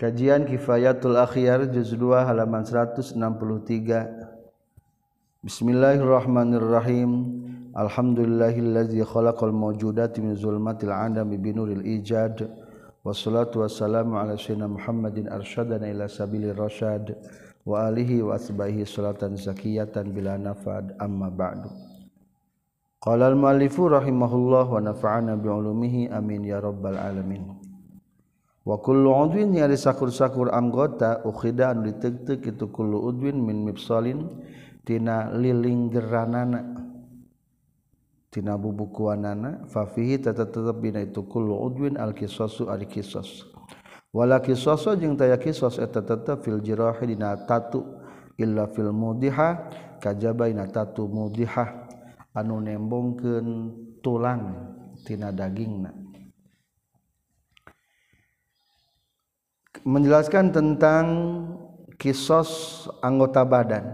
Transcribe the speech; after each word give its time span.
Kajian 0.00 0.48
Kifayatul 0.48 1.20
Akhyar 1.20 1.68
juz 1.68 1.92
2 1.92 2.24
halaman 2.24 2.64
163. 2.64 3.12
Bismillahirrahmanirrahim. 5.44 7.10
Alhamdulillahillazi 7.76 9.04
khalaqal 9.04 9.52
mawjudati 9.52 10.24
min 10.24 10.40
zulmatil 10.40 10.88
adami 10.88 11.36
binuril 11.36 11.84
ijad. 11.84 12.48
Wassalatu 13.04 13.60
wassalamu 13.60 14.16
ala 14.16 14.40
sayyidina 14.40 14.72
Muhammadin 14.72 15.28
arsyadana 15.28 15.92
ila 15.92 16.08
sabilir 16.08 16.56
rasyad 16.56 17.12
wa 17.68 17.84
alihi 17.92 18.24
wa 18.24 18.40
asbahihi 18.40 18.88
salatan 18.88 19.36
zakiyatan 19.36 20.16
bila 20.16 20.40
nafad 20.40 20.96
amma 20.96 21.28
ba'du. 21.28 21.68
Qala 23.04 23.28
al-muallifu 23.28 23.92
rahimahullah 23.92 24.64
wa 24.64 24.80
nafa'ana 24.80 25.36
bi 25.36 26.08
amin 26.08 26.40
ya 26.48 26.56
rabbal 26.56 26.96
alamin. 26.96 27.59
wakulwin 28.66 29.56
nyari 29.56 29.76
sakur-sakur 29.76 30.52
anggota 30.52 31.24
ukhida 31.24 31.72
anu 31.72 31.88
ditegtek 31.88 32.44
itu 32.54 32.68
kullu 32.68 33.08
udwin 33.08 33.40
min 33.40 33.64
mipsolin 33.64 34.28
tina 34.84 35.32
lilinggeranana 35.32 36.60
tina 38.30 38.54
bubukuanana 38.54 39.66
fafihi 39.66 40.22
tata 40.22 40.46
tetep 40.46 40.76
bina 40.78 41.02
itu 41.02 41.26
kullu 41.26 41.56
udwin 41.66 41.98
al 41.98 42.14
kisosu 42.14 42.70
al 42.70 42.86
kisos. 42.86 43.50
Wala 44.10 44.42
kisoso 44.42 44.94
jeung 44.98 45.14
taya 45.14 45.38
kisos 45.38 45.78
eta 45.78 46.02
tetep 46.02 46.42
fil 46.42 46.58
jirahi 46.62 47.14
dina 47.14 47.34
tatu 47.46 47.82
illa 48.38 48.66
fil 48.70 48.90
mudiha 48.90 49.70
kajaba 50.02 50.50
dina 50.50 50.66
tatu 50.66 51.06
mudiha 51.06 51.90
anu 52.34 52.58
nembongkeun 52.58 53.48
tulang 54.02 54.74
tina 55.06 55.30
dagingna. 55.30 55.99
Menjelaskan 59.84 60.52
tentang 60.52 61.06
kisos 61.96 62.84
anggota 63.00 63.44
badan. 63.44 63.84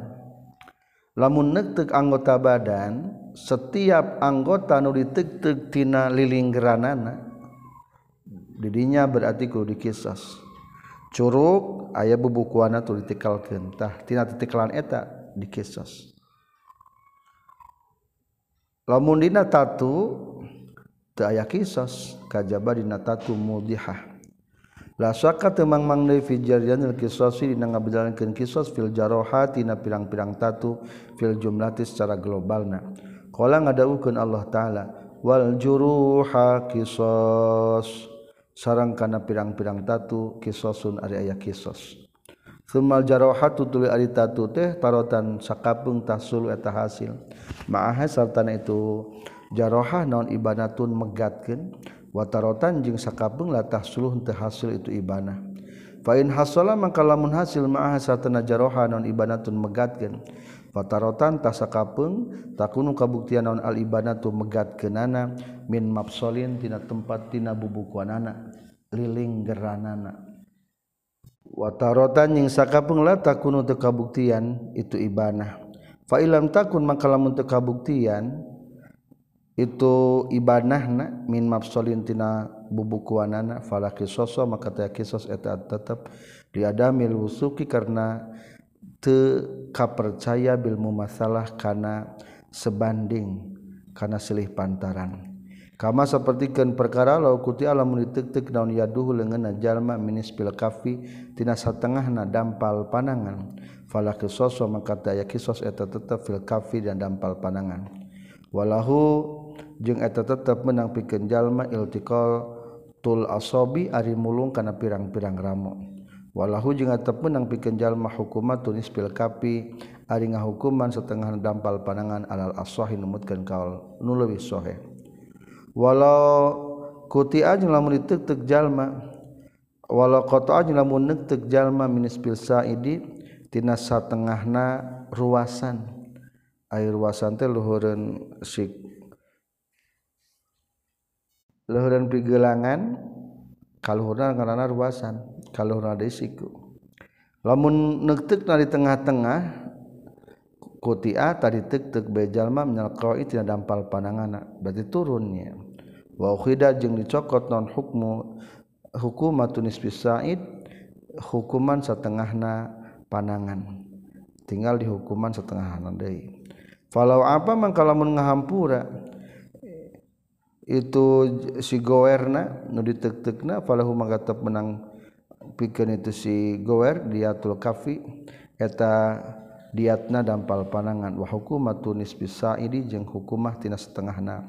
Lamun 1.17 1.57
nektek 1.57 1.97
anggota 1.97 2.37
badan 2.37 3.11
setiap 3.33 4.21
anggota 4.21 4.79
nu 4.85 4.93
ditek-tek 4.93 5.73
tina 5.73 6.13
liling 6.13 6.53
geranana 6.53 7.25
didinya 8.61 9.09
berarti 9.09 9.49
kudu 9.49 9.77
dikisos. 9.77 10.45
Curug 11.13 11.95
aya 11.97 12.21
bubukuana 12.21 12.85
tu 12.85 13.01
ditikalkeun 13.01 13.73
tina 14.05 14.29
titikalan 14.29 14.77
eta 14.77 15.33
dikisos. 15.33 16.13
Lamun 18.85 19.25
dina 19.25 19.49
tatu 19.49 20.21
teu 21.17 21.25
aya 21.25 21.49
kisos 21.49 22.21
kajaba 22.29 22.77
dina 22.77 23.01
tatu 23.01 23.33
mudihah 23.33 24.16
lasaka 24.97 25.53
temang 25.53 25.85
mangdai 25.85 26.25
fi 26.25 26.41
jarianil 26.41 26.97
qisasi 26.97 27.53
dina 27.53 27.69
ngabedalankeun 27.69 28.33
qisas 28.33 28.73
fil 28.73 28.89
jarohati 28.93 29.61
na 29.65 29.77
pirang-pirang 29.77 30.41
tatu 30.41 30.81
fil 31.21 31.37
jumlati 31.37 31.85
secara 31.85 32.17
globalna. 32.17 32.81
Qala 33.33 33.61
ngadawukeun 33.61 34.17
Allah 34.17 34.45
taala 34.49 34.85
wal 35.21 35.61
juruha 35.61 36.69
qisas 36.73 37.89
sareng 38.57 38.97
kana 38.97 39.21
pirang-pirang 39.21 39.85
tatu 39.85 40.41
qisasun 40.41 41.05
ari 41.05 41.29
aya 41.29 41.37
qisas 41.37 42.07
Sumal 42.67 43.07
jarohatu 43.07 43.71
tuli 43.71 43.87
ari 43.87 44.11
tatu 44.11 44.51
teh 44.51 44.75
tarotan 44.83 45.39
sakapung 45.39 46.03
tasul 46.03 46.51
eta 46.51 46.75
hasil. 46.75 47.15
Ma'aha 47.71 48.11
sartana 48.11 48.59
itu 48.59 49.07
jarohah 49.55 50.03
naon 50.03 50.27
ibanatun 50.35 50.91
megatkeun? 50.91 51.71
watarotan 52.17 52.81
jeung 52.81 52.97
sakapung 52.97 53.53
latah 53.53 53.85
suluh 53.85 54.17
teu 54.25 54.33
hasil 54.33 54.81
itu 54.81 54.89
ibanah 54.89 55.37
fa 56.01 56.17
in 56.17 56.33
hasala 56.33 56.73
maka 56.73 57.05
lamun 57.05 57.37
hasil 57.37 57.69
ma'ah 57.69 58.01
satana 58.01 58.41
jaroha 58.41 58.89
non 58.89 59.05
ibanatun 59.05 59.53
megatkeun. 59.53 60.25
Watarotan 60.77 61.41
tah 61.41 61.57
sakapeung 61.57 62.29
takunu 62.53 62.93
kabuktian 62.93 63.49
naon 63.49 63.65
al 63.65 63.81
ibanatu 63.81 64.29
megatkeunana. 64.29 65.33
Min 65.73 65.89
mafsalin 65.89 66.61
tina 66.61 66.77
tempat 66.85 67.33
tina 67.33 67.57
bubukuanana 67.57 68.53
liling 68.93 69.41
geranana. 69.41 70.21
Watarotan 71.49 72.37
jeung 72.37 72.53
sakapeung 72.53 73.01
latah 73.01 73.41
kunu 73.41 73.65
teu 73.65 73.81
kabuktian 73.81 74.77
itu 74.77 75.01
ibanah 75.01 75.65
fa 76.05 76.21
ilam 76.21 76.53
takun 76.53 76.85
maka 76.85 77.09
lamun 77.09 77.33
teu 77.33 77.49
kabuktian 77.49 78.46
itu 79.57 80.29
ibanahna 80.29 81.25
min 81.25 81.49
mafsolintina 81.49 82.53
bubukuanana 82.69 83.65
fala 83.65 83.89
kisoso 83.97 84.45
maka 84.45 84.69
taya 84.69 84.93
kisos 84.93 85.25
eta 85.33 85.57
tetap 85.57 86.13
diadamil 86.53 87.17
wusuki 87.25 87.65
karena 87.65 88.21
te 89.01 89.41
kapercaya 89.73 90.61
bil 90.61 90.77
mumasalah 90.77 91.57
kana 91.57 92.21
sebanding 92.53 93.57
kana 93.97 94.21
silih 94.21 94.53
pantaran. 94.53 95.37
Kama 95.77 96.09
sapertikeun 96.09 96.73
perkara 96.73 97.21
law 97.21 97.37
kuti 97.45 97.69
alam 97.69 98.01
ditek-tek 98.01 98.49
naon 98.49 98.73
yaduhu 98.73 99.13
leungeunna 99.13 99.61
jalma 99.61 100.01
minis 100.01 100.33
bil 100.33 100.49
kafi 100.57 101.05
tina 101.37 101.53
satengahna 101.53 102.25
dampal 102.25 102.89
panangan. 102.89 103.61
Fala 103.85 104.17
kisoso 104.17 104.65
maka 104.69 104.97
taya 104.97 105.29
kisos 105.29 105.61
eta 105.61 105.85
tetap 105.85 106.25
fil 106.25 106.41
kafi 106.41 106.81
dan 106.81 106.97
dampal 106.97 107.37
panangan. 107.37 107.93
Walahu 108.57 109.36
jeung 109.83 110.01
eta 110.01 110.25
tetep 110.25 110.65
menang 110.65 110.93
pikeun 110.93 111.29
jalma 111.29 111.69
iltiqal 111.69 112.45
tul 113.05 113.29
asabi 113.29 113.93
ari 113.93 114.17
mulung 114.17 114.51
kana 114.51 114.75
pirang-pirang 114.75 115.37
ramo. 115.37 115.73
Walahu 116.37 116.77
jeung 116.77 116.93
tetep 116.93 117.25
menang 117.25 117.49
pikeun 117.49 117.81
jalma 117.81 118.13
hukumat 118.13 118.61
tunis 118.61 118.93
pil 118.93 119.09
kapi 119.09 119.73
ari 120.07 120.33
ngahukuman 120.33 120.93
setengah 120.93 121.35
dampal 121.41 121.81
panangan 121.81 122.29
alal 122.29 122.53
aswahi 122.61 122.95
numutkeun 122.95 123.43
kaul 123.43 123.97
nu 124.05 124.15
leuwih 124.15 124.39
sahih 124.39 124.79
walau 125.75 126.55
kuti 127.11 127.43
ajeng 127.43 127.75
lamun 127.75 127.99
ditek-tek 127.99 128.47
jalma 128.47 129.11
walau 129.91 130.23
qata 130.29 130.63
ajeng 130.63 130.79
lamun 130.79 131.11
neuk 131.11 131.49
jalma 131.51 131.91
minis 131.91 132.21
pil 132.21 132.39
saidi 132.39 133.03
tina 133.51 133.75
satengahna 133.75 134.85
ruasan. 135.11 135.97
Air 136.67 136.99
ruasan 136.99 137.39
teh 137.39 137.47
luhureun 137.47 138.35
sik 138.43 138.75
luhuran 141.67 142.11
pigelangan 142.11 142.99
kaluhurna 143.83 144.35
karena 144.35 144.67
ruasan 144.67 145.23
kaluhurna 145.51 145.99
desiku 145.99 146.51
lamun 147.47 148.07
nektek 148.07 148.47
di 148.47 148.67
tengah-tengah 148.67 149.41
kutia 150.83 151.35
tadi 151.39 151.67
tek-tek 151.67 152.07
bejalma 152.11 152.63
minal 152.63 152.95
qawi 152.95 153.27
tina 153.27 153.43
dampal 153.43 153.91
panangan 153.91 154.59
berarti 154.63 154.87
turunnya 154.87 155.55
wa 156.15 156.35
ukhida 156.35 156.79
jeung 156.79 156.95
dicokot 156.99 157.51
non 157.51 157.67
hukmu 157.67 158.39
hukumatun 158.97 159.69
nisbi 159.69 159.91
sa'id 159.93 160.41
hukuman 161.21 161.81
setengahna 161.81 162.71
panangan. 163.09 163.85
Tinggal 164.47 164.79
di 164.79 164.87
hukuman 164.87 165.35
setengahna 165.35 165.91
deui. 165.97 166.45
Falau 166.93 167.27
apa 167.27 167.53
mangka 167.59 167.83
lamun 167.83 168.15
ngahampura 168.15 168.87
itu 170.67 171.07
si 171.63 171.79
gowerna 171.79 172.67
nu 172.75 172.83
ditek-tekna 172.83 173.63
falahu 173.63 173.95
maka 173.95 174.19
tetap 174.19 174.43
menang 174.43 174.83
pikeun 175.55 175.95
itu 175.95 176.11
si 176.11 176.35
gower 176.59 177.07
diatul 177.07 177.55
kafi 177.55 178.03
eta 178.59 179.23
diatna 179.71 180.27
dampal 180.27 180.67
panangan 180.67 181.15
wa 181.15 181.23
hukumatu 181.23 181.95
nisbi 181.95 182.27
sa'idi 182.27 182.83
jeung 182.91 183.07
hukumah 183.07 183.55
tina 183.63 183.79
setengahna 183.79 184.43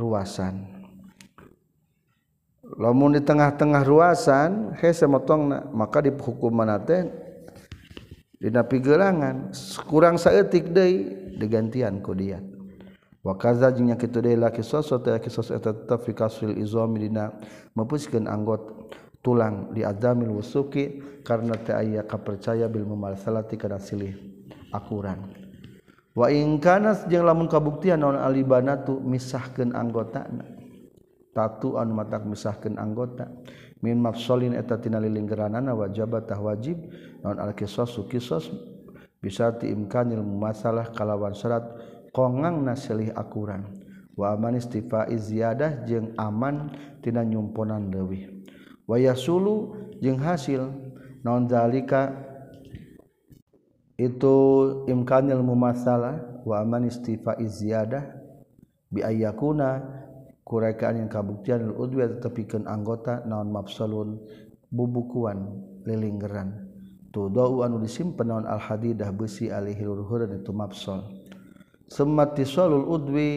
ruasan. 0.00 0.72
Lamun 2.80 3.14
di 3.14 3.22
tengah-tengah 3.22 3.84
ruasan 3.84 4.74
hese 4.80 5.04
motongna 5.04 5.68
maka 5.76 6.00
di 6.00 6.10
hukuman 6.10 6.72
teh 6.88 7.04
dina 8.40 8.64
pigelangan 8.64 9.52
kurang 9.84 10.16
saeutik 10.16 10.72
deui 10.72 11.04
digantian 11.36 12.00
ku 12.00 12.16
diat 12.16 12.55
wakaza 13.26 13.74
jeung 13.74 13.90
nya 13.90 13.98
kitu 13.98 14.22
deui 14.22 14.38
la 14.38 14.54
kisos 14.54 14.86
eta 14.94 15.18
kisos 15.18 15.50
eta 15.50 15.74
tetep 15.74 15.98
fi 16.06 16.14
kasril 16.14 16.54
izami 16.54 17.10
dina 17.10 17.34
meupeuskeun 17.74 18.30
anggot 18.30 18.94
tulang 19.18 19.74
di 19.74 19.82
adamil 19.82 20.38
wusuki 20.38 21.02
karena 21.26 21.58
teu 21.58 21.74
aya 21.74 22.06
kapercaya 22.06 22.70
bil 22.70 22.86
mumalsalati 22.86 23.58
kana 23.58 23.82
silih 23.82 24.14
akuran. 24.70 25.26
Wa 26.14 26.30
in 26.30 26.62
kana 26.62 26.94
jeung 27.10 27.26
lamun 27.26 27.50
kabuktian 27.50 27.98
naon 27.98 28.14
alibanatu 28.14 29.02
misahkeun 29.02 29.74
anggotana 29.74 30.46
tatu 31.34 31.82
anu 31.82 31.98
matak 31.98 32.22
misahkeun 32.22 32.78
anggota. 32.78 33.26
Min 33.82 33.98
mafsalin 34.00 34.54
eta 34.54 34.78
tina 34.78 35.02
lilinggeranana 35.02 35.74
wajabatah 35.74 36.38
wajib 36.38 36.78
naon 37.26 37.42
al 37.42 37.52
kisos 37.58 37.98
kisos 38.06 38.54
bisa 39.18 39.50
tiimkanil 39.58 40.22
mumasalah 40.22 40.94
kalawan 40.94 41.34
syarat 41.34 41.66
kongang 42.16 42.64
nasilih 42.64 43.12
akuran. 43.12 43.68
Wa 44.16 44.32
aman 44.32 44.56
istifa 44.56 45.04
ziyadah 45.12 45.84
jeung 45.84 46.16
aman 46.16 46.72
tina 47.04 47.20
nyumponan 47.20 47.92
leuwih. 47.92 48.32
Waya 48.88 49.12
sulu 49.12 49.76
jeung 50.00 50.16
hasil. 50.16 50.72
Naon 51.20 51.44
zalika? 51.44 52.16
Itu 54.00 54.36
imkanil 54.88 55.44
mumasalah. 55.44 56.40
Wa 56.48 56.64
aman 56.64 56.88
istifa 56.88 57.36
ziyadah. 57.36 58.16
Bi 58.88 59.04
ayyakuna 59.04 59.84
kurekaan 60.48 61.04
yang 61.04 61.12
kabuktian 61.12 61.68
udwi 61.76 62.08
tetepikeun 62.16 62.64
anggota 62.64 63.20
naon 63.28 63.52
mafsalun 63.52 64.16
bubukuan 64.72 65.60
lilinggeran. 65.84 66.64
Tu 67.12 67.28
dau 67.28 67.60
anu 67.60 67.76
disimpen 67.84 68.32
naon 68.32 68.48
al 68.48 68.62
hadidah 68.62 69.12
besi 69.12 69.52
alihil 69.52 70.00
itu 70.32 70.52
mafsal 70.56 71.25
summatissalul 71.86 72.86
udwi 72.86 73.28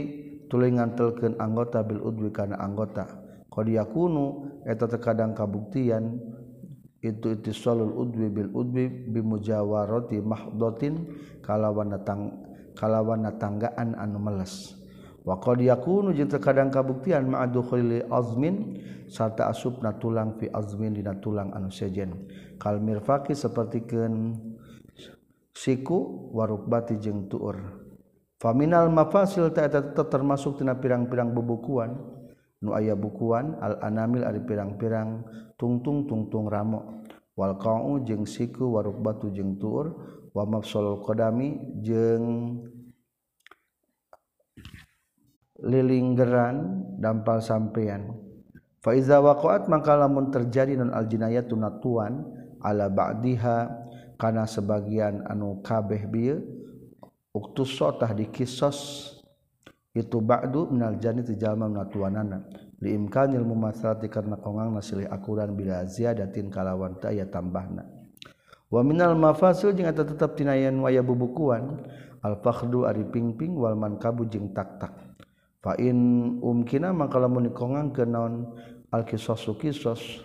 tulingan 0.50 0.98
telken 0.98 1.38
anggota 1.38 1.86
bil 1.86 2.02
udwi 2.02 2.34
kana 2.34 2.58
anggota. 2.58 3.06
Qad 3.50 3.66
yakunu 3.66 4.46
eta 4.66 4.86
terkadang 4.86 5.34
kabuktian 5.34 6.22
itu 7.02 7.34
ittisalul 7.34 7.96
udwi 7.96 8.28
bil 8.30 8.50
udwi 8.54 9.10
bimujawarati 9.10 10.22
mahdotin 10.22 11.10
kalawan 11.42 11.96
datang 11.96 12.34
kalawan 12.78 13.26
tanggaan 13.38 13.98
anu 13.98 14.22
meles. 14.22 14.78
Wa 15.26 15.38
qad 15.42 15.62
yakunu 15.62 16.14
jeung 16.14 16.30
terkadang 16.30 16.70
kabuktian 16.74 17.30
ma'adkhuli 17.30 18.06
azmin 18.10 18.82
sarta 19.10 19.50
asupna 19.50 19.98
tulang 19.98 20.38
fi 20.38 20.50
azmin 20.54 20.94
dina 20.94 21.18
tulang 21.18 21.54
anu 21.54 21.70
sejen. 21.74 22.30
Kal 22.62 22.82
mirfaqi 22.82 23.34
sapertikeun 23.34 24.38
siku 25.54 26.30
warukbati 26.34 27.02
jeung 27.02 27.28
tuur. 27.28 27.89
Faminal 28.40 28.88
mafasil 28.88 29.52
ta'ata 29.52 30.08
termasuk 30.08 30.64
tina 30.64 30.80
pirang-pirang 30.80 31.36
bebukuan 31.36 31.92
nu 32.64 32.72
aya 32.72 32.96
bukuan 32.96 33.60
al 33.60 33.84
anamil 33.84 34.24
ari 34.24 34.40
pirang-pirang 34.44 35.28
tungtung 35.60 36.08
tungtung 36.08 36.48
ramo. 36.48 37.04
Wal 37.36 37.60
qa'u 37.60 38.04
jeung 38.08 38.24
siku 38.24 38.80
warukbatu 38.80 39.32
jeung 39.32 39.60
tur 39.60 39.96
wa 40.32 40.44
mafsalul 40.48 41.04
qadami 41.04 41.56
jeung 41.84 42.60
lilinggeran 45.60 46.88
dampal 47.00 47.44
sampean 47.44 48.16
fa 48.80 48.96
iza 48.96 49.20
waqa'at 49.20 49.68
maka 49.68 50.00
lamun 50.00 50.32
terjadi 50.32 50.80
non 50.80 50.96
al 50.96 51.08
jinayatu 51.08 51.56
natuan 51.60 52.24
ala 52.64 52.88
ba'diha 52.88 53.68
kana 54.16 54.48
sebagian 54.48 55.24
anu 55.28 55.60
kabeh 55.60 56.08
bieu 56.08 56.59
uktus 57.34 57.78
sotah 57.78 58.12
di 58.14 58.30
kisos 58.30 59.12
itu 59.94 60.22
ba'du 60.22 60.70
minal 60.70 60.98
jannati 61.02 61.34
jalma 61.34 61.66
minatuanana 61.66 62.46
li 62.80 62.96
imkanil 62.96 63.44
mumatsalati 63.44 64.08
karena 64.08 64.38
kongang 64.40 64.72
nasilih 64.72 65.10
akuran 65.10 65.54
bila 65.54 65.84
ziyadatin 65.84 66.48
kalawan 66.48 66.96
ta 66.98 67.12
aya 67.12 67.28
tambahna. 67.28 67.86
Wa 68.70 68.86
minal 68.86 69.18
mafasil 69.18 69.74
jeung 69.74 69.90
eta 69.90 70.06
tetep 70.06 70.38
tinayan 70.38 70.78
waya 70.80 71.02
bubukuan 71.02 71.90
al 72.22 72.38
fakhdu 72.40 72.86
ari 72.86 73.02
pingping 73.10 73.58
wal 73.58 73.74
mankabu 73.74 74.30
jeung 74.30 74.54
tak-tak. 74.54 74.94
Fa 75.60 75.76
in 75.76 76.40
umkina 76.40 76.94
maka 76.94 77.20
lamun 77.20 77.50
ke 77.92 78.06
naon 78.06 78.56
al 78.94 79.04
kisosu 79.04 79.58
kisos. 79.58 80.22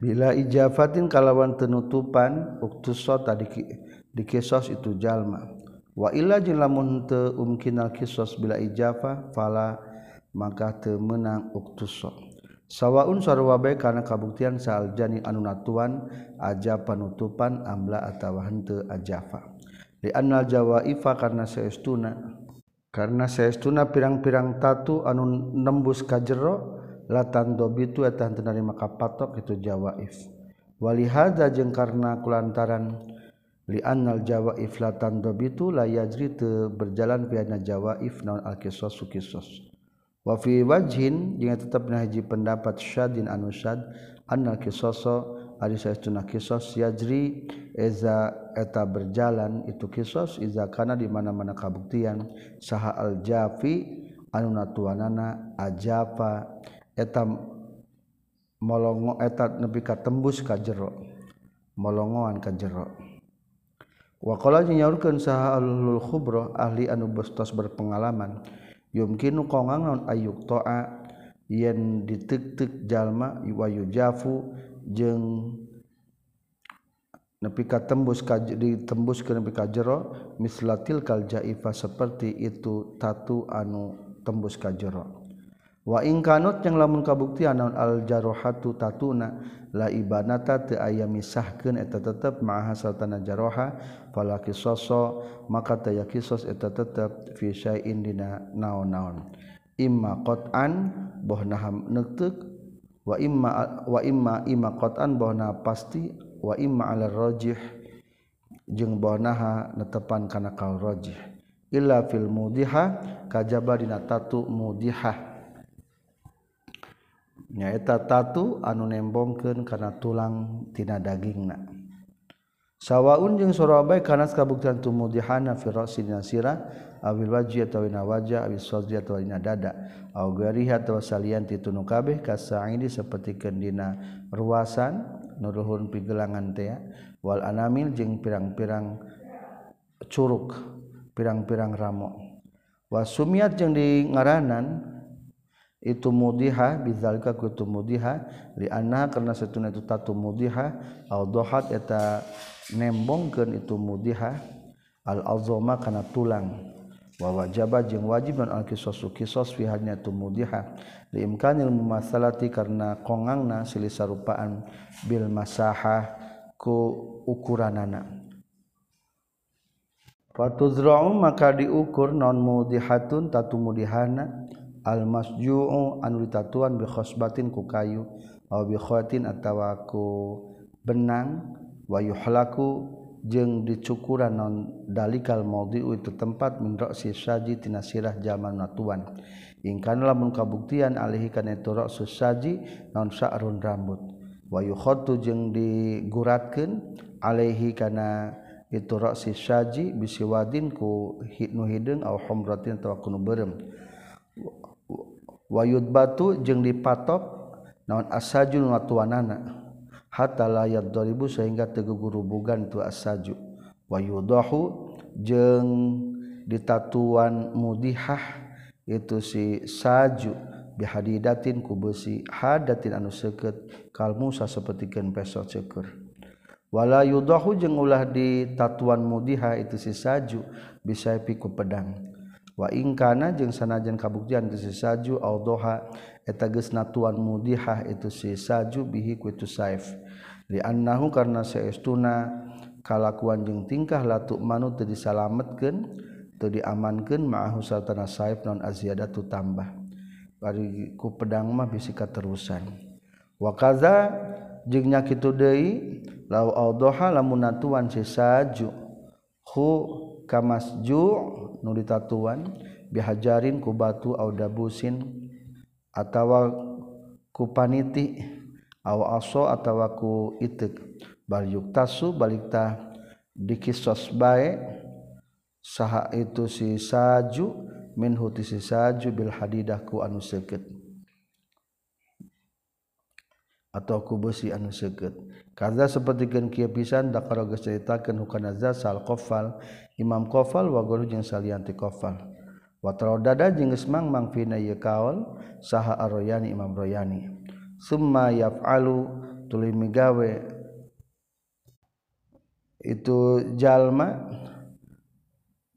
Bila 0.00 0.34
ijafatin 0.34 1.06
kalawan 1.06 1.54
tenutupan 1.54 2.58
uktus 2.64 3.04
sotah 3.04 3.38
di 3.38 3.46
dikisos 4.14 4.70
itu 4.70 4.96
jalma. 4.96 5.44
Waila 5.94 6.42
jin 6.42 6.58
lamun 6.58 7.06
umkinal 7.38 7.94
kisos 7.94 8.34
bila 8.38 8.58
ijafa 8.58 9.30
fala 9.30 9.78
maka 10.34 10.74
temenang 10.82 11.54
uktuso. 11.54 12.10
Sawwaun 12.66 13.22
sarwabe 13.22 13.78
karena 13.78 14.02
kabuktian 14.02 14.58
saal 14.58 14.98
jani 14.98 15.22
anunatuan 15.22 16.10
aja 16.42 16.80
panutupan 16.82 17.62
amla 17.62 18.02
atawa 18.10 18.48
henteu 18.50 18.82
ajafa. 18.90 19.54
Li 20.02 20.10
anna 20.10 20.42
jawaifa 20.42 21.14
karena 21.14 21.46
seestuna 21.46 22.18
karena 22.90 23.30
saestuna 23.30 23.90
pirang-pirang 23.94 24.58
tatu 24.58 25.06
anu 25.06 25.54
nembus 25.54 26.02
kajero 26.02 26.82
latan 27.06 27.54
dobitu 27.54 28.02
etan 28.02 28.34
narima 28.42 28.74
ka 28.74 28.98
patok 28.98 29.38
itu 29.38 29.54
jawaif. 29.62 30.14
Walihada 30.82 31.54
jeung 31.54 31.70
karena 31.70 32.18
kulantaran 32.18 33.13
li 33.68 33.80
lianal 33.80 34.20
Jawa 34.24 34.60
iflatan 34.60 35.24
dobitu 35.24 35.72
la 35.72 35.88
yajri 35.88 36.36
te 36.36 36.68
berjalan 36.68 37.28
piana 37.32 37.56
Jawa 37.60 37.96
if 38.04 38.20
naon 38.20 38.44
al 38.44 38.60
kisos 38.60 38.92
sukisos 38.92 39.72
wa 40.24 40.36
fi 40.36 40.60
wajhin 40.60 41.40
jeung 41.40 41.56
tetep 41.56 41.88
haji 41.88 42.20
pendapat 42.24 42.76
syadin 42.76 43.28
anu 43.28 43.48
syad 43.48 43.80
annal 44.28 44.60
kisoso 44.60 45.36
ari 45.60 45.80
saestuna 45.80 46.28
kisos 46.28 46.76
yajri 46.76 47.48
eza 47.72 48.32
eta 48.52 48.84
berjalan 48.84 49.64
itu 49.68 49.88
kisos 49.88 50.36
iza 50.40 50.68
kana 50.68 50.96
di 50.96 51.08
mana-mana 51.08 51.56
kabuktian 51.56 52.24
saha 52.60 52.92
al 53.00 53.24
jafi 53.24 54.04
anu 54.32 54.52
natuanana 54.52 55.56
ajapa 55.56 56.60
eta 56.96 57.24
molongo 58.60 59.20
eta 59.20 59.56
nepi 59.60 59.80
ka 59.80 60.00
tembus 60.00 60.40
ka 60.40 60.56
jero 60.60 61.04
molongoan 61.76 62.38
ka 62.40 62.54
jero. 62.54 63.03
Wakola 64.24 64.64
nyaurkeun 64.64 65.20
saha 65.20 65.60
alul 65.60 66.00
khubro 66.00 66.56
ahli 66.56 66.88
anu 66.88 67.12
bestos 67.12 67.52
berpengalaman. 67.52 68.40
Yumkinu 68.96 69.44
kongang 69.44 69.84
non 69.84 70.00
ayuk 70.08 70.48
toa 70.48 71.04
yen 71.52 72.08
ditik-tik 72.08 72.88
jalma 72.88 73.44
wayu 73.44 73.84
jafu 73.92 74.48
jeung 74.88 75.52
nepi 77.44 77.68
ka 77.68 77.84
tembus 77.84 78.24
ka 78.24 78.40
ditembus 78.40 79.20
ke 79.20 79.36
nepi 79.36 79.52
ka 79.52 79.68
jero 79.68 80.16
mislatil 80.40 81.04
kal 81.04 81.28
jaifa 81.28 81.76
seperti 81.76 82.32
itu 82.32 82.96
tatu 82.96 83.44
anu 83.52 83.92
tembus 84.24 84.56
ka 84.56 84.72
jero. 84.72 85.23
wa 85.84 86.00
waingkanut 86.00 86.64
yang 86.64 86.80
lamun 86.80 87.04
kabuktian 87.04 87.60
naon 87.60 87.76
aljarohatu 87.76 88.72
tatuna 88.80 89.36
la 89.76 89.92
ibanata 89.92 90.64
te 90.64 90.74
aya 90.80 91.04
misahkeun 91.04 91.76
eta 91.76 92.00
tetep 92.00 92.40
ma'aha 92.40 92.72
sartana 92.72 93.20
jaroha 93.20 93.76
fala 94.16 94.40
qisaso 94.40 95.20
maka 95.52 95.76
teu 95.84 96.00
qisos 96.08 96.48
eta 96.48 96.72
tetep 96.72 97.36
fi 97.36 97.52
syai'in 97.52 98.00
dina 98.00 98.40
naon-naon. 98.56 99.34
Imma 99.76 100.22
qat'an 100.22 100.94
bohna 101.20 101.58
neuteuk 101.90 102.46
wa 103.04 103.18
imma 103.18 103.50
wa 103.84 104.00
imma 104.00 104.34
imma 104.46 104.78
qat'an 104.78 105.18
bohna 105.18 105.52
pasti 105.66 106.14
wa 106.40 106.54
imma 106.54 106.94
ala 106.94 107.10
rajih 107.10 107.58
jeung 108.70 109.02
bohnaha 109.02 109.74
netepan 109.74 110.30
kana 110.30 110.54
kal 110.54 110.78
rajih. 110.78 111.18
Illa 111.74 112.06
fil 112.06 112.30
mudiha 112.30 113.02
kajaba 113.26 113.74
dina 113.74 113.98
tatu 114.06 114.46
mudihah. 114.46 115.33
nyaeta 117.54 118.02
tatu 118.04 118.58
anu 118.66 118.90
nembongkeun 118.90 119.62
kana 119.62 119.94
tulang 120.02 120.66
tina 120.74 120.98
dagingna. 120.98 121.54
Sawaun 122.82 123.40
jeung 123.40 123.54
sorabai 123.54 124.04
kana 124.04 124.28
kabuktian 124.28 124.82
tumudihana 124.82 125.56
fi 125.56 125.72
ra'si 125.72 126.04
sirah 126.20 126.68
awil 127.00 127.32
wajhi 127.32 127.64
atawa 127.64 127.88
na 127.88 128.04
wajah 128.04 128.44
awil 128.44 128.60
sadri 128.60 129.00
atawa 129.00 129.24
dada. 129.40 129.72
Aw 130.12 130.28
gariha 130.36 130.84
atawa 130.84 131.00
salian 131.00 131.48
ti 131.48 131.56
tunu 131.62 131.86
kabeh 131.88 132.20
kasaidi 132.20 132.92
sapertikeun 132.92 133.56
dina 133.56 133.96
ruasan 134.28 135.00
nuruhun 135.40 135.88
pigelangan 135.88 136.52
teh 136.52 136.76
wal 137.24 137.40
anamil 137.40 137.88
jeung 137.96 138.20
pirang-pirang 138.20 139.00
curug 140.12 140.52
pirang-pirang 141.16 141.72
ramo. 141.72 142.20
Wasumiat 142.92 143.56
jeung 143.56 143.72
di 143.72 144.04
ngaranan 144.12 144.92
itu 145.84 146.08
mudiha 146.08 146.80
bizalika 146.80 147.36
kutu 147.36 147.68
mudiha 147.68 148.24
li 148.56 148.72
anna 148.72 149.04
karena 149.12 149.36
setuna 149.36 149.68
itu 149.68 149.84
tatu 149.84 150.16
mudiha 150.16 150.72
au 151.12 151.28
dohat 151.28 151.68
eta 151.76 152.24
nembongkeun 152.72 153.52
itu 153.60 153.76
mudiha 153.76 154.40
al 155.04 155.20
azama 155.28 155.76
kana 155.76 156.00
tulang. 156.08 156.72
Wa 157.20 157.30
wajaba 157.30 157.84
jeung 157.86 158.10
wajib 158.10 158.42
non 158.42 158.50
al 158.50 158.64
kisos 158.66 158.98
kisos 159.14 159.54
fi 159.54 159.68
hadnya 159.68 159.94
tu 160.00 160.10
mudiha 160.10 160.74
imkanil 161.14 161.70
mumasalati 161.70 162.50
karena 162.50 162.98
kongangna 163.06 163.62
silih 163.62 163.92
sarupaan 163.92 164.66
bil 165.06 165.30
masahah 165.30 166.10
ku 166.58 167.22
ukuranana. 167.28 168.24
Fatuzra'u 170.34 171.14
maka 171.14 171.54
diukur 171.54 172.10
non 172.10 172.34
mudihatun 172.40 173.30
tatu 173.30 173.54
mudihana 173.62 174.50
almasju 174.84 175.58
anu 176.04 176.28
ditatuan 176.28 176.76
bikhosbatin 176.76 177.48
ku 177.48 177.64
kayu 177.64 178.04
aw 178.52 178.62
bikhotin 178.68 179.24
atawa 179.24 179.88
ku 179.88 180.04
benang 180.84 181.56
wa 181.88 181.98
yuhlaku 182.04 182.88
jeung 183.24 183.64
dicukuran 183.64 184.36
non 184.36 184.54
dalikal 184.84 185.40
maudhi'u 185.48 185.96
itu 185.96 186.12
tempat 186.12 186.60
min 186.60 186.76
ra'si 186.76 187.16
saji 187.16 187.56
tina 187.56 187.80
sirah 187.80 188.12
natuan 188.52 189.00
ingkana 189.64 190.12
lamun 190.12 190.28
kabuktian 190.28 191.00
alihi 191.00 191.32
kana 191.32 191.56
itu 191.56 191.72
ra'su 191.72 192.04
saji 192.04 192.60
non 192.92 193.08
sa'run 193.08 193.56
rambut. 193.64 194.00
Wa 194.52 194.60
yukhattu 194.60 195.18
jeung 195.24 195.56
diguratkeun 195.56 197.00
alaihi 197.24 197.72
kana 197.72 198.36
itu 198.68 199.00
ra'si 199.00 199.32
saji 199.32 199.96
bisiwadin 199.96 200.68
ku 200.68 201.16
hitnu 201.24 201.64
hideung 201.64 202.04
au 202.04 202.20
humratin 202.20 202.76
atawa 202.76 203.00
kunu 203.00 203.16
wayud 205.54 205.86
batu 205.94 206.42
jeung 206.42 206.66
dipatok 206.66 207.22
naon 207.86 208.10
asajun 208.10 208.74
watuanana 208.74 209.62
hatta 210.10 210.50
layat 210.50 210.90
doribu 210.90 211.30
sehingga 211.30 211.70
tegugurubugan 211.70 212.66
tu 212.66 212.82
asaju. 212.82 213.38
Wayudahu 213.86 214.90
jeung 215.22 215.70
ditatuan 216.50 217.54
mudihah 217.54 218.22
itu 218.90 219.22
si 219.22 219.62
saju. 219.70 220.34
Bihadidatin 220.74 221.62
ku 221.62 221.78
besi 221.78 222.26
hadatin 222.26 222.98
anu 222.98 223.14
seket 223.14 223.54
kal 223.94 224.18
Musa 224.18 224.50
sapertikeun 224.50 225.14
peso 225.14 225.46
cekur 225.46 225.86
wala 226.74 227.06
yudahu 227.06 227.54
jeung 227.54 227.78
ulah 227.78 228.02
ditatuan 228.02 228.98
mudiha 228.98 229.54
itu 229.62 229.78
si 229.78 229.94
saju. 229.94 230.42
Bisa 230.82 231.14
piku 231.22 231.54
pedang. 231.54 232.13
wa 232.54 232.70
ingkana 232.70 233.34
jeung 233.34 233.50
sanajan 233.50 233.98
kabuktian 233.98 234.46
tu 234.46 234.54
si 234.54 234.70
saju 234.70 235.18
audoha 235.18 235.90
eta 236.22 236.46
geus 236.46 236.70
natuan 236.70 237.18
mudihah 237.18 237.82
itu 237.90 238.08
si 238.08 238.38
saju 238.38 238.86
bihi 238.86 239.18
ku 239.18 239.34
itu 239.34 239.46
saif. 239.46 239.90
Li 240.46 240.62
annahu 240.62 241.10
karna 241.10 241.42
saestuna 241.42 242.30
kalakuan 242.84 243.42
jeung 243.42 243.66
tingkah 243.66 244.04
latuk 244.06 244.38
manu 244.38 244.70
teu 244.76 244.86
disalametkeun 244.86 245.76
teu 246.38 246.52
diamankeun 246.52 247.24
ma'ahu 247.26 247.64
satana 247.64 248.06
saif 248.06 248.44
non 248.46 248.62
aziyadatu 248.62 249.26
tambah. 249.26 249.66
Bari 250.38 250.94
ku 250.94 251.16
pedang 251.16 251.48
mah 251.50 251.66
bisi 251.66 251.96
katerusan. 251.96 252.60
Wa 253.40 253.56
kaza 253.56 254.12
jeung 254.68 254.92
nya 254.92 255.02
kitu 255.02 255.32
deui 255.32 256.00
law 256.30 256.52
audoha 256.54 257.10
lamun 257.10 257.42
natuan 257.42 257.90
si 257.90 258.04
saju. 258.04 258.70
Hu 259.44 259.68
kamasju 260.26 261.04
nu 261.62 261.70
ditatuan 261.72 262.52
bihajarin 262.92 263.60
ku 263.60 263.72
batu 263.72 264.12
au 264.18 264.32
dabusin 264.34 265.00
atawa 265.94 266.52
ku 267.30 267.50
paniti 267.54 268.18
aso 268.84 269.48
atawa 269.48 269.96
ku 269.96 270.36
itik. 270.40 270.76
Bal 271.24 271.48
yuktasu 271.48 272.12
balikta 272.12 272.76
dikisos 273.32 274.12
bae 274.12 274.60
saha 275.64 276.12
itu 276.12 276.44
si 276.44 276.76
saju 276.76 277.64
minhu 277.96 278.28
ti 278.28 278.44
si 278.44 278.60
saju 278.60 279.08
bil 279.08 279.32
hadidah 279.32 279.80
ku 279.88 280.04
anu 280.04 280.20
seket 280.20 280.60
atau 283.72 284.04
ku 284.04 284.20
besi 284.20 284.52
anu 284.52 284.68
seket 284.68 285.16
Karena 285.54 285.86
sepertikan 285.86 286.50
kia 286.50 286.66
pisan 286.66 287.14
dakara 287.14 287.46
geus 287.46 287.62
caritakeun 287.62 288.18
hukana 288.26 288.58
za 288.58 288.74
sal 288.74 289.06
kofal 289.06 289.54
Imam 289.94 290.26
kofal 290.26 290.66
wa 290.66 290.82
guru 290.82 291.06
jeung 291.06 291.22
salian 291.22 291.62
ti 291.62 291.78
Qafal. 291.78 292.18
Wa 292.82 292.92
taradada 292.98 293.54
jeung 293.54 293.70
geus 293.70 293.86
mangmang 293.86 294.34
fina 294.34 294.58
ye 294.58 294.74
kaul 294.74 295.38
saha 295.62 295.94
Ar-Royani 295.94 296.50
Imam 296.50 296.74
Royani. 296.74 297.30
Summa 297.78 298.34
yaf'alu 298.34 299.06
tuluy 299.46 299.70
migawe 299.70 300.42
itu 302.84 303.18
jalma 303.56 304.28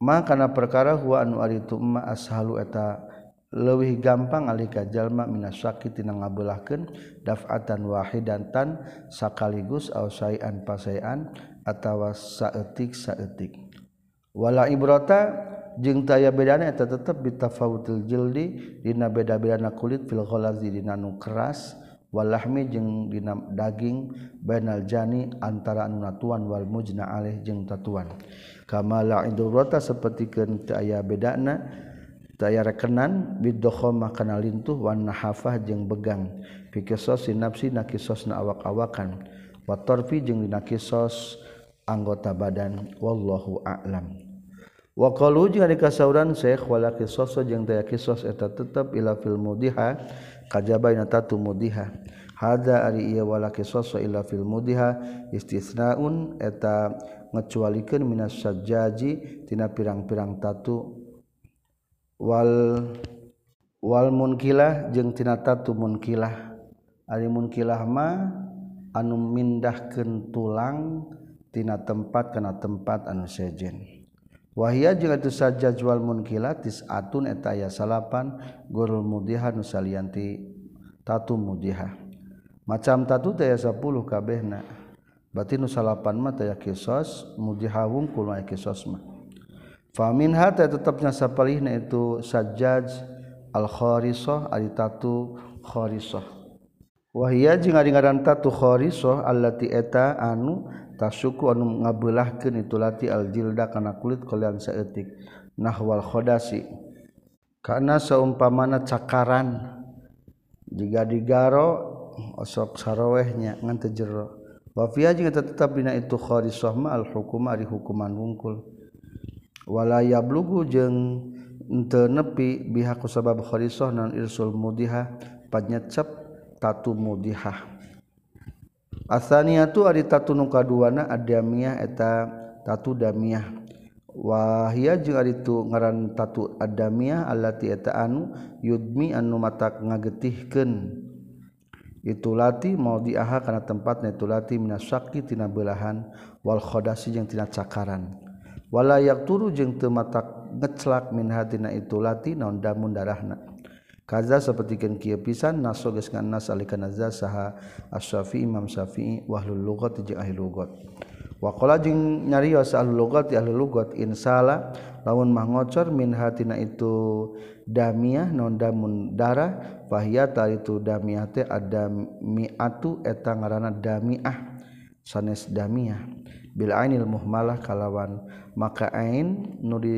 ma 0.02 0.22
kana 0.28 0.52
perkara 0.52 1.00
huwa 1.00 1.24
anu 1.24 1.40
ari 1.40 1.64
tu 1.64 1.80
ma 1.80 2.04
ashalu 2.04 2.60
eta 2.60 3.07
lewih 3.56 4.04
gampang 4.04 4.52
alika 4.52 4.84
jalma 4.92 5.24
minas 5.24 5.64
tina 5.96 6.12
ngabeulahkeun 6.12 6.92
daf'atan 7.24 7.82
wahidan 7.88 8.52
tan 8.52 8.84
sakaligus 9.08 9.88
au 9.96 10.12
sayan 10.12 10.68
pasayan 10.68 11.32
atawa 11.64 12.12
saeutik 12.12 12.92
saeutik. 12.92 13.56
Wala 14.36 14.68
ibrata 14.68 15.34
jeung 15.80 16.04
taya 16.04 16.30
bedana 16.30 16.68
eta 16.68 16.86
tetep 16.86 17.24
bitafawutil 17.24 18.04
jildi 18.04 18.80
dina 18.84 19.08
beda-bedana 19.08 19.72
kulit 19.74 20.06
fil 20.06 20.28
ghalazi 20.28 20.70
dina 20.70 21.00
nu 21.00 21.18
keras 21.18 21.74
walahmi 22.12 22.70
jeung 22.70 23.10
dina 23.10 23.34
daging 23.56 24.12
bainal 24.44 24.86
jani 24.86 25.32
antara 25.42 25.88
anu 25.88 26.04
natuan 26.04 26.46
wal 26.46 26.68
mujna 26.68 27.08
alaih 27.08 27.40
jeung 27.42 27.64
tatuan. 27.64 28.12
Kama 28.68 29.02
la 29.02 29.24
ibrata 29.24 29.80
sapertikeun 29.80 30.68
teu 30.68 30.76
aya 30.76 31.00
bedana 31.00 31.87
daya 32.38 32.62
rekenan 32.62 33.42
bidokhoma 33.42 34.14
kana 34.14 34.38
lintuh 34.38 34.78
wan 34.78 35.10
nahafah 35.10 35.58
jeung 35.62 35.90
begang. 35.90 36.30
Fi 36.70 36.86
kisos 36.86 37.26
sinapsi 37.26 37.74
nakisosna 37.74 38.38
awak-awakan. 38.38 39.26
Wa 39.66 39.82
tarfi 39.82 40.22
jeung 40.22 40.46
dina 40.46 40.62
kisos 40.62 41.42
anggota 41.90 42.38
badan. 42.38 42.94
Wallahu 43.02 43.66
a'lam. 43.66 44.14
Wa 44.94 45.14
qalu 45.14 45.58
jeung 45.58 45.66
ari 45.66 45.78
kasauran 45.78 46.38
syekh 46.38 46.66
wala 46.70 46.94
kisos 46.94 47.34
jeung 47.46 47.66
daya 47.66 47.82
kisos 47.82 48.22
eta 48.22 48.54
tetep 48.54 48.94
ila 48.94 49.18
fil 49.18 49.38
mudiha 49.38 49.98
kajaba 50.50 50.94
ina 50.94 51.10
tatu 51.10 51.42
mudiha. 51.42 51.90
Hada 52.38 52.86
ari 52.86 53.18
ieu 53.18 53.26
wala 53.34 53.50
kisos 53.50 53.98
ila 53.98 54.22
fil 54.22 54.46
mudiha 54.46 55.02
istisnaun 55.34 56.38
eta 56.38 56.94
ngecualikeun 57.34 58.06
minas 58.06 58.38
sajjaji 58.46 59.42
tina 59.50 59.74
pirang-pirang 59.74 60.38
tatu 60.38 61.07
wal 62.18 62.82
wal 63.82 64.10
munkilah 64.10 64.90
jeung 64.94 65.14
tina 65.14 65.40
tatu 65.42 65.74
munkilah. 65.74 66.58
Ari 67.08 67.32
munkilah 67.32 67.88
ma 67.88 68.30
anu 68.92 69.16
mindahkeun 69.16 70.34
tulang 70.36 71.08
tina 71.56 71.80
tempat 71.80 72.36
kana 72.36 72.60
tempat 72.60 73.08
anu 73.08 73.30
sejen. 73.30 73.82
Wahia 74.58 74.98
jeung 74.98 75.14
atuh 75.14 75.32
saja 75.32 75.70
jual 75.70 76.02
munkilah 76.02 76.58
tisatun 76.60 77.30
eta 77.30 77.54
aya 77.54 77.70
salapan 77.70 78.42
gurul 78.68 79.06
mudihan 79.06 79.54
nu 79.54 79.62
salianti 79.62 80.42
tatu 81.06 81.38
mudihah 81.38 81.94
macam 82.66 83.06
tatu 83.06 83.38
teh 83.38 83.54
10 83.54 83.78
kabehna. 84.04 84.66
Berarti 85.32 85.62
nu 85.62 85.70
salapan 85.70 86.18
mah 86.18 86.34
teh 86.34 86.50
kisos 86.58 87.38
mudihah 87.38 87.86
wungkul 87.86 88.34
aya 88.34 88.44
kisos 88.44 88.84
mah. 88.90 89.17
famin 89.98 90.38
hata 90.38 90.70
tetapnya 90.70 91.10
sapalihna 91.10 91.74
itu 91.74 92.22
sajjaj 92.22 92.86
al 93.58 93.66
kharisah 93.66 94.54
ari 94.54 94.70
tatu 94.78 95.42
kharisah 95.66 96.22
wahia 97.18 97.58
jeung 97.58 97.74
ari 97.74 97.90
ngaran 97.90 98.22
tatu 98.22 98.54
kharisah 98.54 99.26
allati 99.26 99.74
eta 99.74 100.14
anu 100.22 100.70
tasuku 101.02 101.50
anu 101.50 101.82
ngabeulahkeun 101.82 102.62
itu 102.62 102.78
lati 102.78 103.10
al 103.10 103.34
jilda 103.34 103.74
kana 103.74 103.98
kulit 103.98 104.22
kalian 104.22 104.62
saeutik 104.62 105.10
nahwal 105.58 106.06
khodasi. 106.06 106.66
Karena 107.66 108.00
seumpamana 108.00 108.86
cakaran 108.88 109.60
jika 110.72 111.04
digaro 111.04 111.70
osok 112.40 112.80
sarawehnya 112.80 113.60
ngan 113.60 113.78
jero. 113.92 114.40
Wafia 114.78 115.12
jeung 115.18 115.34
tetap 115.34 115.74
bina 115.74 115.98
itu 115.98 116.16
kharisah 116.16 116.72
ma 116.78 116.94
al 116.94 117.10
hukum 117.10 117.50
ari 117.50 117.66
hukuman 117.66 118.14
wungkul. 118.14 118.77
walaya 119.68 120.24
blugu 120.24 120.64
jeung 120.64 121.28
ente 121.68 122.08
nepi 122.08 122.64
bihaku 122.64 123.12
sabab 123.12 123.44
kharisoh 123.44 123.92
non 123.92 124.16
irsul 124.16 124.56
mudihah 124.56 125.12
panyecep 125.52 126.08
tatu 126.64 126.96
mudihah. 126.96 127.68
Asania 129.08 129.68
tu 129.72 129.88
ari 129.88 130.04
tatu 130.04 130.36
nuka 130.36 130.64
kaduana 130.64 131.08
adamiah 131.08 131.80
eta 131.80 132.28
tatu 132.64 132.96
damiah. 132.96 133.44
Wahia 134.18 134.98
jeung 134.98 135.16
ari 135.20 135.44
tu 135.46 135.64
ngaran 135.68 136.12
tatu 136.18 136.56
adamiah 136.60 137.28
allati 137.28 137.72
eta 137.72 137.96
anu 137.96 138.32
yudmi 138.64 139.16
anu 139.16 139.36
matak 139.40 139.80
ngagetihkeun. 139.84 141.04
Itu 142.08 142.36
lati 142.36 142.76
mau 142.76 143.04
diaha 143.04 143.44
kana 143.44 143.68
tempatna 143.68 144.16
itu 144.16 144.24
lati 144.24 144.56
minasaki 144.56 145.28
tina 145.28 145.52
belahan 145.52 146.08
wal 146.40 146.64
khodasi 146.64 147.12
jeung 147.12 147.28
tina 147.28 147.48
cakaran. 147.48 148.27
Wala 148.72 149.00
turu 149.24 149.52
jeung 149.54 149.80
teu 149.80 149.92
mata 149.92 150.50
ngeclak 150.52 151.12
min 151.12 151.32
hatina 151.32 151.72
itu 151.76 152.00
lati 152.00 152.36
naon 152.36 152.60
damun 152.64 152.96
darahna. 152.96 153.38
Kaza 154.08 154.40
sapertikeun 154.40 154.96
kieu 154.96 155.20
pisan 155.20 155.60
naso 155.60 155.92
geus 155.92 156.08
nganas 156.08 156.48
alika 156.48 156.80
nazza 156.80 157.12
saha 157.12 157.60
asy-syafi'i 157.92 158.48
imam 158.48 158.64
syafi'i 158.72 159.28
wahlul 159.28 159.60
lughat 159.60 160.00
jeung 160.00 160.16
ahli 160.16 160.32
lughat. 160.32 160.72
Wa 161.44 161.52
qala 161.52 161.76
jeung 161.76 162.24
nyarios 162.24 162.72
ahli 162.72 162.96
lughat 162.96 163.36
ahli 163.36 163.52
lughat 163.52 163.92
insala 164.00 164.72
lamun 165.04 165.36
mah 165.36 165.44
ngocor 165.44 165.92
min 165.92 166.16
hatina 166.16 166.56
itu 166.56 167.36
damiah 167.68 168.32
non 168.32 168.56
damun 168.56 169.12
darah 169.12 169.84
fahiyata 169.92 170.56
itu 170.56 170.80
damiah 170.80 171.28
teh 171.28 171.44
ada 171.44 171.92
mi'atu 172.24 173.04
eta 173.04 173.36
ngaranna 173.36 173.76
damiah. 173.76 174.56
Sanes 175.04 175.52
damiah 175.52 176.00
bil 176.58 176.74
ainil 176.74 177.06
muhmalah 177.06 177.62
kalawan. 177.62 178.26
Maka 178.58 178.90
ain 178.90 179.62
nu 179.62 179.78
di 179.78 179.94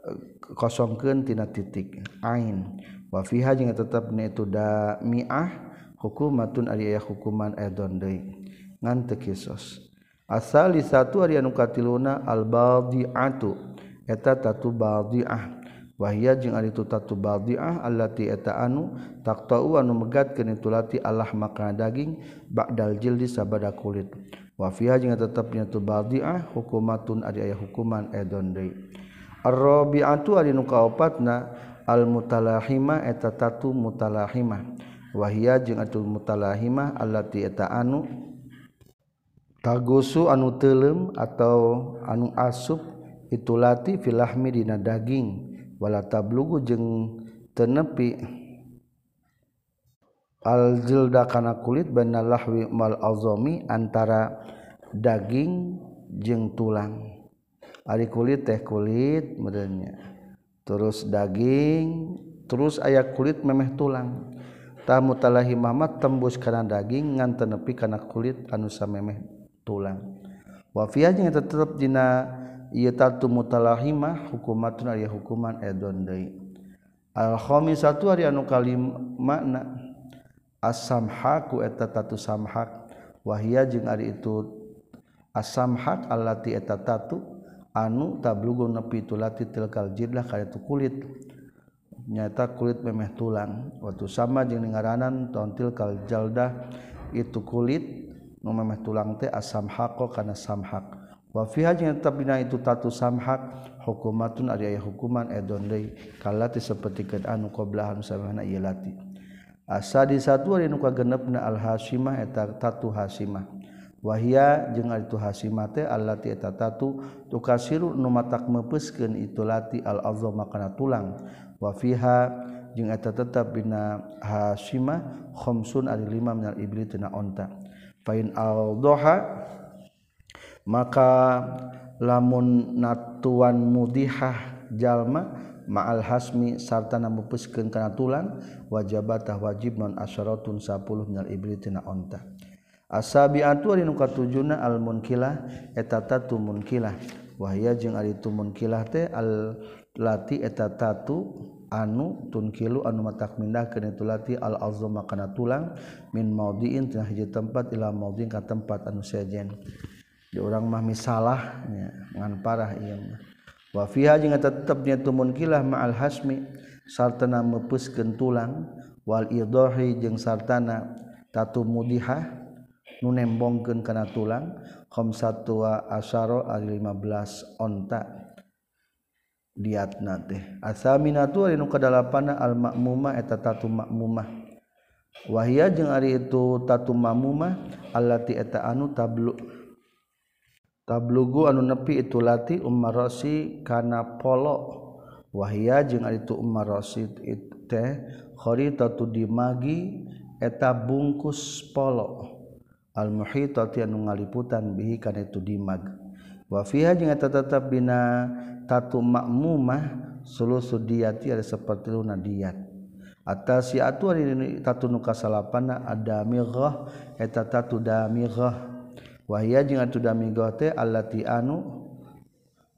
eh, 0.00 0.18
kosongkeun 0.56 1.28
tina 1.28 1.44
titik 1.44 2.00
ain. 2.24 2.80
Wa 3.12 3.20
fiha 3.20 3.52
jeung 3.52 3.76
tetepna 3.76 4.32
itu 4.32 4.48
da 4.48 4.96
mi'ah 5.04 5.52
hukumatun 6.00 6.72
ari 6.72 6.96
aya 6.96 7.00
hukuman 7.04 7.52
edon 7.60 8.00
deui. 8.00 8.24
Ngan 8.80 9.04
teu 9.04 9.20
kisos. 9.20 9.84
Asali 10.26 10.82
satu 10.82 11.22
ari 11.22 11.38
anu 11.38 11.54
katiluna 11.54 12.24
al 12.24 12.48
badiatu 12.48 13.54
eta 14.08 14.34
tatu 14.34 14.72
badiah. 14.72 15.54
Wahia 15.96 16.36
jeung 16.36 16.52
ari 16.52 16.76
tu 16.76 16.84
tatu 16.84 17.16
badiah 17.16 17.80
allati 17.80 18.28
eta 18.28 18.52
anu 18.60 18.96
taqta'u 19.24 19.80
anu 19.80 19.96
megatkeun 19.96 20.52
itu 20.52 20.68
lati 20.68 21.00
Allah 21.00 21.32
maka 21.32 21.72
daging 21.72 22.20
ba'dal 22.52 23.00
jildi 23.00 23.24
sabada 23.24 23.72
kulit. 23.72 24.12
wafiah 24.56 24.96
jeung 24.96 25.12
tetepnya 25.16 25.68
tu 25.68 25.78
badiah 25.80 26.48
hukumatun 26.52 27.22
ari 27.24 27.44
aya 27.48 27.56
hukuman 27.56 28.12
edon 28.16 28.56
deui. 28.56 28.72
Arrabiatu 29.44 30.40
ari 30.40 30.50
nu 30.50 30.66
kaopatna 30.66 31.54
al 31.86 32.08
mutalahima 32.08 33.04
eta 33.06 33.30
tatu 33.30 33.70
mutalahima. 33.70 34.74
Wahia 35.16 35.56
jeung 35.62 35.80
atul 35.80 36.04
mutalahima 36.04 36.92
allati 36.92 37.40
eta 37.46 37.70
anu 37.72 38.04
tagusu 39.64 40.28
anu 40.28 40.60
teuleum 40.60 41.14
atau 41.16 41.96
anu 42.04 42.34
asup 42.36 42.82
itu 43.32 43.54
lati 43.56 43.96
filahmi 43.96 44.50
dina 44.50 44.76
daging. 44.76 45.56
Wala 45.80 46.04
tablugu 46.04 46.60
jeung 46.64 46.84
tenepi 47.52 48.16
aljilda 50.46 51.26
kana 51.26 51.58
kulit 51.66 51.90
banallahwi 51.90 52.70
mal 52.70 52.94
azomi 53.02 53.66
antara 53.66 54.38
daging 54.94 55.82
jeung 56.22 56.54
tulang. 56.54 57.18
Ari 57.82 58.06
kulit 58.06 58.46
teh 58.46 58.62
kulit 58.62 59.34
merenya 59.38 59.98
terus 60.66 61.06
daging 61.06 62.18
terus 62.46 62.78
ayah 62.82 63.14
kulit 63.14 63.42
memeh 63.42 63.74
tulang. 63.74 64.38
Tamu 64.86 65.18
talahi 65.18 65.58
Muhammad 65.58 65.98
tembus 65.98 66.38
karena 66.38 66.62
daging 66.62 67.18
ngan 67.18 67.34
tenepi 67.34 67.74
karena 67.74 67.98
kulit 67.98 68.46
anu 68.54 68.70
samemeh 68.70 69.18
tulang. 69.66 70.22
Wafiahnya 70.70 71.34
tetap 71.34 71.74
dina 71.74 72.30
iya 72.70 72.94
tatu 72.94 73.26
mutalahimah 73.26 74.30
hukumatun 74.30 74.94
ayah 74.94 75.10
hukuman 75.10 75.58
edon 75.58 76.06
deui. 76.06 76.30
Al 77.16 77.40
satu 77.74 78.12
hari 78.12 78.28
anu 78.28 78.46
kalim 78.46 78.94
makna 79.18 79.85
asamhaku 80.66 81.62
eta 81.62 81.86
tatu 81.86 82.18
samhak 82.18 82.90
wahia 83.22 83.62
jeung 83.62 83.86
ari 83.86 84.10
itu 84.10 84.50
asamhak 85.30 86.10
allati 86.10 86.58
eta 86.58 86.74
tatu 86.82 87.22
anu 87.70 88.18
tablugu 88.18 88.66
nepi 88.66 89.06
tulati 89.06 89.46
tilkal 89.46 89.94
jidlah 89.94 90.26
kaya 90.26 90.50
tu 90.50 90.58
kulit. 90.64 91.06
Nyata 92.06 92.54
kulit 92.54 92.86
memeh 92.86 93.18
tulang. 93.18 93.82
Waktu 93.82 94.06
sama 94.06 94.46
jeung 94.46 94.62
ngaranan 94.62 95.34
tontil 95.34 95.74
kal 95.74 96.06
jaldah 96.06 96.70
itu 97.10 97.42
kulit 97.42 97.82
nu 98.46 98.54
memeh 98.54 98.78
tulang 98.86 99.18
teh 99.18 99.26
asamhaqo 99.26 100.06
kana 100.14 100.30
samhak 100.30 100.86
wa 101.34 101.42
fiha 101.50 101.74
jeung 101.74 101.98
tetep 101.98 102.14
dina 102.22 102.38
itu 102.38 102.62
tatu 102.62 102.94
samhak 102.94 103.68
hukumatun 103.82 104.54
ari 104.54 104.70
aya 104.70 104.80
hukuman 104.80 105.34
edon 105.34 105.66
deui 105.66 105.92
kalati 106.22 106.62
sapertikeun 106.62 107.26
anu 107.26 107.50
qoblahan 107.50 108.00
sabana 108.06 108.46
ieu 108.46 108.62
lati. 108.62 109.05
asa 109.66 110.06
di 110.06 110.16
satu 110.22 110.56
nuka 110.70 110.94
genep 110.94 111.26
na 111.26 111.42
al-hasimah 111.44 112.22
eta 112.22 112.46
tatu 112.56 112.88
hasimah. 112.94 113.44
Wahia 114.06 114.70
jeung 114.70 114.94
itu 114.94 115.18
hasimah 115.18 115.66
teh 115.74 115.82
allati 115.82 116.30
eta 116.30 116.54
tatu 116.54 117.02
tukasiru 117.26 117.90
nu 117.90 118.06
matak 118.06 118.46
meupeuskeun 118.46 119.18
itu 119.18 119.42
lati 119.42 119.82
al 119.82 119.98
azma 120.06 120.46
kana 120.46 120.70
tulang. 120.78 121.18
Wa 121.58 121.74
fiha 121.74 122.30
jeung 122.78 122.94
eta 122.94 123.10
tetep 123.10 123.50
bina 123.50 124.06
hasimah 124.22 125.34
khamsun 125.34 125.90
ari 125.90 126.06
lima 126.06 126.38
minal 126.38 126.54
ibli 126.54 126.86
tina 126.86 127.10
onta. 127.10 127.50
Fain 128.06 128.30
al-doha 128.38 129.26
maka 130.70 131.42
lamun 131.98 132.78
natuan 132.78 133.58
mudihah 133.58 134.70
jalma 134.70 135.45
ma'al 135.66 136.02
hasmi 136.02 136.62
sarta 136.62 136.98
namupuskeun 136.98 137.68
kana 137.70 137.92
tulang 137.92 138.40
wajabatah 138.70 139.38
wajib 139.38 139.78
non 139.78 139.98
asyaratun 139.98 140.62
10 140.62 141.10
minal 141.10 141.28
ibritina 141.28 141.82
unta 141.84 142.18
onta. 142.18 142.20
Asabiatu 142.86 143.74
ari 143.74 143.82
nu 143.82 143.98
katujuna 143.98 144.62
al 144.62 144.78
munkilah 144.78 145.42
eta 145.74 146.06
tatu 146.06 146.38
munkilah. 146.38 146.94
Wahya 147.36 147.74
jeung 147.74 147.98
ari 147.98 148.14
tu 148.16 148.30
munkilah 148.30 148.86
teh 148.86 149.10
al 149.10 149.58
lati 149.98 150.40
eta 150.40 150.70
tatu 150.72 151.50
anu 151.68 152.30
tunkilu 152.30 152.86
anu 152.86 153.04
matak 153.04 153.42
mindah 153.42 153.66
kana 153.68 153.90
tu 153.92 154.06
lati 154.06 154.38
al 154.38 154.56
azma 154.62 155.02
kana 155.02 155.34
tulang 155.34 155.74
min 156.14 156.30
maudiin 156.30 156.86
tina 156.86 157.02
hiji 157.02 157.26
tempat 157.28 157.74
ila 157.74 157.90
maudin 157.90 158.30
ka 158.30 158.40
tempat 158.46 158.86
anu 158.86 159.02
sejen. 159.02 159.50
Di 160.30 160.38
urang 160.38 160.70
mah 160.70 160.84
misalah 160.84 161.64
ya, 161.66 161.88
ngan 162.22 162.32
parah 162.44 162.70
ieu 162.78 162.98
mah. 163.02 163.35
wafiha 163.76 164.16
jeung 164.16 164.32
tetepnya 164.32 164.96
tumun 164.96 165.36
kilah 165.36 165.60
ma'al 165.60 165.92
hasmi 165.92 166.40
sartana 166.88 167.44
mepuskeun 167.44 168.16
tulang 168.16 168.72
wal 169.04 169.28
idahi 169.28 170.00
jeung 170.00 170.16
sartana 170.16 170.96
tatu 171.28 171.60
mudihah 171.60 172.24
nu 173.04 173.12
nembongkeun 173.12 173.84
kana 173.84 174.08
tulang 174.08 174.56
khamsatu 174.88 175.60
wa 175.60 175.84
asyara 175.92 176.56
15 176.56 177.60
onta. 177.60 178.32
Diatna 179.56 180.20
teh. 180.20 180.60
Asaminatu 180.60 181.48
ari 181.48 181.56
nu 181.56 181.64
kadalapana 181.64 182.36
al 182.36 182.52
ma'mumah 182.52 183.16
eta 183.16 183.40
tatu 183.40 183.72
ma'mumah. 183.72 184.28
Wahia 185.32 185.72
jeung 185.72 185.88
ari 185.88 186.12
itu 186.20 186.60
tatu 186.68 186.92
ma'mumah 186.92 187.56
allati 187.96 188.36
eta 188.36 188.68
anu 188.68 188.92
tablu. 188.92 189.32
tablugu 190.86 191.50
anu 191.50 191.60
nepi 191.66 192.00
itu 192.00 192.22
lati 192.22 192.62
ummarosi 192.62 193.60
kana 193.66 194.16
polo. 194.22 194.86
Wahia 195.36 195.84
jeung 195.84 196.08
itu 196.08 196.32
ummarosi 196.32 197.12
teh 197.68 197.90
kharitatu 198.40 199.04
dimagi 199.04 200.08
eta 200.40 200.72
bungkus 200.72 201.60
polo. 201.76 202.32
Al 202.96 203.12
muhitati 203.12 203.84
anu 203.84 204.08
ngaliputan 204.08 204.72
bihi 204.72 204.96
kana 204.96 205.28
itu 205.28 205.42
dimag. 205.42 205.84
Wa 206.48 206.64
fiha 206.64 206.96
jeung 206.96 207.12
eta 207.12 207.28
tetep 207.28 207.68
dina 207.68 208.30
tatu 208.64 209.04
makmumah 209.04 210.16
sulusu 210.24 210.80
diyati 210.80 211.28
ada 211.34 211.44
seperti 211.44 211.92
luna 211.92 212.18
diyat 212.18 212.56
atas 213.26 213.74
si 213.74 213.82
atu 213.82 214.14
tatu 214.62 214.86
nuka 214.86 215.10
salapana 215.10 215.82
ada 215.82 216.22
mighah 216.22 216.86
eta 217.18 217.42
tatu 217.44 217.82
damighah. 217.82 218.75
wahia 219.26 219.66
jeung 219.66 219.82
atuh 219.82 219.98
damigo 219.98 220.46
teh 220.54 220.70
allati 220.70 221.26
anu 221.26 221.86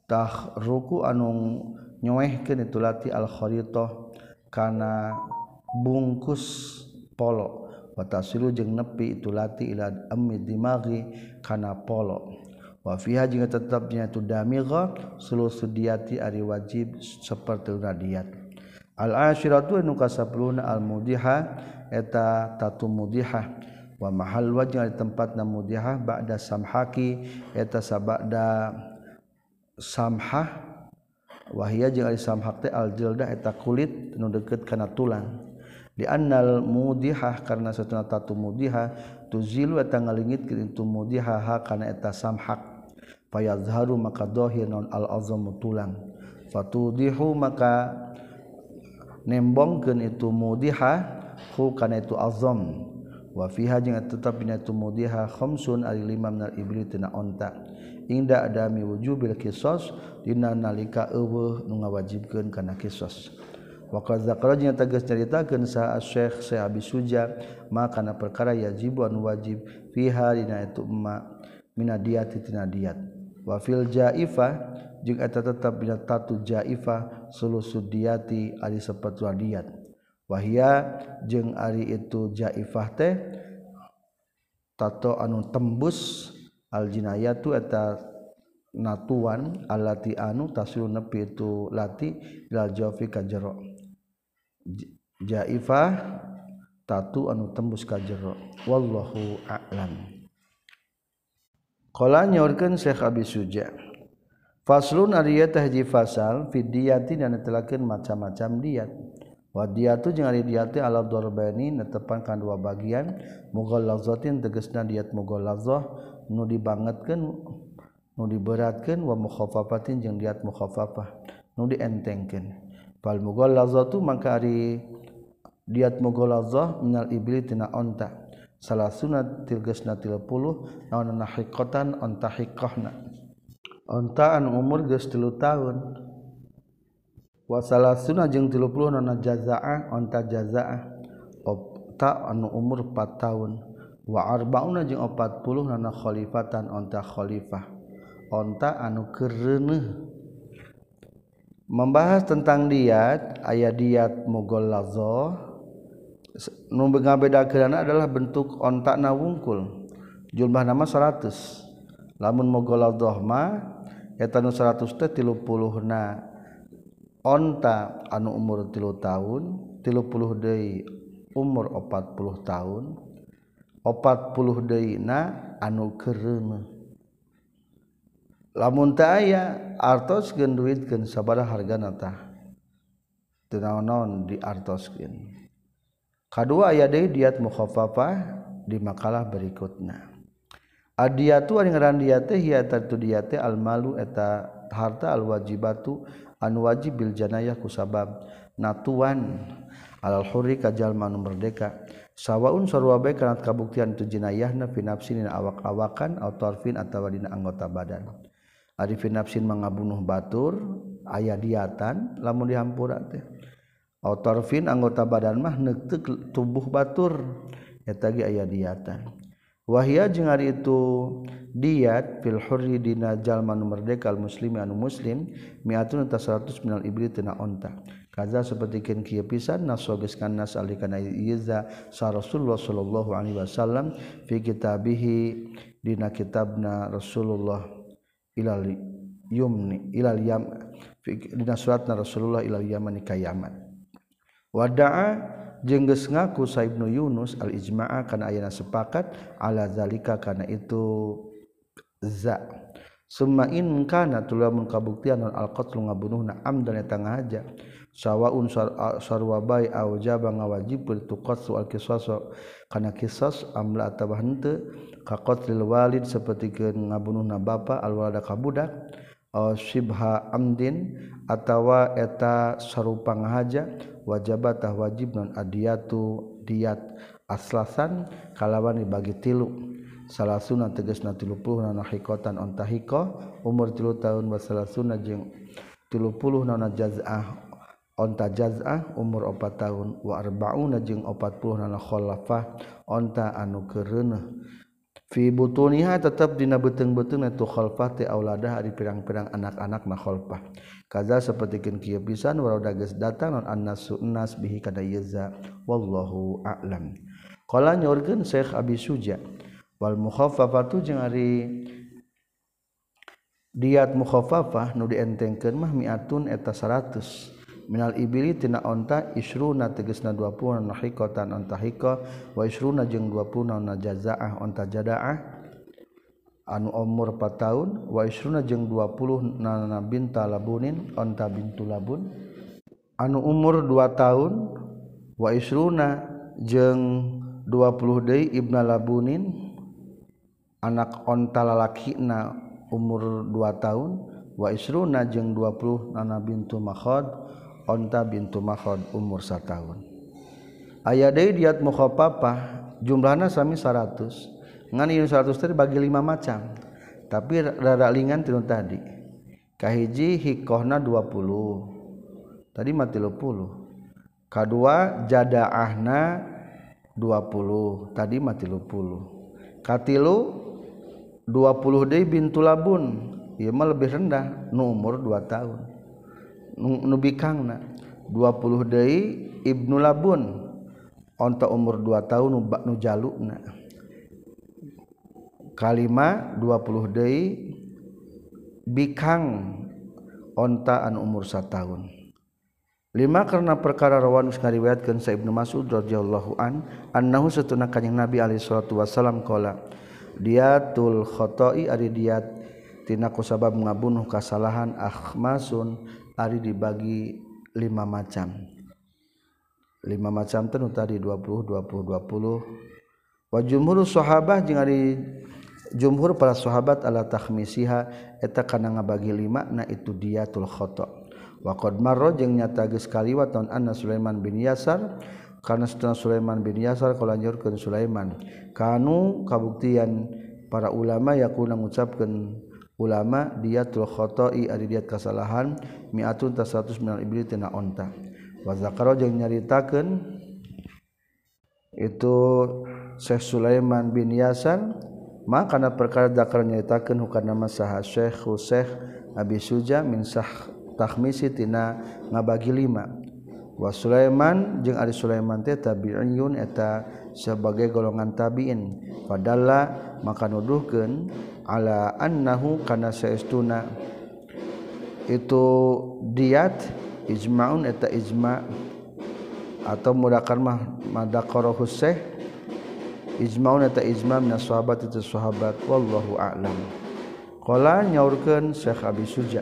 tahruku 0.08 1.04
anu 1.04 1.60
nyoehkeun 2.00 2.64
itu 2.64 2.80
lati 2.80 3.08
al 3.12 3.28
kharitah 3.28 3.88
kana 4.48 5.12
bungkus 5.84 6.44
polo. 7.12 7.68
Wa 7.98 8.06
tasilu 8.06 8.54
jeung 8.54 8.78
nepi 8.78 9.18
itu 9.18 9.28
lati 9.34 9.74
ila 9.74 9.90
ammi 10.08 10.38
dimagi 10.40 11.04
kana 11.44 11.74
polo. 11.74 12.40
Wa 12.80 12.96
fiha 12.96 13.28
jeung 13.28 13.44
tetepnya 13.44 14.08
itu 14.08 14.22
damigha 14.24 14.94
sulusu 15.18 15.68
diati 15.68 16.16
ari 16.16 16.40
wajib 16.40 17.02
seperti 17.02 17.74
radiat 17.76 18.24
al 18.96 19.12
ashiratu 19.34 19.82
nu 19.82 19.98
kasapuluna 19.98 20.64
al 20.64 20.80
mudiha 20.80 21.36
eta 21.92 22.56
tatu 22.56 22.88
mudihah. 22.88 23.67
wa 23.98 24.14
mahal 24.14 24.54
wajah 24.54 24.86
di 24.86 24.94
tempat 24.94 25.34
namudihah 25.34 25.98
ba'da 25.98 26.38
samhaki 26.38 27.26
eta 27.52 27.82
sabada 27.82 28.72
samhah. 29.76 30.66
Wahia 31.48 31.88
jeung 31.88 32.04
ari 32.04 32.20
samhak 32.20 32.60
teh 32.60 32.70
eta 32.70 33.56
kulit 33.56 34.14
nu 34.20 34.28
deukeut 34.28 34.68
kana 34.68 34.84
tulang. 34.92 35.48
Di 35.96 36.04
annal 36.06 36.60
mudihah 36.62 37.42
karena 37.42 37.72
satuna 37.74 38.04
tatu 38.04 38.36
mudihah 38.36 38.94
tuzilu 39.32 39.80
eta 39.80 39.98
ngalingitkeun 39.98 40.76
tu 40.76 40.84
mudihah 40.84 41.40
ha 41.40 41.56
kana 41.64 41.88
eta 41.88 42.12
samhak. 42.12 42.60
Fayazharu 43.32 43.96
maka 43.96 44.28
dohir 44.28 44.68
non 44.68 44.92
al 44.92 45.08
azamu 45.08 45.56
tulang. 45.56 45.96
Fatudihu 46.52 47.32
maka 47.32 47.96
nembongkeun 49.24 50.04
itu 50.04 50.28
mudihah 50.28 51.32
hu 51.56 51.72
kana 51.72 52.04
itu 52.04 52.12
azam. 52.12 52.87
wafiha 53.38 53.78
jeung 53.78 53.94
tetap 54.10 54.42
bina 54.42 54.58
tumudiha 54.58 55.30
khamsun 55.30 55.86
ari 55.86 56.02
lima 56.02 56.34
minal 56.34 56.50
ibli 56.58 56.82
tina 56.90 57.14
onta. 57.14 57.54
Inda 58.10 58.42
adami 58.42 58.82
wujubil 58.82 59.38
kisos 59.38 59.94
dina 60.26 60.58
nalika 60.58 61.06
eueuh 61.14 61.62
nu 61.62 61.78
ngawajibkeun 61.78 62.50
kana 62.50 62.74
kisos. 62.74 63.30
Wa 63.94 64.02
qad 64.02 64.26
zakara 64.26 64.58
jeung 64.58 64.74
tegas 64.74 65.06
nyaritakeun 65.06 65.62
sa 65.70 65.94
Syekh 66.02 66.42
Syekh 66.42 66.58
Abi 66.58 66.82
Suja 66.82 67.30
maka 67.70 68.02
kana 68.02 68.18
perkara 68.18 68.58
yajib 68.58 68.98
anu 69.06 69.30
wajib 69.30 69.62
fiha 69.94 70.34
dina 70.34 70.66
itu 70.66 70.82
emma 70.82 71.38
minadiyat 71.78 72.34
tina 72.42 72.66
diat. 72.66 72.98
Wa 73.46 73.62
fil 73.62 73.86
jaifa 73.86 74.76
jeung 75.06 75.22
eta 75.22 75.40
tetap 75.46 75.78
bina 75.78 75.94
tatu 75.94 76.42
jaifa 76.42 77.30
sulusudiyati 77.30 78.58
ari 78.58 78.82
sapertua 78.82 79.30
diat 79.30 79.87
wahia 80.28 81.00
jeung 81.24 81.56
ari 81.56 81.88
itu 81.88 82.30
jaifah 82.36 82.88
teh 82.94 83.14
tato 84.78 85.16
anu 85.18 85.48
tembus 85.50 86.30
aljinayatu 86.70 87.56
eta 87.56 87.96
natuan 88.76 89.64
alati 89.66 90.12
anu 90.14 90.52
tasul 90.52 90.86
nepi 90.86 91.32
itu 91.34 91.72
lati 91.72 92.14
lal 92.52 92.70
jawfi 92.76 93.08
ka 93.08 93.24
jero. 93.24 93.58
Jaifah 95.18 95.88
tatu 96.84 97.32
anu 97.32 97.50
tembus 97.56 97.82
ka 97.88 97.98
jero. 97.98 98.36
Wallahu 98.68 99.42
a'lam. 99.48 100.18
Kala 101.88 102.30
nyaurkeun 102.30 102.78
Syekh 102.78 103.02
Abi 103.02 103.26
Suja 103.26 103.74
Faslun 104.62 105.16
ari 105.16 105.40
tahji 105.48 105.82
fasal 105.82 106.46
fidiyati 106.52 107.16
dan 107.18 107.40
telakeun 107.42 107.82
macam-macam 107.82 108.60
diat 108.62 108.86
wadiatu 109.56 110.12
jeung 110.12 110.28
ari 110.28 110.44
diati 110.44 110.78
ala 110.78 111.02
dorbeni 111.02 111.72
netepan 111.72 112.20
kan 112.20 112.36
dua 112.36 112.60
bagian 112.60 113.16
mughallazatin 113.56 114.44
tegasna 114.44 114.84
diat 114.84 115.10
mughallazah 115.16 115.82
nu 116.28 116.44
dibangetkeun 116.44 117.20
nu 118.18 118.24
diberatkeun 118.28 119.00
wa 119.02 119.16
mukhaffafatin 119.16 120.04
jeung 120.04 120.20
diat 120.20 120.44
mukhaffafah 120.44 121.08
nu 121.56 121.64
dientengkeun. 121.70 122.52
Fal 122.98 123.22
mughallazatu 123.22 124.02
mangka 124.02 124.36
ari 124.36 124.82
diat 125.64 126.02
mughallazah 126.02 126.82
minal 126.82 127.08
ibli 127.14 127.40
tina 127.46 127.70
onta. 127.72 128.28
Salah 128.58 128.90
sunat 128.90 129.46
tilgesna 129.46 129.94
30 129.94 130.90
naon 130.90 131.08
nahiqatan 131.14 132.02
onta 132.02 132.26
hiqahna 132.26 132.90
ontaan 133.86 134.50
umur 134.50 134.82
geus 134.90 135.06
3 135.06 135.38
tahun. 135.38 136.07
wasalah 137.48 137.96
sunnah 137.96 138.28
jeung 138.28 138.52
tilu 138.52 138.68
puluh 138.68 138.92
nona 138.92 139.16
jazaah 139.18 139.88
onta 139.88 140.20
jazaah 140.20 140.84
opta 141.48 142.28
anu 142.28 142.52
umur 142.52 142.92
4 142.92 143.16
tahun 143.16 143.64
wa 144.04 144.20
arbauna 144.28 144.84
jeung 144.84 145.00
opat 145.00 145.40
puluh 145.40 145.64
nona 145.64 145.88
khalifatan 145.88 146.68
onta 146.68 147.00
khalifah. 147.00 147.80
Onta 148.28 148.76
anu 148.76 149.08
kereneh 149.08 149.88
membahas 151.64 152.28
tentang 152.28 152.68
diat 152.68 153.40
ayat 153.40 153.72
diat 153.72 154.12
mogol 154.28 154.68
lazo 154.68 155.32
nu 156.68 156.92
beda 156.92 157.48
kerana 157.48 157.80
adalah 157.80 158.04
bentuk 158.04 158.60
ontak 158.60 159.00
na 159.00 159.16
wungkul. 159.16 159.88
Jumlah 160.36 160.60
nama 160.60 160.84
100 160.84 162.20
lamun 162.20 162.52
mogol 162.52 162.84
lazo 162.84 163.08
mah 163.24 163.80
eta 164.20 164.44
nu 164.44 164.52
100 164.52 164.84
teh 164.84 165.24
30 165.24 165.88
na 165.88 166.27
onta 167.24 168.06
anu 168.10 168.34
umur 168.34 168.70
tilu 168.70 168.98
tahun 168.98 169.58
tilupuluh 169.82 170.38
Dei 170.38 170.84
umur 171.34 171.70
40 171.74 172.42
tahun 172.42 172.84
40 173.86 174.70
Deina 174.70 175.20
anu 175.62 175.94
kereme 175.98 176.66
lamunta 178.58 179.22
aya 179.22 179.74
artos 179.78 180.34
gen 180.34 180.58
duitkeun 180.58 181.06
sabada 181.06 181.46
hargana 181.46 181.94
tah 181.94 182.16
teu 183.48 183.62
naon-naon 183.62 184.26
kadua 186.28 186.74
aya 186.74 186.90
deui 186.90 187.08
diat 187.08 187.40
mukhaffafah 187.40 188.38
di 188.68 188.76
makalah 188.76 189.24
berikutna. 189.24 190.12
Adiatu 190.98 191.56
ari 191.56 191.72
ngaran 191.72 192.02
diate 192.02 192.36
hiya 192.36 192.68
tartu 192.68 193.00
diate 193.00 193.40
almalu 193.40 193.96
eta 193.96 194.50
harta 194.68 195.14
alwajibatu 195.16 196.04
anu 196.42 196.66
wajib 196.66 196.98
bil 196.98 197.12
janayah 197.14 197.58
ku 197.58 197.70
sabab. 197.70 198.26
Natuan 198.58 199.38
alal 200.02 200.26
hurri 200.34 200.58
kajal 200.58 200.94
manu 200.94 201.22
merdeka. 201.22 201.86
Sawaun 202.18 202.66
sarwa 202.66 202.98
bae 202.98 203.14
kana 203.14 203.38
kabuktian 203.38 203.94
tu 203.94 204.02
jinayahna 204.02 204.66
fi 204.74 204.82
nafsin 204.82 205.22
awak-awakan 205.30 206.18
atau 206.18 206.34
tarfin 206.34 206.74
atawa 206.74 207.14
dina 207.14 207.30
anggota 207.30 207.70
badan. 207.70 208.10
Ari 208.74 208.98
fi 208.98 209.06
nafsin 209.10 209.46
mangabunuh 209.46 210.02
batur 210.02 210.82
aya 211.06 211.38
diatan 211.38 212.18
lamun 212.18 212.50
dihampura 212.50 212.98
teh. 213.06 213.22
Atau 214.02 214.18
tarfin 214.22 214.66
anggota 214.66 215.06
badan 215.06 215.38
mah 215.38 215.54
neuteuk 215.58 216.34
tubuh 216.34 216.66
batur 216.66 217.46
eta 217.86 218.10
ge 218.10 218.26
aya 218.26 218.42
diatan. 218.42 219.17
wahia 219.68 220.08
jeung 220.08 220.32
hari 220.32 220.56
itu 220.56 220.80
diat 221.52 222.24
fil 222.24 222.40
hurri 222.40 222.80
dina 222.80 223.20
jalma 223.20 223.52
nu 223.52 223.68
merdeka 223.68 224.08
muslim 224.16 224.56
muslimi 224.56 224.58
anu 224.64 224.74
muslim 224.74 225.18
miatun 225.68 226.08
ta 226.08 226.16
100 226.16 226.64
minal 226.64 226.80
ibli 226.88 227.12
tina 227.12 227.36
onta. 227.36 227.76
Kaza 228.18 228.42
sapertikeun 228.42 229.06
kieu 229.06 229.22
pisan 229.22 229.62
nasoges 229.70 230.18
nas 230.18 230.58
alikana 230.58 230.98
iza 230.98 231.70
sa 231.94 232.10
Rasulullah 232.10 232.58
sallallahu 232.58 233.14
alaihi 233.14 233.38
wasallam 233.38 233.94
fi 234.26 234.42
kitabihi 234.42 235.54
dina 235.86 236.10
kitabna 236.10 236.90
Rasulullah 236.90 237.62
ilal 238.34 238.74
yumni 239.30 239.94
ilal 239.94 240.18
yam 240.18 240.50
dina 241.06 241.54
suratna 241.54 241.94
Rasulullah 241.94 242.42
ilal 242.42 242.66
yaman 242.66 242.98
ka 243.06 243.14
Yaman 243.14 243.54
wada'a 244.50 245.37
jengges 245.64 246.06
ngaku 246.10 246.46
Saibnu 246.46 246.86
Yunus 246.90 247.34
al-ijma'a 247.38 248.06
kana 248.06 248.30
ayana 248.30 248.50
sepakat 248.50 249.10
ala 249.38 249.66
zalika 249.70 250.18
kana 250.18 250.46
itu 250.46 251.16
za. 252.02 252.38
Summa 253.08 253.48
in 253.48 253.88
kana 253.88 254.20
tulamun 254.28 254.68
kabuktian 254.68 255.24
al-qatlu 255.24 255.88
ngabunuhna 255.88 256.44
amdan 256.44 256.76
eta 256.76 257.00
ngahaja. 257.00 257.42
Sawaun 257.88 258.46
sarwa 259.02 259.42
bai 259.42 259.66
au 259.74 259.98
jaba 259.98 260.30
ngawajib 260.30 260.86
tu 261.08 261.16
qatlu 261.18 261.58
al-qisas 261.58 262.06
kana 262.70 262.92
qisas 262.94 263.48
amla 263.56 263.90
atawa 263.90 264.20
henteu 264.20 264.70
ka 265.02 265.18
qatlil 265.24 265.64
walid 265.66 266.04
sapertikeun 266.04 266.92
ngabunuhna 266.92 267.40
bapa 267.42 267.80
al-walada 267.80 268.22
ka 268.22 268.36
budak. 268.36 268.70
Shibha 269.58 270.30
Amdin 270.32 270.96
atawa 271.28 271.92
eta 271.98 272.56
sarupang 272.60 273.26
haja 273.26 273.68
wajabatah 274.08 274.72
wajib 274.72 275.12
non 275.14 275.34
adiyatu 275.36 276.40
diat 276.48 276.80
aslasan 277.28 278.08
kalawan 278.32 278.80
dibagi 278.80 279.12
tilu. 279.20 279.76
Salah 280.08 280.40
sunnah 280.40 280.72
tegas 280.72 281.04
na 281.04 281.12
tilu 281.12 281.36
puluh 281.36 281.68
nana 281.68 281.84
hikotan 281.84 282.40
onta 282.40 282.64
hiko 282.64 283.20
umur 283.44 283.76
tilu 283.76 284.00
tahun 284.00 284.24
wasalah 284.32 284.64
sunnah 284.64 284.96
jeng 285.04 285.28
tilu 285.92 286.16
puluh 286.16 286.48
nana 286.48 286.72
jaz'ah 286.72 287.44
onta 288.00 288.32
jaz'ah 288.32 288.96
umur 288.96 289.28
opat 289.28 289.60
tahun 289.60 290.00
wa 290.00 290.16
arba'una 290.16 290.80
jeng 290.80 291.04
opat 291.04 291.44
puluh 291.44 291.60
nana 291.60 291.76
kholafah 291.76 292.56
onta 292.88 293.36
anu 293.36 293.68
kerenah 293.68 294.32
fi 295.08 295.32
butuniha 295.32 295.96
tetap 295.96 296.36
dina 296.36 296.60
beteng-beteng 296.60 297.24
tu 297.32 297.48
khalfah 297.48 297.96
ti 297.96 298.04
auladah 298.04 298.60
ari 298.60 298.76
pirang-pirang 298.76 299.32
anak-anak 299.32 299.82
na 299.88 299.96
khalfah. 299.96 300.40
Kaza 300.88 301.20
sapertikeun 301.20 301.80
kieu 301.80 302.00
pisan 302.00 302.40
walau 302.40 302.60
dages 302.60 302.96
datang 302.96 303.36
non 303.36 303.44
annasu 303.48 304.00
nas 304.00 304.36
bihi 304.36 304.60
kada 304.60 304.80
yaza 304.84 305.32
wallahu 305.68 306.44
a'lam. 306.44 306.96
Qala 307.48 307.76
nyorkeun 307.76 308.24
Syekh 308.24 308.52
Abi 308.52 308.76
Suja 308.76 309.16
wal 309.80 309.96
mukhaffafatu 309.96 310.84
jeung 310.84 311.00
ari 311.00 311.64
diat 313.56 313.96
mukhaffafah 313.96 314.76
nu 314.76 314.84
dientengkeun 314.84 315.56
mah 315.56 315.72
miatun 315.72 316.28
eta 316.28 316.52
100 316.52 317.37
minal 317.68 317.92
ibili 318.00 318.32
tina 318.32 318.64
onta 318.64 319.12
isruna 319.12 319.68
tegesna 319.76 320.16
20 320.16 320.64
na 320.64 320.72
hikotan 320.72 321.36
onta 321.36 321.60
hiko 321.60 322.00
wa 322.32 322.42
isruna 322.48 322.88
jeung 322.88 323.12
20 323.12 323.60
na 323.60 323.76
jazaah 323.76 324.40
onta 324.40 324.64
jadaah. 324.64 325.36
Anu 326.48 326.72
umur 326.72 327.12
4 327.20 327.36
tahun 327.36 327.68
wa 327.92 328.08
isruna 328.08 328.40
jeung 328.40 328.72
20 328.72 329.36
nana 329.36 329.84
binta 329.84 330.24
labunin 330.24 330.96
onta 330.96 331.28
bintu 331.28 331.68
labun. 331.68 332.08
Anu 332.96 333.20
umur 333.20 333.60
2 333.60 334.00
tahun 334.00 334.32
wa 335.20 335.28
isruna 335.36 336.08
jeung 336.40 337.20
20 337.44 338.08
deui 338.08 338.32
ibna 338.32 338.64
labunin. 338.64 339.28
Anak 340.64 341.04
onta 341.04 341.44
lalakina 341.44 342.32
umur 342.72 343.28
2 343.28 343.60
tahun 343.60 343.90
wa 344.40 344.48
isruna 344.48 345.04
jeung 345.04 345.36
20 345.36 345.92
nana 346.00 346.16
bintu 346.16 346.56
makhad. 346.56 347.27
onta 347.68 348.00
bintu 348.08 348.40
mahon 348.40 348.80
umur 348.96 349.20
setahun. 349.20 349.84
Ayah 350.88 351.12
dari 351.12 351.36
diat 351.36 351.60
mukhopapa 351.60 352.64
jumlahnya 352.80 353.28
sami 353.28 353.60
100 353.60 354.72
ngan 354.72 354.88
ini 354.88 355.04
100 355.04 355.36
tadi 355.36 355.52
bagi 355.52 355.76
lima 355.76 356.00
macam. 356.00 356.56
Tapi 357.08 357.40
rada 357.40 357.88
lingan 357.92 358.24
tinu 358.24 358.40
tadi. 358.44 358.80
Kahiji 359.60 360.16
hikohna 360.16 360.80
20 360.80 362.56
tadi 362.56 362.70
mati 362.72 362.96
30 362.96 364.30
kedua 364.30 365.04
jadaahna 365.08 366.00
20 366.94 367.96
tadi 367.96 368.16
mati 368.22 368.44
30 368.46 369.64
katilu 369.66 370.16
20 371.28 371.90
deui 371.90 372.04
bintu 372.08 372.40
labun. 372.40 373.14
Ieu 373.38 373.54
mah 373.54 373.70
lebih 373.70 373.94
rendah 373.94 374.50
nu 374.50 374.74
umur 374.74 374.98
2 374.98 375.30
tahun. 375.30 375.77
nubikangna 376.58 377.62
20 378.10 378.66
deui 378.66 378.98
Ibnu 379.46 379.78
Labun. 379.78 380.50
Onta 381.18 381.50
umur 381.50 381.82
2 381.82 382.10
tahun 382.10 382.30
nu 382.30 382.40
nu 382.42 382.74
jalukna. 382.78 383.38
Kalima 385.54 386.34
20 386.38 386.94
deui 386.94 387.22
bikang. 388.66 389.54
Onta 390.38 390.86
anu 390.86 391.02
umur 391.02 391.26
1 391.26 391.46
tahun 391.50 391.98
lima 392.96 393.28
karena 393.28 393.54
perkara 393.60 394.00
rawan 394.02 394.32
geus 394.32 394.40
ngariwayatkeun 394.40 394.98
sa 394.98 395.12
Ibnu 395.12 395.28
Mas'ud 395.28 395.70
radhiyallahu 395.70 396.40
an 396.40 396.66
annahu 396.96 397.30
satuna 397.30 397.70
kanjing 397.70 397.94
Nabi 397.94 398.18
alaihi 398.18 398.42
salatu 398.42 398.80
wasalam 398.80 399.20
qala 399.22 399.60
diatul 400.16 401.04
khotai 401.04 401.70
ari 401.70 401.92
diat 401.92 402.26
tina 402.88 403.12
ku 403.12 403.20
sabab 403.20 403.54
ngabunuh 403.54 404.08
kasalahan 404.08 404.72
akhmasun 404.80 405.78
Ari 406.18 406.42
dibagi 406.42 407.14
lima 407.54 407.86
macam. 407.86 408.34
Lima 409.86 410.10
macam 410.10 410.50
tentu 410.50 410.68
tadi 410.74 410.98
20 410.98 411.46
20 411.46 411.86
20 411.86 413.30
wa 413.30 413.40
jumhur 413.44 413.86
sahabat 413.86 414.48
jeung 414.48 414.58
ari 414.58 414.98
jumhur 415.76 416.16
para 416.18 416.34
sahabat 416.34 416.82
ala 416.82 417.06
takhmisiha 417.06 417.86
eta 418.18 418.42
kana 418.42 418.74
ngabagi 418.74 419.12
lima 419.12 419.44
na 419.52 419.68
itu 419.68 419.92
diatul 419.92 420.48
khata 420.48 420.88
wa 421.44 421.52
qad 421.54 421.76
marra 421.78 422.10
jeung 422.16 422.40
nyata 422.40 422.66
geus 422.66 422.88
kaliwat 422.88 423.36
taun 423.36 423.52
anna 423.52 423.76
Sulaiman 423.76 424.18
bin 424.24 424.40
Yasar 424.40 424.98
karena 425.48 425.64
setelah 425.64 425.94
Sulaiman 425.94 426.42
bin 426.42 426.58
Yasar 426.58 426.98
kalau 426.98 427.14
Sulaiman. 427.56 428.18
Kanu 428.52 429.22
kabuktian 429.24 430.10
para 430.50 430.68
ulama 430.74 431.14
yakuna 431.14 431.54
ngucapkeun 431.54 432.36
ulama 432.78 433.34
diatul 433.42 433.84
khotoi 433.84 434.46
ari 434.46 434.70
diat 434.70 434.86
kasalahan 434.86 435.58
miatun 435.90 436.32
ta 436.32 436.46
100 436.46 436.78
minal 436.78 437.02
ibli 437.02 437.26
tina 437.26 437.50
onta. 437.50 437.90
Wa 438.46 438.54
zakaro 438.54 438.94
jeung 438.94 439.18
nyaritakeun 439.18 439.98
itu 441.74 442.16
Syekh 442.98 443.22
Sulaiman 443.22 443.90
bin 443.90 444.14
Yasan 444.14 444.78
maka 445.26 445.58
kana 445.58 445.74
perkara 445.74 446.08
zakar 446.14 446.46
nyaritakeun 446.46 447.02
hukana 447.02 447.34
saha 447.50 447.82
Syekh 447.82 448.22
Syekh 448.38 448.70
Abi 449.18 449.42
Suja 449.42 449.82
min 449.82 450.06
sah 450.06 450.26
takhmisi 450.78 451.34
tina 451.34 451.82
ngabagi 452.14 452.54
lima. 452.54 452.86
Wa 453.58 453.74
Sulaiman 453.74 454.62
jeung 454.62 454.78
ari 454.78 454.94
Sulaiman 454.94 455.42
teh 455.42 455.58
tabi'iyun 455.58 456.38
eta 456.38 456.86
sebagai 457.10 457.74
golongan 457.74 458.14
tabi'in. 458.14 458.86
Padalla 459.10 459.66
maka 460.06 460.30
nuduhkeun 460.30 461.10
ala 461.48 461.96
annahu 461.96 462.60
kana 462.68 462.92
saestuna. 462.92 463.64
Itu 465.08 465.44
diat 466.12 466.68
ijmaun 467.08 467.64
eta 467.64 467.88
ijma. 467.88 468.44
Atau 469.64 469.96
mudakar 469.96 470.36
mah 470.36 470.60
madaqarahu 470.92 471.64
syekh 471.64 471.96
ijmaun 473.16 473.64
eta 473.64 473.80
ijma 473.80 474.20
min 474.20 474.36
sahabat 474.36 474.84
itu 474.84 475.00
sahabat. 475.00 475.56
Wallahu 475.64 476.20
a'lam. 476.20 476.56
Qala 477.40 477.80
nyaurkeun 477.88 478.52
syekh 478.52 478.84
abi 478.84 479.08
suja. 479.08 479.40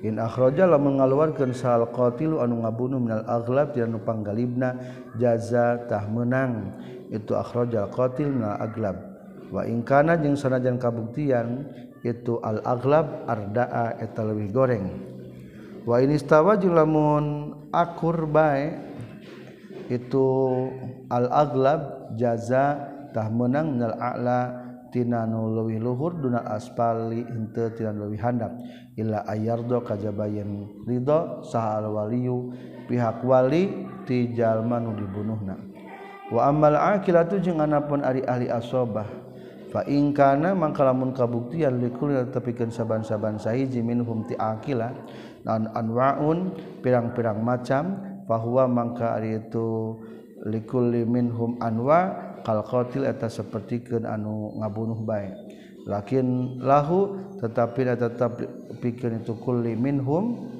in 0.08 0.16
akhraja 0.16 0.64
lamun 0.64 0.96
ngaluarkeun 0.96 1.52
sa 1.52 1.76
al-qatilu 1.76 2.40
anu 2.40 2.64
ngabunuh 2.64 2.96
minal 2.96 3.28
aghlab 3.28 3.76
tina 3.76 3.92
nu 3.92 4.00
panggalibna 4.00 4.72
jaza 5.20 5.84
tah 5.84 6.08
meunang. 6.08 6.72
Itu 7.12 7.36
akhrajal 7.36 7.92
qatil 7.92 8.32
minal 8.32 8.56
aghlab. 8.64 8.96
Wa 9.52 9.68
in 9.68 9.84
kana 9.84 10.16
jeung 10.16 10.32
sanajan 10.32 10.80
kabuktian 10.80 11.68
itu 12.08 12.40
al-aghlab 12.40 13.28
ardaa 13.28 14.00
eta 14.00 14.24
leuwih 14.24 14.48
goreng. 14.48 15.17
wa 15.88 15.96
inistawa 16.04 16.60
jeung 16.60 16.76
lamun 16.76 17.56
akur 17.72 18.28
bae 18.28 18.76
itu 19.88 20.28
al 21.08 21.32
aglab 21.32 22.12
jaza 22.20 22.92
tah 23.16 23.32
menang 23.32 23.80
nal 23.80 23.96
a'la 23.96 24.40
tina 24.92 25.24
nu 25.24 25.48
leuwih 25.48 25.80
luhur 25.80 26.20
duna 26.20 26.44
asfali 26.44 27.24
henteu 27.24 27.72
tina 27.72 27.96
leuwih 27.96 28.20
handap. 28.20 28.52
Illa 29.00 29.24
ayardo 29.24 29.80
kajabayan 29.80 30.84
ridho 30.84 31.40
sahal 31.44 31.88
waliyu 31.88 32.52
pihak 32.84 33.24
wali 33.24 33.88
ti 34.04 34.32
jalma 34.36 34.76
nu 34.80 34.92
dibunuhna. 34.92 35.56
Wa 36.28 36.52
amal 36.52 36.76
aqilatu 36.76 37.40
jeung 37.40 37.64
anapun 37.64 38.04
ari 38.04 38.20
ahli 38.28 38.52
asobah 38.52 39.08
fa 39.72 39.84
in 39.88 40.12
kana 40.16 40.52
mangkalamun 40.56 41.12
kabuktian 41.12 41.80
likul 41.80 42.12
tepikeun 42.32 42.72
saban-saban 42.72 43.36
sahiji 43.36 43.84
minhum 43.84 44.24
ti 44.24 44.36
akila 44.36 44.92
dan 45.46 45.70
anwaun 45.74 46.54
pirang-pirang 46.82 47.42
macam 47.42 47.98
bahwa 48.28 48.68
mangka 48.68 49.16
ari 49.16 49.40
itu 49.40 49.96
likulli 50.44 51.02
minhum 51.08 51.58
anwa 51.58 52.28
kal 52.44 52.62
qatil 52.62 53.08
eta 53.08 53.26
sapertikeun 53.26 54.04
anu 54.06 54.54
ngabunuh 54.60 55.00
bae. 55.02 55.32
Lakin 55.88 56.60
lahu 56.60 57.16
tetapi 57.40 57.96
tetap 57.96 58.36
pikeun 58.84 59.24
itu 59.24 59.32
kulli 59.40 59.72
minhum 59.72 60.52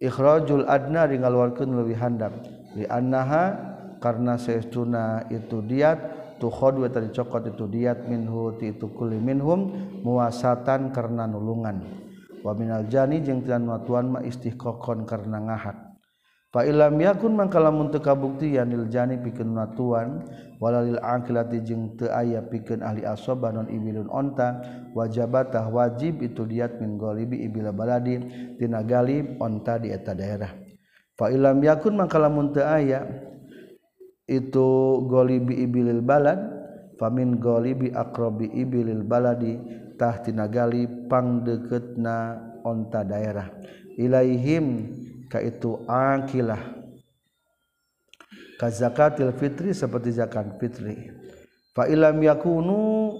ikhrajul 0.00 0.64
adna 0.64 1.04
di 1.04 1.20
ngaluarkeun 1.20 1.76
leuwih 1.76 2.00
handap. 2.00 2.32
Li 2.72 2.88
annaha 2.88 3.72
karena 4.00 4.40
saestuna 4.40 5.28
itu 5.28 5.60
diat 5.60 5.98
tu 6.40 6.48
khadwa 6.50 6.90
tadi 6.90 7.12
cokot 7.14 7.54
itu 7.54 7.70
diat 7.70 8.08
minhu 8.10 8.56
ti 8.58 8.74
itu 8.74 8.90
kulli 8.90 9.20
minhum 9.20 9.70
muasatan 10.02 10.90
karena 10.90 11.28
nulungan. 11.28 12.01
waminaljani 12.42 13.22
jeung 13.22 13.46
tilan 13.46 13.64
matuan 13.66 14.12
ma 14.12 14.20
istihqaqon 14.22 15.06
karena 15.06 15.38
ngahat. 15.38 15.78
Fa 16.52 16.68
ilam 16.68 17.00
yakun 17.00 17.32
mangka 17.32 17.56
lamun 17.56 17.88
teu 17.88 18.04
kabuktian 18.04 18.68
lil 18.68 18.92
jani 18.92 19.16
pikeun 19.16 19.56
matuan 19.56 20.20
walalil 20.60 21.00
aqilati 21.00 21.64
jeung 21.64 21.96
teu 21.96 22.12
aya 22.12 22.44
pikeun 22.44 22.84
ahli 22.84 23.08
asaba 23.08 23.48
non 23.56 23.72
ibilun 23.72 24.04
onta 24.12 24.60
wajabatah 24.92 25.72
wajib 25.72 26.20
itu 26.20 26.44
lihat 26.44 26.76
min 26.76 27.00
golibi 27.00 27.40
ibila 27.48 27.72
baladi 27.72 28.20
tina 28.60 28.84
galib 28.84 29.40
onta 29.40 29.80
di 29.80 29.96
eta 29.96 30.12
daerah. 30.12 30.52
Fa 31.16 31.32
ilam 31.32 31.56
yakun 31.64 31.96
mangka 31.96 32.20
lamun 32.20 32.52
teu 32.52 32.68
aya 32.68 33.00
itu 34.28 34.68
golibi 35.08 35.64
ibilil 35.64 36.04
balad 36.04 36.36
famin 37.00 37.40
golibi 37.40 37.96
akrobi 37.96 38.52
ibilil 38.52 39.08
baladi 39.08 39.56
tinagalipangdeketna 40.26 42.16
onta 42.66 43.06
daerah. 43.06 43.46
Ilaihim 43.94 44.90
kaitu 45.30 45.78
akilah 45.86 46.58
kazakatil 48.58 49.30
fitri 49.38 49.70
seperti 49.74 50.10
zakat 50.14 50.58
fitri. 50.58 51.10
Fa 51.72 51.86
ilam 51.88 52.18
yakunu 52.22 53.10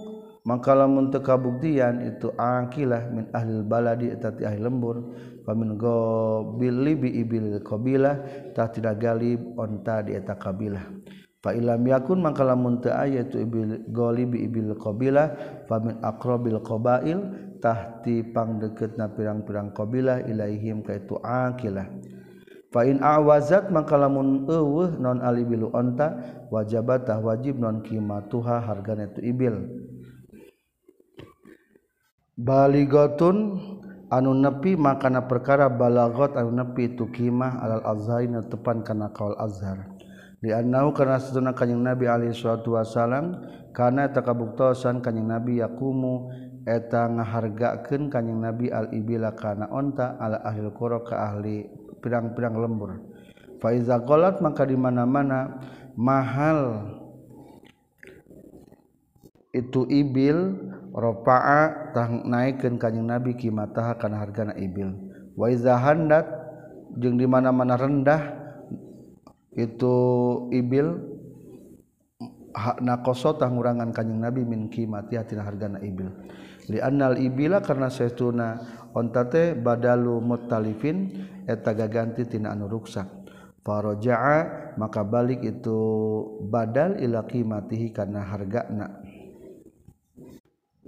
maka 0.43 0.75
lamun 0.75 1.15
teu 1.15 1.23
kabuktian 1.23 2.03
itu 2.03 2.35
akilah 2.35 3.07
min 3.15 3.31
ahlil 3.31 3.63
baladi 3.63 4.11
eta 4.11 4.35
ti 4.35 4.43
ahli 4.43 4.59
lembur. 4.59 5.15
Fa 5.47 5.55
min 5.55 5.79
gobil 5.79 6.83
libi 6.83 7.11
ibil 7.23 7.63
qabilah 7.63 8.19
tah 8.55 8.71
tidak 8.71 8.99
galib 9.03 9.41
onta 9.59 10.03
di 10.03 10.15
eta 10.19 10.35
kabilah. 10.39 10.83
fa 11.43 11.51
ilam 11.53 11.83
yakun 11.83 12.23
maka 12.23 12.47
lamun 12.47 12.79
teu 12.79 12.95
aya 12.95 13.27
tu 13.27 13.43
ibil 13.43 13.83
ghalibi 13.91 14.47
ibil 14.47 14.79
qabilah 14.79 15.35
fa 15.67 15.83
min 15.83 15.99
aqrabil 15.99 16.63
qabail 16.63 17.19
tahti 17.59 18.27
pangdeketna 18.31 19.11
pirang-pirang 19.15 19.75
qabilah 19.75 20.27
ilaihim 20.27 20.83
ka 20.83 20.99
itu 20.99 21.19
aqilah. 21.23 21.87
Fa 22.73 22.89
in 22.89 23.05
awazat 23.05 23.69
maka 23.69 24.01
lamun 24.01 24.49
eueuh 24.49 24.97
non 24.97 25.21
alibilu 25.21 25.69
onta 25.77 26.41
wajabatah 26.49 27.21
wajib 27.21 27.61
non 27.61 27.85
qimatuha 27.85 28.65
hargana 28.65 29.13
tu 29.13 29.21
ibil. 29.21 29.69
Baligotun 32.33 33.61
anu 34.09 34.33
nepi 34.33 34.73
makana 34.73 35.29
perkara 35.29 35.69
balagot 35.69 36.33
anu 36.33 36.49
nepi 36.49 36.97
tu 36.97 37.13
qimah 37.13 37.61
alal 37.61 37.85
azhar 37.93 38.41
tepan 38.49 38.81
kana 38.81 39.13
kaul 39.13 39.37
azhar. 39.37 39.92
dianau 40.43 40.91
karena 40.91 41.23
seduna 41.23 41.55
kanyang 41.55 41.95
nabi 41.95 42.11
alaihi 42.11 42.35
suatu 42.35 42.75
wasallam 42.75 43.39
karena 43.71 44.11
takabuktosan 44.11 44.99
kanyang 44.99 45.39
nabi 45.39 45.63
yakumu 45.63 46.35
eta 46.67 47.07
ngahargakeun 47.07 48.11
kanyang 48.11 48.51
nabi 48.51 48.67
al 48.75 48.91
ibila 48.91 49.39
kana 49.39 49.71
onta 49.71 50.19
ala 50.19 50.43
ahli 50.43 50.67
qura 50.75 50.99
ka 51.07 51.15
ahli 51.31 51.71
pirang-pirang 52.03 52.59
lembur. 52.59 52.99
Fa 53.63 53.71
iza 53.71 54.03
qalat 54.03 54.43
maka 54.43 54.67
di 54.67 54.75
mana-mana 54.75 55.63
mahal 55.95 56.91
itu 59.55 59.87
ibil 59.87 60.59
ropa'a 60.91 61.95
tah 61.95 62.11
naikeun 62.11 62.83
kanjing 62.83 63.07
nabi 63.07 63.39
kimataha 63.39 63.95
kana 63.95 64.19
hargana 64.19 64.59
ibil. 64.59 64.91
Wa 65.39 65.47
iza 65.55 65.79
handat 65.79 66.27
jeung 66.99 67.15
di 67.15 67.31
mana-mana 67.31 67.79
rendah 67.79 68.42
itu 69.53 69.97
ibil 70.53 70.97
nakosota 72.81 73.49
ngurangan 73.49 73.93
kanyeng 73.93 74.21
nabi 74.21 74.45
min 74.45 74.69
kimati 74.69 75.17
hatina 75.17 75.45
hargana 75.45 75.81
ibil. 75.81 76.13
Li 76.71 76.79
annal 76.79 77.19
ibila 77.19 77.59
karena 77.59 77.91
saytuna 77.91 78.61
ontate 78.95 79.57
badalu 79.59 80.23
mutalifin 80.23 81.27
eta 81.49 81.75
gaganti 81.75 82.29
tina 82.29 82.55
anu 82.55 82.71
ruksak. 82.71 83.09
Farajaa 83.63 84.75
maka 84.79 85.07
balik 85.07 85.43
itu 85.43 85.79
badal 86.51 86.99
ila 86.99 87.27
qimatihi 87.27 87.95
karena 87.95 88.27
hargana. 88.27 89.03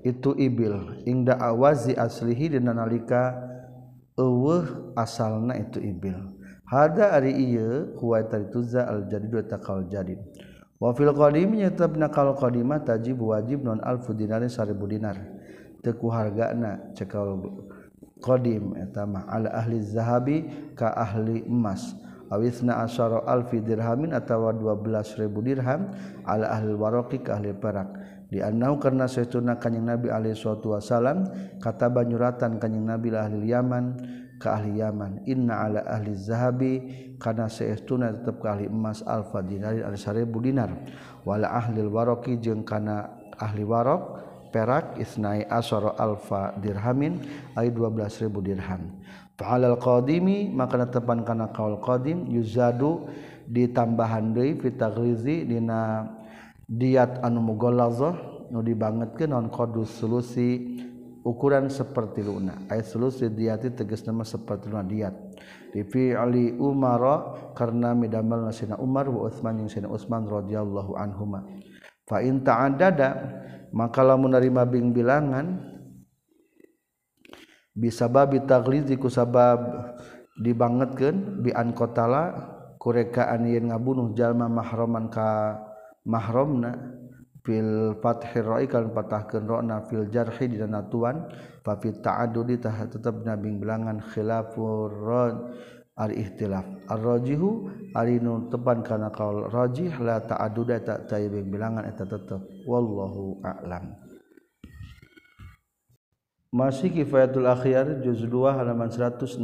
Itu 0.05 0.37
ibil 0.37 1.01
ingda 1.09 1.41
awazi 1.41 1.97
aslihi 1.97 2.59
dina 2.59 2.77
nalika 2.77 3.35
eueuh 4.21 4.95
asalna 4.95 5.57
itu 5.59 5.81
ibil. 5.81 6.44
hada 6.75 7.15
ari 7.15 7.31
ieu 7.31 7.95
huwa 8.03 8.19
tarituza 8.27 8.91
al 8.91 9.07
jadidu 9.07 9.39
takal 9.47 9.87
jadid. 9.87 10.19
Wa 10.83 10.91
fil 10.91 11.15
qadim 11.15 11.55
nyatabna 11.55 12.11
kal 12.11 12.35
qadimah 12.35 12.83
tajib 12.83 13.23
wajib 13.23 13.63
non 13.63 13.79
alfu 13.79 14.11
dinari 14.11 14.51
1000 14.51 14.91
dinar. 14.91 15.17
Teku 15.87 16.11
hargana 16.11 16.91
cekal 16.99 17.39
qadim 18.19 18.75
eta 18.75 19.07
mah 19.07 19.23
ala 19.31 19.55
ahli 19.55 19.79
zahabi 19.79 20.37
ka 20.75 20.91
ahli 20.91 21.47
emas. 21.47 21.95
Awisna 22.33 22.83
asyara 22.83 23.23
alfi 23.31 23.63
dirhamin 23.63 24.11
atawa 24.17 24.51
12000 24.51 25.31
dirham 25.45 25.95
ala 26.27 26.51
ahli 26.51 26.75
waraqi 26.75 27.23
ka 27.23 27.39
ahli 27.39 27.55
perak. 27.55 27.95
Di 28.33 28.43
annau 28.43 28.81
karena 28.83 29.07
saytuna 29.07 29.63
kanjing 29.63 29.87
nabi 29.87 30.11
alaihi 30.11 30.35
wasallam 30.35 30.75
wasalam 30.75 31.19
kata 31.63 31.87
banyuratan 31.93 32.59
kanjing 32.59 32.83
nabi 32.83 33.15
ahli 33.15 33.47
yaman 33.47 33.95
ka 34.45 34.61
ahli 34.61 34.85
Yaman 34.85 35.25
inna 35.25 35.65
ala 35.65 35.81
ahli 35.89 36.13
zahabi 36.13 36.73
kana 37.17 37.49
saestuna 37.49 38.13
tetep 38.13 38.45
ka 38.45 38.53
ahli 38.53 38.69
emas 38.69 39.01
alfa 39.09 39.41
dinari 39.41 39.81
ada 39.81 39.97
seribu 39.97 40.45
dinar. 40.45 40.69
Wala 41.25 41.49
ahli 41.49 41.81
waraqi 41.81 42.37
jeung 42.37 42.61
kana 42.69 43.09
ahli 43.41 43.65
waraq 43.65 44.21
perak 44.53 45.01
isnai 45.01 45.49
asara 45.49 45.97
alfa 45.97 46.53
dirhamin 46.61 47.25
ay 47.57 47.73
12000 47.73 48.29
dirham. 48.45 49.01
Fa'alal 49.35 49.81
qadimi 49.81 50.53
maka 50.53 50.85
tepan 50.87 51.27
kana 51.27 51.51
kaul 51.51 51.81
qadim 51.83 52.29
yuzadu 52.29 53.09
ditambahan 53.51 54.31
deui 54.31 54.55
fi 54.61 54.71
taghrizi 54.71 55.43
dina 55.43 56.07
diat 56.71 57.19
anu 57.27 57.43
mugallazah 57.43 58.15
nu 58.55 58.63
dibangetkeun 58.63 59.35
non 59.35 59.51
qadus 59.51 59.91
sulusi 59.99 60.79
ukuran 61.25 61.73
seperti 61.73 62.21
luna 62.21 62.69
ayat 62.69 62.85
sulusi 62.85 63.33
diati 63.33 63.73
tegas 63.73 64.05
nama 64.05 64.23
seperti 64.23 64.69
luna 64.69 64.85
diat. 64.85 65.15
Rifi 65.75 66.15
Ali 66.15 66.55
Umar 66.55 67.03
karena 67.57 67.97
midamal 67.97 68.47
nasina 68.47 68.79
Umar 68.79 69.11
wa 69.11 69.27
Uthman 69.27 69.65
yang 69.65 69.73
sina 69.73 69.91
Uthman 69.91 70.29
radhiyallahu 70.29 70.95
anhuma. 70.95 71.43
Fa 72.07 72.23
in 72.23 72.45
ta'addada 72.45 73.11
maka 73.75 74.05
lamun 74.07 74.37
narima 74.37 74.63
bing 74.63 74.95
bilangan 74.95 75.75
bisa 77.75 78.07
babi 78.07 78.39
taglizi 78.47 78.95
ku 78.95 79.11
sabab 79.11 79.59
dibangetkeun 80.39 81.43
bi 81.43 81.51
an 81.51 81.75
qatala 81.75 82.55
kurekaan 82.79 83.51
yen 83.51 83.75
ngabunuh 83.75 84.15
jalma 84.15 84.47
mahraman 84.47 85.11
ka 85.11 85.59
mahromna 86.07 87.03
fil 87.45 87.93
fathir 88.01 88.43
ra'i 88.43 88.65
kan 88.65 88.89
patahkeun 88.89 89.45
ra'na 89.45 89.85
fil 89.85 90.09
jarhi 90.09 90.49
di 90.49 90.57
tuan 90.89 91.29
fa 91.61 91.77
fi 91.77 91.93
ta'addudi 91.93 92.57
tah 92.57 92.89
tetep 92.89 93.21
nabing 93.21 93.61
bilangan 93.61 94.01
khilafur 94.01 94.89
rad 94.89 95.37
al 95.95 96.11
ihtilaf 96.11 96.65
ar-rajihu 96.91 97.71
ari 97.95 98.19
nu 98.19 98.49
tepan 98.49 98.81
kana 98.81 99.13
kaul 99.13 99.47
rajih 99.53 99.93
la 100.01 100.19
ta'adduda 100.25 100.83
ta 100.83 100.95
tayyibing 101.05 101.53
bilangan 101.53 101.87
eta 101.87 102.09
tetep. 102.09 102.41
Wallahu 102.67 103.45
a'lam. 103.45 103.95
Masih 106.55 106.87
kifayatul 106.91 107.51
akhyar 107.51 107.99
juz 107.99 108.23
2 108.31 108.31
halaman 108.31 108.87
166 108.87 109.43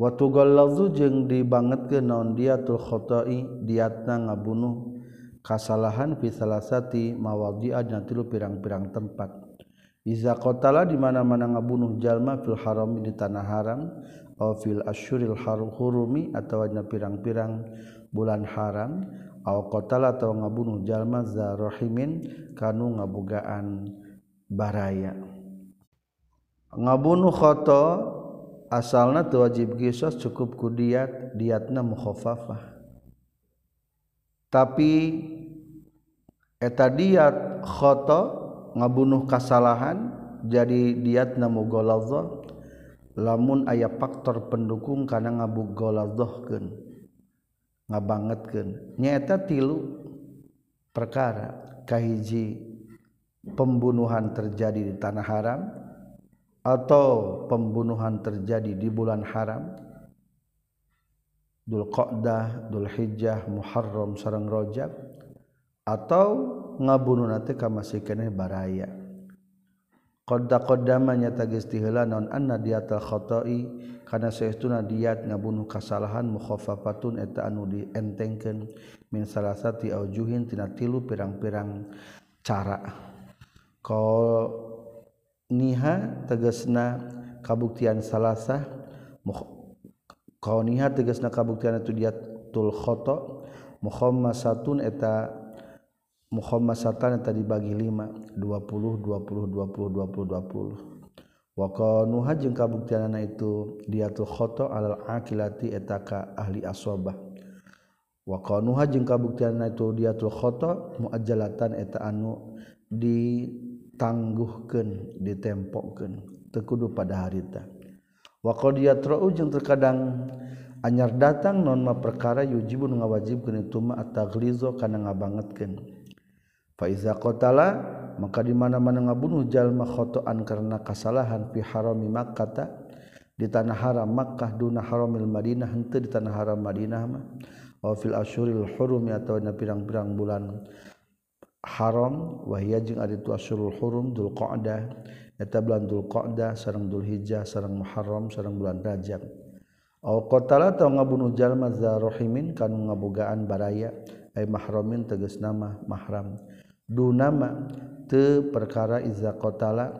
Waktu 0.00 0.24
galazu 0.32 0.96
jeung 0.96 1.28
dibangetkeun 1.28 2.08
naon 2.08 2.32
diatul 2.32 2.80
khata'i 2.80 3.44
diatna 3.68 4.16
ngabunuh 4.16 4.99
kasalahan 5.40 6.16
fi 6.20 6.28
salasati 6.28 7.16
mawadhi'a 7.16 7.84
dina 7.84 8.04
tilu 8.04 8.28
pirang-pirang 8.28 8.92
tempat. 8.92 9.30
Iza 10.04 10.32
qatala 10.36 10.88
di 10.88 10.96
mana-mana 10.96 11.44
ngabunuh 11.56 12.00
jalma 12.00 12.40
fil 12.40 12.56
haram 12.56 13.04
di 13.04 13.12
tanah 13.12 13.44
haram 13.44 13.80
atau 14.36 14.56
fil 14.56 14.80
asyuril 14.88 15.36
hurumi 15.76 16.32
atau 16.32 16.64
dina 16.64 16.80
pirang-pirang 16.84 17.68
bulan 18.08 18.48
haram 18.48 19.04
atau 19.44 19.68
qatala 19.68 20.16
atau 20.16 20.32
ngabunuh 20.32 20.80
jalma 20.88 21.24
za 21.28 21.52
rahimin 21.56 22.24
kanu 22.56 22.96
ngabogaan 22.96 23.92
baraya. 24.48 25.12
Ngabunuh 26.70 27.34
khoto 27.34 27.84
asalna 28.72 29.26
tu 29.26 29.42
wajib 29.42 29.76
qisas 29.76 30.16
cukup 30.16 30.54
ku 30.54 30.70
diat 30.70 31.34
diatna 31.34 31.82
mukhafafah 31.82 32.69
tapi 34.50 35.22
eta 36.60 36.90
diat 36.92 37.64
khoto 37.64 38.22
ngabunuh 38.76 39.24
kasalahan 39.24 40.12
jadi 40.44 40.98
diat 41.00 41.40
namu 41.40 41.66
lamun 43.18 43.66
aya 43.66 43.90
faktor 43.90 44.50
pendukung 44.52 45.06
karena 45.06 45.42
ngabu 45.42 45.74
ngabangetkeun. 47.90 48.96
Nyaeta 49.02 49.44
tilu 49.50 49.98
perkara 50.94 51.82
kahiji 51.84 52.62
pembunuhan 53.58 54.30
terjadi 54.30 54.94
di 54.94 54.94
tanah 54.94 55.26
haram 55.26 55.60
atau 56.62 57.44
pembunuhan 57.50 58.22
terjadi 58.22 58.78
di 58.78 58.88
bulan 58.92 59.26
haram 59.26 59.74
Dulqa'dah, 61.70 62.66
Dulhijjah, 62.66 63.46
Muharram 63.46 64.18
sareng 64.18 64.50
Rajab 64.50 64.90
atau 65.86 66.28
ngabunuh 66.82 67.30
nanti 67.30 67.54
masih 67.54 68.02
keneh 68.02 68.26
baraya. 68.26 68.90
Qadda 70.26 70.62
qaddama 70.62 71.18
nyata 71.18 71.46
geus 71.46 71.66
tiheula 71.66 72.06
non 72.06 72.30
anna 72.30 72.54
diatal 72.58 73.02
khata'i 73.02 73.66
kana 74.06 74.30
saestuna 74.30 74.82
diat 74.82 75.26
ngabunuh 75.26 75.66
kasalahan 75.66 76.26
mukhaffafatun 76.26 77.18
eta 77.18 77.46
anu 77.50 77.66
dientengkeun 77.66 78.66
min 79.10 79.22
salasati 79.26 79.90
aujuhin 79.90 80.46
tina 80.46 80.70
tilu 80.70 81.02
pirang-pirang 81.02 81.86
cara. 82.46 82.78
Qol 83.82 84.54
niha 85.50 86.26
tegasna 86.30 86.98
kabuktian 87.42 87.98
salasah 87.98 88.62
kauniha 90.40 90.88
tegas 90.96 91.20
na 91.20 91.28
kabuktian 91.28 91.76
itu 91.80 91.92
dia 91.92 92.12
tul 92.50 92.72
khoto 92.72 93.44
Muhammad 93.80 94.34
satun 94.36 94.80
eta 94.80 95.30
Muhammad 96.30 96.78
satan 96.78 97.18
eta 97.18 97.34
dibagi 97.34 97.74
lima 97.74 98.06
dua 98.38 98.60
puluh 98.62 98.94
dua 99.00 99.18
puluh 99.24 99.46
dua 99.50 99.66
puluh 99.66 99.90
dua 99.90 100.06
puluh 100.06 100.26
dua 100.30 100.42
puluh. 100.46 100.78
Wa 101.58 101.74
kanuha 101.74 102.38
jeung 102.38 102.54
kabuktianana 102.54 103.18
itu 103.20 103.82
dia 103.90 104.08
tul 104.08 104.30
khoto 104.30 104.70
alal 104.70 105.02
akilati 105.10 105.74
etaka 105.74 106.30
ahli 106.38 106.62
asobah 106.64 107.14
wa 108.24 108.38
kanuha 108.40 108.86
jeung 108.86 109.04
kabuktianana 109.04 109.66
itu 109.74 109.92
dia 109.92 110.14
tul 110.14 110.30
khoto 110.30 110.94
muajjalatan 111.02 111.74
eta 111.74 111.98
anu 112.00 112.56
ditangguhkeun 112.88 115.18
ditempokkan 115.20 116.22
tekudu 116.54 116.94
pada 116.94 117.26
harita. 117.26 117.66
waqdiatrojung 118.44 119.52
terkadang 119.52 120.28
anyar 120.84 121.12
datang 121.16 121.60
nonma 121.60 121.96
perkara 122.00 122.44
yujibun 122.44 123.00
ngawajib 123.00 123.44
ke 123.44 123.52
ituma 123.56 124.00
atlizo 124.00 124.76
karena 124.76 125.08
nga 125.08 125.14
bangetken 125.16 126.00
Faiza 126.80 127.12
kotala 127.12 127.76
maka 128.16 128.40
dimana-mana 128.40 129.12
ngabunuh 129.12 129.44
jalmakhotoan 129.44 130.48
karena 130.48 130.80
kesalahan 130.80 131.52
piharami 131.52 132.08
makata 132.08 132.72
di 133.40 133.48
tanah 133.48 133.76
haram 133.76 134.08
Makkah 134.12 134.52
duna 134.56 134.84
haramil 134.84 135.24
Madinah 135.24 135.68
hente 135.72 135.96
di 136.04 136.08
tanah 136.12 136.32
haram 136.32 136.60
Madinah 136.60 137.02
mah. 137.08 137.24
Wa 137.80 137.96
fil 137.96 138.12
asyuril 138.12 138.76
hurumi 138.76 139.08
atau 139.16 139.40
na 139.40 139.56
pirang-pirang 139.56 140.12
bulan 140.12 140.68
haram 141.64 142.44
wahia 142.44 142.76
jeung 142.84 143.00
ari 143.00 143.16
tu 143.24 143.32
asyurul 143.32 143.72
hurum 143.80 144.12
dzulqa'dah. 144.12 144.80
eta 145.40 145.64
bulan 145.64 145.88
Dzulqa'dah 145.88 146.52
sareng 146.52 146.92
Dzulhijjah 146.92 147.48
sareng 147.48 147.80
Muharram 147.80 148.28
sareng 148.28 148.60
bulan 148.60 148.84
Rajab. 148.84 149.24
Aw 150.00 150.16
qatala 150.28 150.76
atau 150.76 150.92
ngabunuh 150.92 151.32
jalma 151.32 151.72
zarhimin 151.72 152.52
kanu 152.52 152.88
ngabogaan 152.88 153.48
baraya. 153.48 153.92
Ay 154.36 154.44
mahramin 154.44 155.08
tegas 155.08 155.40
nama 155.40 155.80
mahram. 155.88 156.36
Dunama 156.84 157.68
teu 158.08 158.52
perkara 158.52 159.00
iza 159.00 159.32
qatala. 159.36 159.96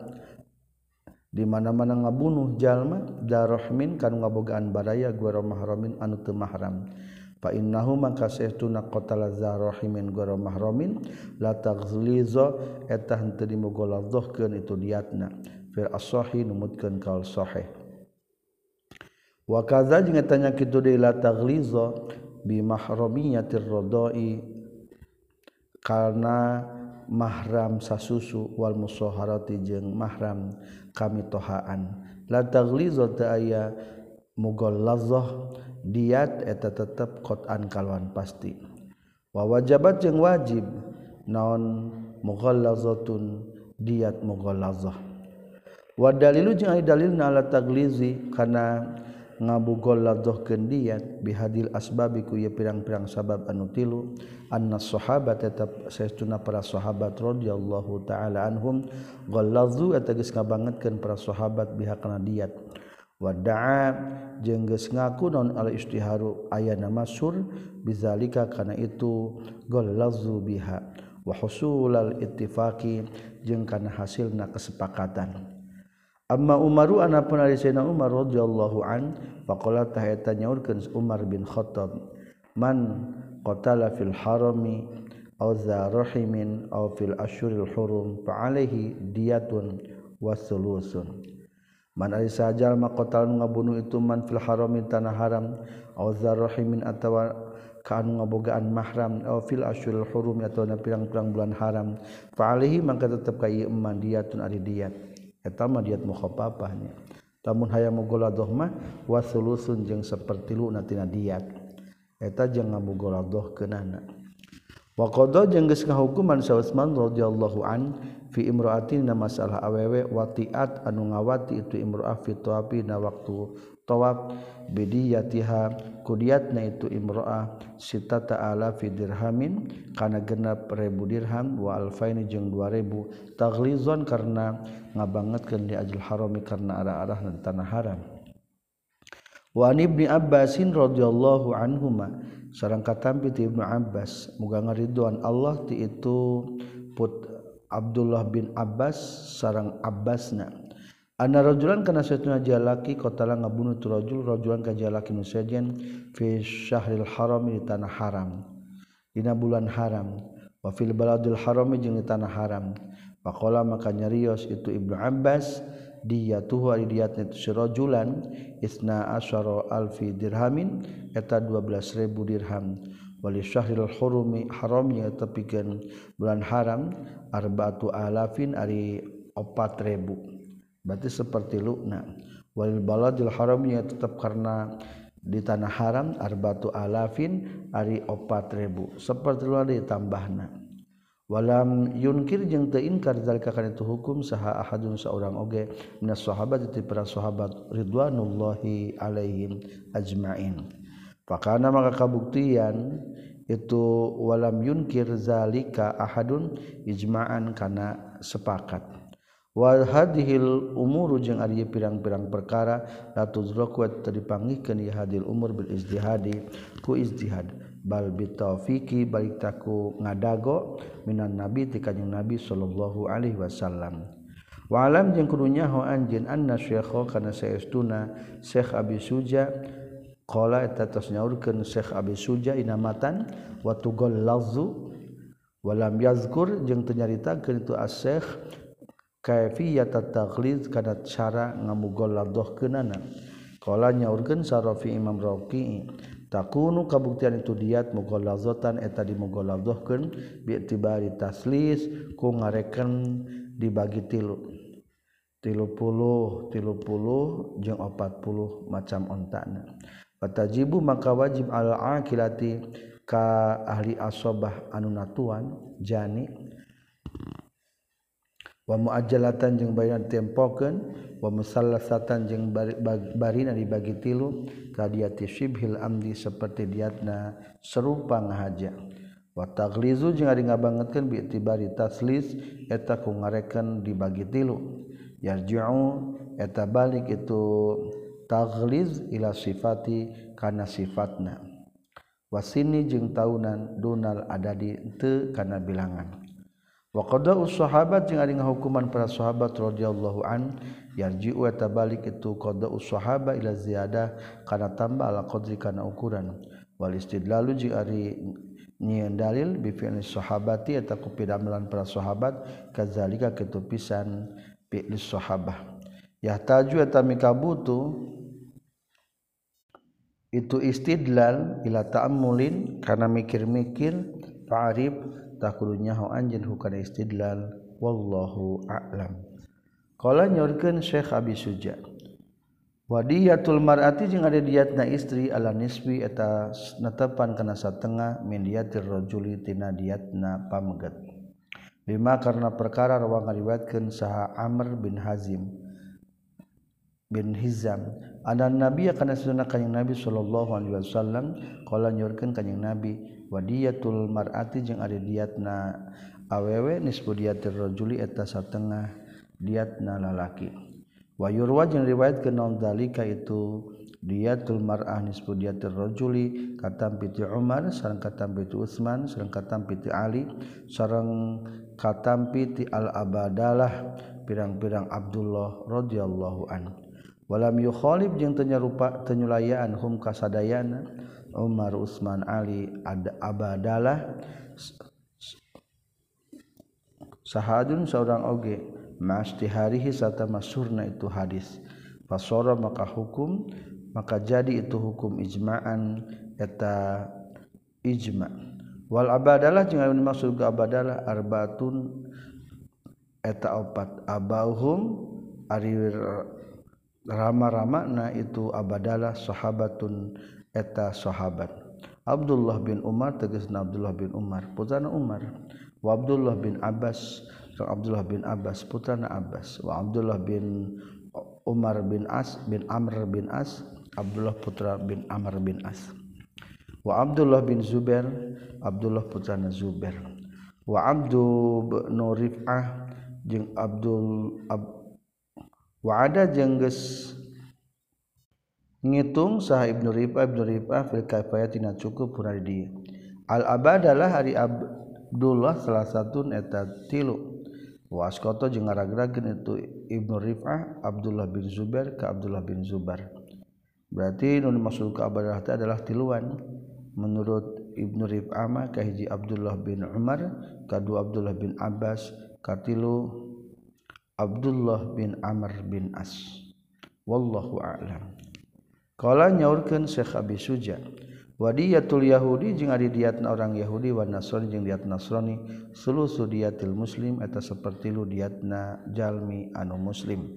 Di 1.31 1.47
mana-mana 1.47 1.95
ngabunuh 1.95 2.57
jalma 2.61 3.01
darahmin 3.25 3.97
kanu 3.97 4.21
ngabogaan 4.21 4.69
baraya 4.69 5.09
gua 5.09 5.41
mahramin 5.41 5.97
anu 5.97 6.21
teu 6.21 6.37
mahram. 6.37 6.85
innahu 7.49 7.97
mangkauna 7.97 8.85
kotalarahmin 8.93 10.13
goro 10.13 10.37
mahramin 10.37 11.01
la 11.41 11.57
taghlizo 11.57 12.61
eta 12.85 13.17
henteu 13.17 13.49
dimugodohkan 13.49 14.53
itu 14.53 14.77
diatna 14.77 15.33
fir 15.73 15.89
numutkeun 15.89 16.45
numutkan 16.45 16.93
kal 17.01 17.25
wa 19.49 19.61
kadza 19.65 20.05
jeung 20.05 20.21
tanya 20.29 20.53
kitu 20.53 20.85
deui 20.85 21.01
la 21.01 21.17
taghliza 21.17 21.97
bi 22.45 22.61
mahramiyatir 22.61 23.65
radai 23.65 24.37
karena 25.81 26.61
mahram 27.09 27.81
sasusu 27.81 28.53
wal 28.53 28.77
musaharati 28.77 29.57
jeung 29.65 29.97
mahram 29.97 30.53
kami 30.93 31.25
tohaan 31.25 31.89
la 32.29 32.45
taghliza 32.45 33.09
ta 33.17 33.33
aya 33.33 33.73
mugallazah 34.37 35.57
diat 35.85 36.45
eta 36.45 36.69
tetap 36.73 37.25
kotan 37.25 37.69
kalwan 37.69 38.13
pasti. 38.13 38.53
Wa 39.31 39.47
wajabat 39.47 40.03
jeung 40.03 40.19
wajib 40.19 40.65
naon 41.25 41.93
mughallazatun 42.21 43.41
diat 43.81 44.21
mughallazah 44.21 45.11
wa 45.97 46.09
dalilu 46.13 46.53
jeung 46.57 46.71
aya 46.71 46.81
dalil 46.81 47.11
na 47.13 47.29
ala 47.29 47.45
taglizi 47.45 48.31
kana 48.33 48.97
ngabughallazahkeun 49.41 50.69
diat 50.69 51.03
bihadil 51.25 51.73
asbabi 51.73 52.21
ku 52.21 52.37
pirang-pirang 52.37 53.09
sabab 53.09 53.49
anu 53.49 53.65
tilu 53.73 54.13
anna 54.53 54.77
sahabat 54.77 55.41
tetap 55.41 55.89
saestuna 55.89 56.37
para 56.37 56.61
sahabat 56.61 57.17
radhiyallahu 57.17 58.05
taala 58.05 58.45
anhum 58.45 58.85
ghallazu 59.25 59.97
eta 59.97 60.13
geus 60.13 60.29
ngabangetkeun 60.29 61.01
para 61.01 61.17
sahabat 61.17 61.73
biha 61.73 61.97
kana 61.97 62.21
diat. 62.21 62.53
Wadaa 63.21 63.93
jengges 64.41 64.89
ngaku 64.89 65.29
non 65.29 65.53
ala 65.53 65.69
istiharu 65.69 66.49
aya 66.49 66.73
nama 66.73 67.05
sur 67.05 67.45
bizalika 67.85 68.49
karena 68.49 68.73
itu 68.73 69.37
golazu 69.69 70.41
biha 70.41 70.81
wa 71.21 71.33
husulal 71.37 72.17
ittifaqi 72.17 73.05
jeung 73.45 73.69
kana 73.69 73.93
hasilna 73.93 74.49
kesepakatan. 74.49 75.61
Amma 76.31 76.55
Umaru 76.57 77.03
anak 77.03 77.27
pun 77.27 77.43
Sayyidina 77.43 77.83
Umar 77.83 78.09
radhiyallahu 78.09 78.87
an 78.87 79.13
faqala 79.45 79.91
taheta 79.91 80.31
nyaurkeun 80.31 80.79
Umar 80.95 81.21
bin 81.27 81.43
Khattab 81.43 81.91
man 82.55 83.11
qatala 83.43 83.91
fil 83.93 84.15
harami 84.15 84.87
aw 85.43 85.51
za 85.59 85.91
rahimin 85.91 86.71
aw 86.71 86.95
fil 86.95 87.19
asyuril 87.19 87.67
hurum 87.75 88.23
fa 88.23 88.47
alaihi 88.47 88.95
diyatun 89.11 89.83
wasulusun 90.23 91.19
Man 91.91 92.15
ari 92.15 92.31
sajal 92.31 92.79
maqtal 92.79 93.27
ngabunuh 93.27 93.83
itu 93.83 93.99
man 93.99 94.23
fil 94.23 94.39
harami 94.39 94.79
tanah 94.87 95.11
haram 95.11 95.59
aw 95.99 96.07
zarrahimin 96.15 96.87
atawa 96.87 97.35
kaanu 97.83 98.23
ngabogaan 98.23 98.71
mahram 98.71 99.19
aw 99.27 99.43
fil 99.43 99.67
asyuril 99.67 100.07
hurum 100.07 100.39
atawa 100.39 100.71
na 100.71 100.77
pirang-pirang 100.79 101.35
bulan 101.35 101.51
haram. 101.51 101.99
Fa 102.31 102.55
alihi 102.55 102.79
maka 102.79 103.11
tetep 103.11 103.35
ka 103.35 103.51
ieu 103.51 103.67
man 103.67 103.99
diatun 103.99 104.39
ari 104.39 104.63
diat. 104.63 104.93
Eta 105.43 105.67
mah 105.67 105.83
diat 105.83 106.05
mukhaffafahnya 106.05 106.93
tamun 107.41 107.73
hayang 107.73 107.97
mugoladoh 107.97 108.45
mah 108.53 108.69
wasulusun 109.09 109.83
jeung 109.83 110.05
sapertilu 110.05 110.69
tina 110.85 111.03
diat. 111.09 111.43
Eta 112.21 112.45
jeung 112.47 112.71
ngabogoladoh 112.71 113.57
keunana. 113.57 114.05
Wa 114.93 115.09
qada 115.09 115.49
jeung 115.49 115.65
geus 115.65 115.81
ngahukuman 115.83 116.45
sa 116.45 116.61
Utsman 116.61 116.93
radhiyallahu 116.93 117.59
an 117.65 117.97
fi 118.31 118.47
imroatina 118.47 119.11
masalah 119.11 119.59
awewe 119.59 120.07
watiat 120.07 120.87
anu 120.87 121.11
ngawati 121.11 121.59
itu 121.59 121.75
imroah 121.83 122.15
fi 122.23 122.35
tawafi 122.39 122.81
na 122.87 122.95
waktu 122.97 123.51
tawaf 123.83 124.31
bidiyatiha 124.71 125.75
kudiatna 126.07 126.71
itu 126.71 126.87
imroah 126.87 127.59
sita 127.75 128.23
ta'ala 128.23 128.71
fi 128.79 128.87
dirhamin 128.87 129.67
kana 129.93 130.23
genap 130.23 130.71
ribu 130.71 131.03
dirham 131.05 131.59
wa 131.59 131.75
alfaini 131.75 132.23
jeung 132.25 132.47
dua 132.47 132.71
ribu. 132.71 133.11
Taglizon 133.35 134.07
karena 134.07 134.55
ngabangetkeun 134.95 135.67
di 135.67 135.75
ajil 135.75 135.99
harami 135.99 136.39
karena 136.39 136.79
arah-arah 136.81 137.19
dan 137.19 137.35
tanah 137.43 137.67
haram. 137.67 137.99
Wa 139.51 139.75
ibni 139.75 140.07
abbasin 140.07 140.71
radhiyallahu 140.71 141.51
anhuma 141.51 142.23
sareng 142.55 142.83
katampi 142.83 143.31
ti 143.35 143.47
ibnu 143.47 143.59
abbas 143.63 144.31
muga 144.39 144.63
ngaridhoan 144.63 145.19
Allah 145.23 145.63
ti 145.67 145.83
itu 145.83 146.43
put 146.95 147.30
Abdullah 147.71 148.27
bin 148.27 148.51
Abbas 148.59 148.99
sarang 149.39 149.79
Abbasna. 149.79 150.51
Ana 151.15 151.39
rajulan 151.39 151.87
kana 151.87 152.03
satunya 152.03 152.43
jalaki 152.43 152.99
qatala 152.99 153.39
ngabunuh 153.39 153.79
tu 153.79 153.87
rajul 153.87 154.27
rajulan 154.27 154.59
ka 154.59 154.75
jalaki 154.75 155.15
musejen 155.15 155.77
fi 156.11 156.43
syahril 156.43 157.07
haram 157.07 157.47
di 157.47 157.63
tanah 157.63 157.87
haram. 157.87 158.43
Dina 159.15 159.31
bulan 159.31 159.69
haram. 159.71 160.19
Wa 160.59 160.73
fil 160.75 160.91
baladil 160.91 161.37
haram 161.39 161.71
jeung 161.79 161.95
di 161.95 162.03
tanah 162.03 162.29
haram. 162.29 162.75
Faqala 163.21 163.61
maka 163.61 163.93
nyarios 163.93 164.49
itu 164.49 164.73
Ibnu 164.73 164.97
Abbas 164.97 165.61
dia 166.01 166.41
tuh 166.41 166.73
ari 166.73 166.89
diatna 166.89 167.29
itu 167.29 167.37
sirajulan 167.37 168.25
isna 168.65 169.13
asyara 169.13 169.69
alfi 169.69 170.09
dirhamin 170.17 170.81
eta 171.13 171.37
12000 171.37 172.09
dirham. 172.25 172.81
wali 173.21 173.45
syahril 173.45 173.87
hurumi 173.87 174.49
haramnya 174.49 175.13
tepikeun 175.15 175.81
bulan 176.17 176.41
haram 176.41 176.91
arba'atu 177.31 177.93
alafin 177.93 178.57
ari 178.57 179.01
4000 179.37 180.83
berarti 180.83 181.09
seperti 181.09 181.61
lukna. 181.61 182.03
Wal 182.51 182.83
baladil 182.83 183.31
haramnya 183.31 183.87
tetap 183.87 184.19
karena 184.19 184.75
di 185.21 185.39
tanah 185.39 185.71
haram 185.71 186.07
arba'atu 186.19 186.73
alafin 186.75 187.45
ari 187.71 188.01
4000 188.03 188.97
seperti 188.97 189.45
lu 189.45 189.55
ada 189.55 189.77
tambahna 189.85 190.49
walam 191.31 191.95
yunkir 191.95 192.43
jeung 192.43 192.67
teu 192.67 192.83
inkar 192.83 193.15
zalika 193.23 193.55
kana 193.55 193.71
itu 193.71 193.87
hukum 193.87 194.19
saha 194.19 194.59
ahadun 194.59 194.99
saurang 194.99 195.39
oge 195.39 195.71
minas 196.03 196.19
sahabat 196.27 196.67
ti 196.75 196.83
para 196.83 197.07
sahabat 197.07 197.55
ridwanullahi 197.71 198.99
alaihim 198.99 199.63
ajmain. 199.95 200.80
Fakana 201.27 201.69
maka 201.69 201.97
kabuktian 201.97 203.01
itu 203.51 203.83
walam 204.21 204.63
yunkir 204.63 205.11
zalika 205.19 205.91
ahadun 205.99 206.55
ijma'an 206.87 207.51
kana 207.51 208.17
sepakat. 208.23 208.83
Wal 209.51 209.83
hadhil 209.83 210.71
umuru 210.79 211.19
jeung 211.19 211.43
ari 211.43 211.67
pirang-pirang 211.67 212.31
perkara 212.31 212.87
la 213.11 213.27
tuzraku 213.27 213.83
terdipanggihkeun 213.99 214.79
ieu 214.79 214.95
hadil 214.95 215.27
umur 215.27 215.51
bil 215.51 215.67
ijtihadi 215.75 216.47
ku 216.79 216.95
ijtihad. 216.95 217.51
Bal 217.83 218.15
bitaufiqi 218.15 219.03
balik 219.09 219.43
taku 219.43 219.99
ngadago 219.99 220.79
minan 221.03 221.35
nabi 221.35 221.67
ti 221.67 221.83
kanjing 221.83 222.07
nabi 222.07 222.39
sallallahu 222.39 223.11
alaihi 223.11 223.35
wasallam. 223.35 224.07
Wa 224.71 224.87
alam 224.87 225.11
jeung 225.11 225.27
kudu 225.27 225.51
nyaho 225.51 225.83
anjeun 225.83 226.31
anna 226.31 226.55
syekha 226.55 227.03
kana 227.11 227.35
saestuna 227.35 228.15
syekh 228.39 228.71
abi 228.71 229.03
suja 229.03 229.51
Qala 230.31 230.63
eta 230.63 230.87
tos 230.87 231.11
nyaurkeun 231.11 231.67
Syekh 231.67 231.91
Abi 231.91 232.15
Suja 232.15 232.55
inamatan 232.55 233.27
wa 233.67 233.75
tughallazu 233.75 234.95
wa 235.59 235.73
lam 235.75 235.99
yazkur 235.99 236.63
jeung 236.63 236.87
teu 236.87 236.95
nyaritakeun 236.95 237.67
itu 237.67 237.75
Syekh 237.75 238.23
kaifiyat 239.27 239.91
at-taghlid 239.91 240.71
kana 240.71 241.03
cara 241.03 241.51
ngamughalladhkeunana 241.51 242.95
qala 243.59 243.91
nyaurkeun 243.91 244.47
sarafi 244.47 244.95
Imam 244.95 245.19
Rafi'i 245.19 245.83
takunu 246.31 246.87
kabuktian 246.87 247.43
itu 247.43 247.51
diat 247.51 247.91
mughalladhatan 247.91 248.79
eta 248.79 249.03
dimughalladhkeun 249.03 250.15
bi'tibari 250.47 251.11
taslis 251.19 251.91
ku 252.15 252.31
ngareken 252.39 252.89
dibagi 253.59 254.07
tilu. 254.07 254.39
Tilu 255.41 255.73
puluh 255.73 256.53
tilu 256.53 256.77
puluh 256.77 257.57
jeung 257.59 257.81
opat 257.81 258.21
puluh 258.21 258.63
macam 258.69 259.09
ontana. 259.09 259.65
Fatajibu 260.21 260.77
maka 260.85 261.17
wajib 261.17 261.49
al-akilati 261.49 262.61
ka 263.09 263.57
ahli 263.65 263.97
asobah 263.97 264.69
anu 264.69 264.93
natuan 264.93 265.57
jani. 265.81 266.29
Wa 268.69 268.77
muajalatan 268.77 269.57
jeung 269.57 269.73
bayan 269.73 270.05
tempokeun 270.05 270.93
wa 271.17 271.29
musallasatan 271.33 272.29
jeung 272.29 272.53
barina 273.17 273.51
dibagi 273.57 273.97
tilu 273.97 274.45
kadiyati 274.77 275.25
syibhil 275.25 275.81
amdi 275.81 276.13
seperti 276.13 276.69
diatna 276.69 277.33
serupa 277.65 278.21
ngahaja. 278.21 278.77
Wa 279.33 279.49
taglizu 279.49 280.13
jeung 280.13 280.29
ari 280.29 280.45
ngabangetkeun 280.45 281.09
bi 281.09 281.17
itibari 281.25 281.73
taslis 281.73 282.37
eta 282.69 283.01
ku 283.01 283.09
ngareken 283.09 283.81
dibagi 283.81 284.29
tilu. 284.29 284.85
Yarji'u 285.17 285.85
eta 286.37 286.69
balik 286.69 287.09
itu 287.09 287.41
Takliz 288.31 289.03
ila 289.11 289.35
sifati 289.35 290.07
kana 290.39 290.63
sifatna 290.63 291.35
wasini 292.31 292.87
jeung 292.87 293.11
taunan 293.11 293.75
dunal 293.75 294.23
adadi 294.31 294.79
teu 294.95 295.35
kana 295.35 295.59
bilangan. 295.59 296.15
Wa 296.95 297.03
qada'us 297.11 297.59
sahabat 297.59 298.07
jeung 298.07 298.23
ari 298.23 298.39
ngahukuman 298.39 298.87
para 298.87 299.11
sahabat 299.11 299.51
radhiyallahu 299.51 300.23
an 300.23 300.55
yarji 300.95 301.35
wa 301.35 301.51
tabalik 301.51 302.07
itu 302.07 302.39
qada'us 302.39 302.87
sahaba 302.87 303.35
ila 303.35 303.51
ziyadah 303.51 304.15
kana 304.47 304.79
tambah 304.79 305.11
ala 305.11 305.27
qadri 305.27 305.59
kana 305.59 305.83
ukuran. 305.83 306.31
Wal 306.79 306.95
istidlalu 306.95 307.51
jeung 307.59 307.75
ari 307.75 308.15
nyieun 308.79 309.19
dalil 309.19 309.59
bi 309.59 309.75
fi'li 309.75 309.99
sahabati 309.99 310.79
eta 310.79 310.95
ku 310.95 311.11
pidamlan 311.11 311.67
para 311.67 311.83
sahabat 311.83 312.47
kazalika 312.71 313.35
kitu 313.35 313.59
pisan 313.67 314.31
fi'li 314.71 314.95
sahabah. 314.95 315.83
Yahtaju 316.23 316.79
eta 316.79 317.03
mikabutu 317.03 318.07
itu 320.31 320.63
istidlal 320.63 321.61
ila 321.67 321.83
ta'ammulin 321.91 322.79
karena 322.79 323.11
mikir-mikir 323.11 323.93
fa'rib 324.47 324.95
takudunya 325.43 325.91
hu 325.93 326.07
anjeun 326.09 326.47
hukana 326.47 326.79
istidlal. 326.79 327.59
Wallahu 327.81 328.61
a'lam. 328.69 329.17
Qala 329.97 330.29
nyorkeun 330.29 330.85
Syekh 330.85 331.11
Abi 331.11 331.33
Suja. 331.33 331.75
Wadiyatul 332.85 333.63
mar'ati 333.63 334.11
jeung 334.11 334.27
ada 334.27 334.37
diatna 334.37 334.83
istri 334.83 335.31
ala 335.31 335.55
nisbi 335.55 336.03
eta 336.03 336.51
netepan 336.83 337.33
kana 337.33 337.55
satengah 337.55 338.19
min 338.21 338.43
diatir 338.43 338.83
rajuli 338.83 339.39
tina 339.41 339.71
diatna 339.71 340.51
pamegat 340.51 341.11
lima 341.89 342.19
karena 342.21 342.53
perkara 342.53 343.01
rawang 343.01 343.27
ngariwayatkeun 343.27 343.89
saha 343.89 344.31
Amr 344.37 344.77
bin 344.77 344.95
Hazim. 344.99 345.70
Bin 347.11 347.35
Hizam. 347.35 347.91
Ada 348.23 348.47
nabi 348.47 348.87
kana 348.95 349.13
sunah 349.13 349.45
kanjing 349.45 349.75
Nabi 349.75 349.91
sallallahu 349.93 350.55
alaihi 350.55 350.79
wasallam 350.79 351.35
nyorkeun 351.67 352.31
kanjing 352.31 352.63
Nabi 352.63 352.97
wadiyatul 353.27 354.07
mar'ati 354.07 354.63
jeung 354.63 354.79
ada 354.79 354.95
diatna 354.95 355.75
awewe 356.31 356.79
nisbu 356.79 357.11
diatir 357.11 357.51
rajuli 357.51 357.99
eta 357.99 358.23
satengah 358.23 358.87
diatna 359.37 359.99
lalaki. 359.99 360.47
Wa 361.19 361.27
yurwa 361.27 361.67
riwayatkeun 361.67 362.33
naon 362.33 362.57
dalika 362.57 363.03
itu 363.03 363.69
diatul 364.01 364.57
mar'ah 364.61 365.01
nisbu 365.05 365.37
diatir 365.37 365.69
rajuli 365.69 366.57
katam 366.57 366.97
piti 366.97 367.21
Umar 367.21 367.69
sareng 367.69 368.01
katam 368.01 368.33
piti 368.33 368.57
Utsman 368.57 369.05
sareng 369.05 369.29
katam 369.29 369.69
piti 369.69 369.93
Ali 369.93 370.25
sareng 370.65 371.41
katam 371.77 372.33
piti 372.33 372.65
al 372.73 372.89
abadalah 372.97 373.93
pirang-pirang 374.25 374.89
Abdullah 374.89 375.69
walam 377.31 377.55
yukholib 377.63 378.19
jeung 378.19 378.35
tenyerupa 378.35 379.07
tenyulayaan 379.07 379.71
hum 379.79 379.95
kasadayana 380.03 380.83
Umar 381.31 381.71
Utsman 381.79 382.27
Ali 382.27 382.67
ada 382.83 383.15
abadalah. 383.23 384.19
Sahadun 387.23 387.87
seorang 387.87 388.27
oge 388.27 388.59
mastiharihi 388.99 389.95
serta 389.95 390.27
masurna 390.27 390.83
itu 390.83 391.07
hadis. 391.07 391.63
Fasora 392.11 392.59
maka 392.59 392.83
hukum 392.83 393.47
maka 393.95 394.19
jadi 394.19 394.67
itu 394.67 394.75
hukum 394.75 395.23
ijma'an 395.23 396.03
eta 396.35 397.07
ijma. 397.87 398.27
Wal 398.91 399.07
abadalah 399.07 399.63
jeung 399.63 399.79
anu 399.79 399.95
dimaksud 399.95 400.35
ke 400.35 400.43
abadalah 400.43 401.07
arbaatun 401.07 402.03
eta 403.23 403.55
opat 403.55 404.03
abauhum 404.03 405.07
ari 405.47 405.71
rama-ramakna 407.05 408.13
itu 408.13 408.53
abadalah 408.53 409.17
sahabatun 409.17 410.13
eta 410.53 410.93
sahabat. 410.93 411.49
Abdullah 412.05 412.57
bin 412.61 412.81
Umar 412.81 413.17
tegasna 413.21 413.61
Abdullah 413.61 413.93
bin 413.93 414.11
Umar 414.17 414.49
putrana 414.57 414.89
Umar. 414.89 415.21
Wa 415.81 415.97
Abdullah 415.97 416.37
bin 416.37 416.61
Abbas 416.61 417.25
sang 417.57 417.69
Abdullah 417.69 418.05
bin 418.05 418.21
Abbas 418.25 418.65
putrana 418.65 419.09
Abbas. 419.09 419.61
Wa 419.61 419.81
Abdullah 419.81 420.17
bin 420.21 420.77
Umar 421.45 421.81
bin 421.85 422.05
As 422.09 422.37
bin 422.49 422.65
Amr 422.69 423.05
bin 423.09 423.29
As 423.29 423.65
Abdullah 423.97 424.33
putra 424.37 424.77
bin 424.81 425.05
Amr 425.09 425.37
bin 425.41 425.61
As. 425.65 425.93
Wa 426.81 427.05
Abdullah 427.05 427.41
bin 427.45 427.61
Zubair 427.61 428.05
Abdullah 428.61 429.05
putrana 429.05 429.49
Zubair. 429.53 429.97
Wa 430.65 430.89
Abdul 430.89 431.69
bin 431.69 431.97
Rif'ah 431.97 432.65
jeung 433.25 433.49
Abdul 433.57 434.37
Ab 434.49 434.80
waada 435.81 436.29
jengges 436.29 437.11
ngitung 438.81 439.41
sah 439.41 439.69
Ibnu 439.69 439.89
Rifa 439.93 440.25
Ibnu 440.25 440.41
Rifa 440.41 440.89
fil 440.89 441.05
kafayatina 441.05 441.77
cukup 441.77 442.17
pura 442.17 442.33
di 442.37 442.65
al 443.29 443.45
abadalah 443.45 444.09
hari 444.21 444.33
Abdullah 444.37 445.59
salah 445.59 445.85
satu 445.85 446.25
eta 446.31 446.87
tilu. 446.87 447.43
Waskoto 447.91 448.47
jeung 448.47 448.71
ngaragrageun 448.71 449.43
itu 449.43 449.59
Ibnu 449.91 450.15
Rifa 450.15 450.79
Abdullah 450.79 451.27
bin 451.27 451.43
Zubair 451.51 451.99
ka 451.99 452.15
Abdullah 452.15 452.39
bin 452.39 452.63
Zubair. 452.63 453.11
Berarti 453.91 454.39
nun 454.39 454.63
masuk 454.63 454.95
ke 454.95 455.03
abadalah 455.03 455.43
itu 455.43 455.51
adalah 455.51 455.83
tiluan. 455.83 456.39
Menurut 456.95 457.75
Ibnu 457.75 458.07
Rifa 458.07 458.47
mah 458.47 458.71
kahiji 458.71 459.11
Abdullah 459.11 459.59
bin 459.59 459.83
Umar 459.83 460.23
kedua 460.71 461.03
Abdullah 461.03 461.35
bin 461.35 461.59
Abbas 461.59 462.15
katilu 462.39 463.30
Abdullah 464.21 464.93
bin 464.93 465.17
Amr 465.25 465.65
bin 465.65 465.89
As. 465.97 466.13
Wallahu 467.09 467.57
a'lam. 467.57 468.13
Qala 469.01 469.33
nyaurkeun 469.33 469.89
Syekh 469.89 470.13
Abi 470.13 470.37
Suja 470.37 470.77
wadiyatul 471.41 472.05
yahudi 472.05 472.53
jeung 472.53 472.69
ari 472.69 472.93
diatna 472.93 473.33
orang 473.33 473.57
yahudi 473.57 473.89
wan 473.89 474.13
nasrani 474.13 474.53
jeung 474.53 474.61
diat 474.61 474.85
nasrani 474.85 475.41
sulusu 475.73 476.29
diatil 476.29 476.69
muslim 476.69 477.17
eta 477.17 477.41
saperti 477.41 477.89
lu 477.89 478.05
diatna 478.05 478.85
jalmi 478.93 479.49
anu 479.57 479.81
muslim. 479.81 480.29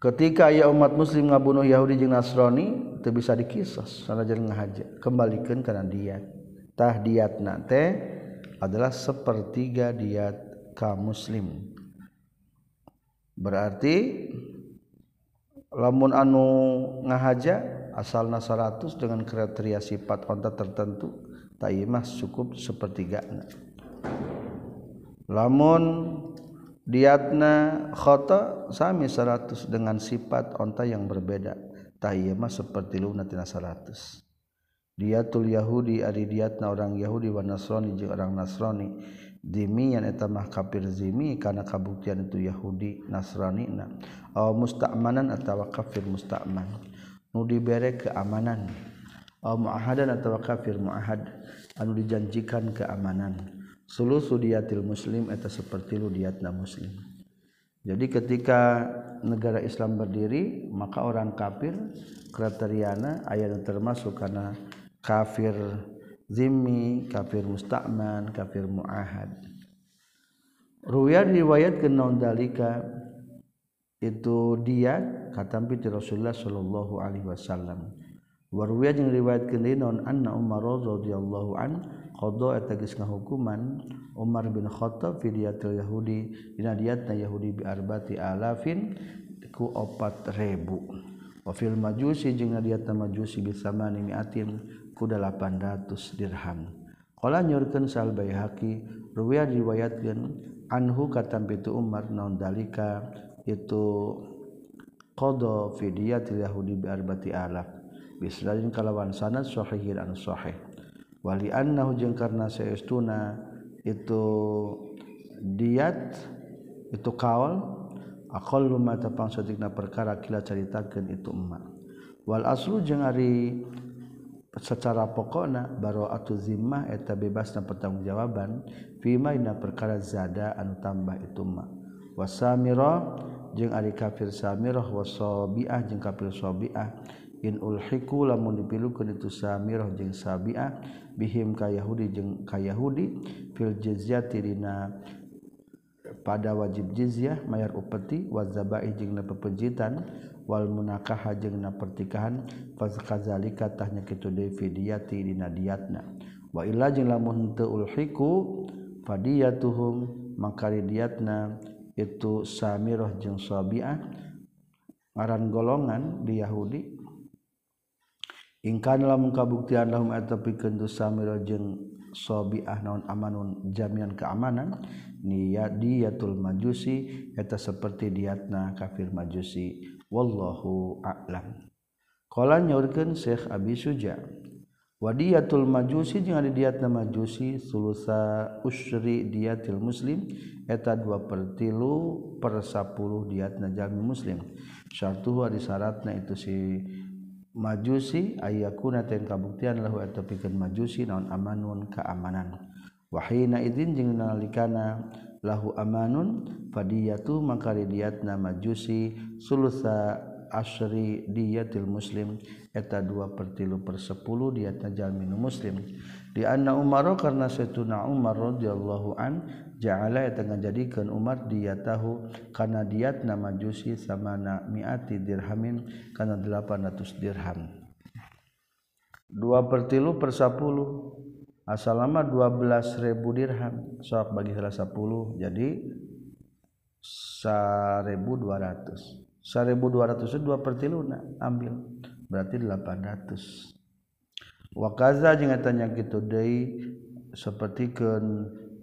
Ketika 0.00 0.48
aya 0.48 0.72
umat 0.72 0.96
muslim 0.96 1.28
ngabunuh 1.28 1.68
yahudi 1.68 2.00
jeung 2.00 2.16
nasrani 2.16 2.96
teu 3.04 3.12
bisa 3.12 3.36
dikisas 3.36 4.08
sanajan 4.08 4.48
ngahaja 4.48 4.96
kembalikan 5.04 5.60
kana 5.60 5.84
diat 5.84 6.24
tah 6.72 6.96
diatna 6.96 7.68
teh 7.68 8.16
adalah 8.58 8.90
sepertiga 8.90 9.94
diat 9.94 10.36
kaum 10.74 11.10
muslim. 11.10 11.74
Berarti 13.38 14.26
lamun 15.74 16.10
anu 16.10 16.46
ngahaja 17.06 17.90
asalna 17.94 18.42
100 18.42 18.98
dengan 18.98 19.22
kriteria 19.22 19.82
sifat 19.82 20.26
onta 20.30 20.54
tertentu 20.54 21.28
tak 21.58 21.74
mah 21.90 22.06
cukup 22.06 22.54
sepertiga 22.54 23.20
lamun 25.26 25.84
diatna 26.86 27.90
khata 27.92 28.70
sami 28.72 29.10
100 29.10 29.68
dengan 29.68 30.00
sifat 30.00 30.56
onta 30.56 30.86
yang 30.86 31.04
berbeda 31.10 31.58
tayyamah 32.00 32.48
seperti 32.48 33.02
luna 33.02 33.26
tina 33.26 33.44
100 33.44 34.27
diatul 34.98 35.46
yahudi 35.46 36.02
ari 36.02 36.26
diatna 36.26 36.74
orang 36.74 36.98
yahudi 36.98 37.30
wa 37.30 37.46
nasrani 37.46 37.94
jeung 37.94 38.10
orang 38.10 38.34
nasrani. 38.34 38.90
Dimi 39.38 39.94
yang 39.94 40.02
eta 40.02 40.26
mah 40.26 40.50
kafir 40.50 40.82
zimi 40.90 41.38
karena 41.38 41.62
kabuktian 41.62 42.26
itu 42.26 42.42
yahudi 42.42 43.06
nasrani 43.06 43.70
na. 43.70 43.86
Aw 44.34 44.50
musta'manan 44.50 45.30
atawa 45.30 45.70
kafir 45.70 46.02
musta'man. 46.02 46.66
Nu 47.30 47.46
dibere 47.46 47.94
keamanan 47.94 48.66
aw 49.38 49.54
muahadan 49.54 50.10
atawa 50.10 50.42
kafir 50.42 50.74
muahad. 50.76 51.22
Anu 51.78 51.94
dijanjikan 51.94 52.74
keamanan 52.74 53.38
sulusu 53.86 54.36
diatil 54.36 54.82
muslim 54.82 55.30
eta 55.30 55.46
seperti 55.46 55.96
lu 55.96 56.10
diatna 56.10 56.50
muslim. 56.50 56.90
Jadi 57.86 58.04
ketika 58.10 58.84
negara 59.22 59.62
Islam 59.62 59.96
berdiri 59.96 60.68
maka 60.68 61.06
orang 61.06 61.32
kafir 61.38 61.72
kriteriana 62.34 63.22
ayat 63.24 63.62
termasuk 63.64 64.18
karena 64.18 64.52
kafir 65.00 65.54
zimmi 66.28 67.08
kafir 67.08 67.44
musta'man 67.44 68.30
kafir 68.36 68.68
muahad. 68.68 69.32
Ruya 70.88 71.26
riwayat 71.26 71.84
ke 71.84 71.88
dalika 72.16 72.80
itu 73.98 74.56
dia 74.62 75.02
kata 75.34 75.58
Rasulullah 75.90 76.32
sallallahu 76.32 77.02
alaihi 77.02 77.26
wasallam. 77.26 77.92
Waruya 78.48 78.96
jeung 78.96 79.12
riwayat 79.12 79.52
ke 79.52 79.60
non 79.76 80.00
anna 80.08 80.32
Umar 80.32 80.64
radhiyallahu 80.64 81.52
an 81.60 81.84
hukuman 82.16 83.84
Umar 84.16 84.48
bin 84.48 84.64
Khattab 84.64 85.20
fidiatul 85.20 85.76
Yahudi. 85.76 86.32
Dina 86.56 86.72
diatna 86.72 87.12
Yahudi 87.12 87.60
bi 87.60 87.62
arbati 87.68 88.16
alafin 88.16 88.96
ku 89.52 89.68
opat 89.68 90.32
ribu. 90.40 90.88
Wa 91.44 91.52
fil 91.52 91.76
majusi 91.76 92.32
jeung 92.32 92.56
diatna 92.64 92.96
majusi 92.96 93.44
bisa 93.44 93.68
mani 93.68 94.00
miatin 94.00 94.56
ku 94.98 95.06
800 95.06 96.18
dirham. 96.18 96.66
Qala 97.14 97.42
nyurkeun 97.46 97.86
sal 97.86 98.10
baihaqi 98.10 98.82
ruwiya 99.14 99.46
riwayatkeun 99.46 100.20
anhu 100.70 101.06
katam 101.06 101.46
itu 101.48 101.70
Umar 101.70 102.10
naon 102.10 102.34
dalika? 102.34 103.06
Itu 103.46 104.18
qada 105.14 105.72
fidiatul 105.78 106.42
Yahudi 106.42 106.74
bi 106.76 106.86
arbati 106.90 107.30
alaf. 107.30 107.66
Bisradin 108.18 108.74
kalawan 108.74 109.14
sanad 109.14 109.46
sahihin 109.46 110.02
an 110.02 110.18
sahih. 110.18 110.58
Wali 111.22 111.50
annahu 111.50 111.94
jeung 111.98 112.14
karna 112.18 112.50
saestuna 112.50 113.38
itu 113.86 114.22
diat 115.38 116.18
itu 116.94 117.10
kaul 117.14 117.62
aqallu 118.30 118.78
ma 118.78 118.98
tapang 118.98 119.30
satikna 119.30 119.70
perkara 119.70 120.18
kila 120.22 120.42
caritakeun 120.42 121.10
itu 121.10 121.30
emak. 121.30 121.62
Wal 122.28 122.44
aslu 122.44 122.84
jeung 122.84 123.02
ari 123.02 123.64
secara 124.60 125.06
pokona 125.10 125.66
baroatu 125.66 126.34
zimah 126.38 126.90
eta 126.90 127.14
bebasna 127.14 127.62
pertanggungjawaban 127.62 128.62
fima 129.02 129.34
ina 129.34 129.54
perkara 129.54 129.98
zada 130.02 130.54
anu 130.58 130.78
tambah 130.82 131.16
itu 131.18 131.30
ituma 131.30 131.64
wasamiro 132.18 133.18
jeung 133.54 133.70
ari 133.72 133.94
kafir 133.94 134.34
samiroh 134.34 134.84
wasobiah 134.90 135.82
jeung 135.86 136.02
kafir 136.02 136.34
sobiah 136.34 136.90
in 137.42 137.58
ulhiku 137.62 138.26
lamun 138.26 138.58
dipilukeun 138.58 139.14
itu 139.14 139.30
samirah 139.30 139.86
jeung 139.94 140.10
sabiah 140.10 140.74
bihim 141.14 141.54
ka 141.54 141.70
yahudi 141.70 142.10
jeung 142.10 142.42
ka 142.42 142.58
yahudi 142.58 143.14
fil 143.54 143.78
jizyati 143.78 144.42
dina 144.42 144.90
pada 146.26 146.56
wajib 146.56 146.90
jizyah 146.96 147.38
mayar 147.46 147.70
upeti 147.76 148.26
wa 148.26 148.42
zabaih 148.48 148.90
jeung 148.96 149.14
pepejitan 149.22 150.02
wal 150.48 150.64
munakah 150.64 151.36
jeung 151.36 151.60
na 151.60 151.68
pertikahan 151.68 152.48
fazkazalikatahnya 152.80 154.08
kitu 154.08 154.32
deui 154.32 154.56
fidyati 154.56 155.20
dina 155.20 155.52
diatna. 155.52 156.00
Wa 156.48 156.64
illa 156.64 156.88
jeung 156.88 157.12
lamun 157.12 157.52
teu 157.52 157.68
ulhiku 157.68 158.64
fadiyatuhum 159.04 160.08
maka 160.40 160.72
diatna 160.72 161.60
itu 161.92 162.48
samirah 162.48 163.12
jeung 163.20 163.36
sabiah 163.36 164.00
ngaran 165.12 165.52
golongan 165.52 166.24
di 166.24 166.40
Yahudi. 166.40 166.80
Ingkan 168.64 169.04
lamun 169.04 169.36
kabuktian 169.36 169.92
lahum 169.92 170.16
eta 170.16 170.40
pikeun 170.40 170.80
tu 170.80 170.88
samirah 170.88 171.44
jeung 171.44 171.76
sobiah 172.16 172.80
naon 172.80 173.04
amanun 173.04 173.68
jamian 173.76 174.16
keamanan 174.16 174.80
niat 175.20 175.76
diatul 175.76 176.32
majusi 176.40 177.28
eta 177.36 177.60
seperti 177.60 178.08
diatna 178.08 178.72
kafir 178.72 179.12
majusi. 179.12 179.97
wallahu 180.12 181.00
a'lam. 181.04 181.68
Qala 182.28 182.60
nyaurkeun 182.60 183.16
Syekh 183.16 183.48
Abi 183.48 183.72
Suja 183.76 184.20
wadiyatul 184.98 185.62
majusi 185.62 186.20
jeung 186.26 186.42
ada 186.42 186.50
diatna 186.50 186.90
majusi 186.90 187.62
sulusa 187.62 188.50
usri 188.66 189.30
diatil 189.30 189.78
muslim 189.78 190.26
eta 190.66 190.98
2 190.98 191.30
per 191.30 191.54
3 191.54 192.42
per 192.42 192.54
10 192.60 193.30
diatna 193.30 193.70
jami 193.72 194.02
muslim. 194.02 194.42
Syartuhu 194.90 195.46
ari 195.46 195.62
syaratna 195.62 196.18
itu 196.18 196.34
si 196.34 196.54
majusi 197.54 198.34
ayakuna 198.42 199.06
teng 199.06 199.24
kabuktian 199.24 199.80
lahu 199.80 200.02
eta 200.02 200.26
pikeun 200.26 200.58
majusi 200.58 201.06
naon 201.06 201.30
amanun 201.30 201.86
keamanan. 201.90 202.68
wahina 203.08 203.60
izin 203.64 203.96
jeung 203.96 204.16
nalikana 204.16 205.08
lahu 205.40 205.72
amanun 205.78 206.44
fadiyatu 206.74 207.40
maka 207.40 207.72
diyatna 207.72 208.36
majusi 208.36 209.16
sulusa 209.38 210.18
asri 210.48 211.28
diyatil 211.28 211.84
muslim 211.84 212.40
eta 212.72 213.04
dua 213.04 213.32
per 213.36 213.52
tilu 213.52 213.84
per 213.84 214.00
sepuluh 214.00 214.52
diatna 214.52 214.92
jalminu 214.92 215.36
muslim. 215.36 215.84
Di 216.32 216.44
anna 216.44 216.76
umaro 216.76 217.16
karena 217.16 217.48
setuna 217.50 218.04
umar 218.08 218.36
radhiyallahu 218.36 219.16
an 219.18 219.44
ja'ala 219.76 220.24
eta 220.28 220.44
ngajadikeun 220.44 221.12
umar 221.12 221.48
diyatahu 221.48 222.32
kana 222.52 222.84
diatna 222.84 223.36
majusi 223.36 223.96
samana 223.96 224.64
miati 224.68 225.20
dirhamin 225.20 225.84
kana 226.16 226.40
800 226.40 227.20
dirham. 227.20 227.68
Dua 229.28 229.60
per 229.68 229.84
tilu 229.88 230.16
per 230.16 230.32
sepuluh. 230.32 231.12
asal 231.68 232.00
12.000 232.00 233.12
dirham 233.36 234.00
sok 234.00 234.32
bagi 234.32 234.56
salah 234.56 234.72
10 234.72 234.88
jadi 235.36 235.68
1200 237.04 239.28
1200 239.44 240.24
itu 240.28 240.38
2 240.44 240.64
per 240.64 240.76
tiluna 240.80 241.20
ambil. 241.44 241.72
Berarti 242.28 242.60
800 242.60 243.72
wakaza 244.76 245.32
jeung 245.40 245.56
tanya 245.64 245.88
gitu 245.96 246.20
deui 246.20 246.76
seperti 247.32 247.88
ke 247.92 248.20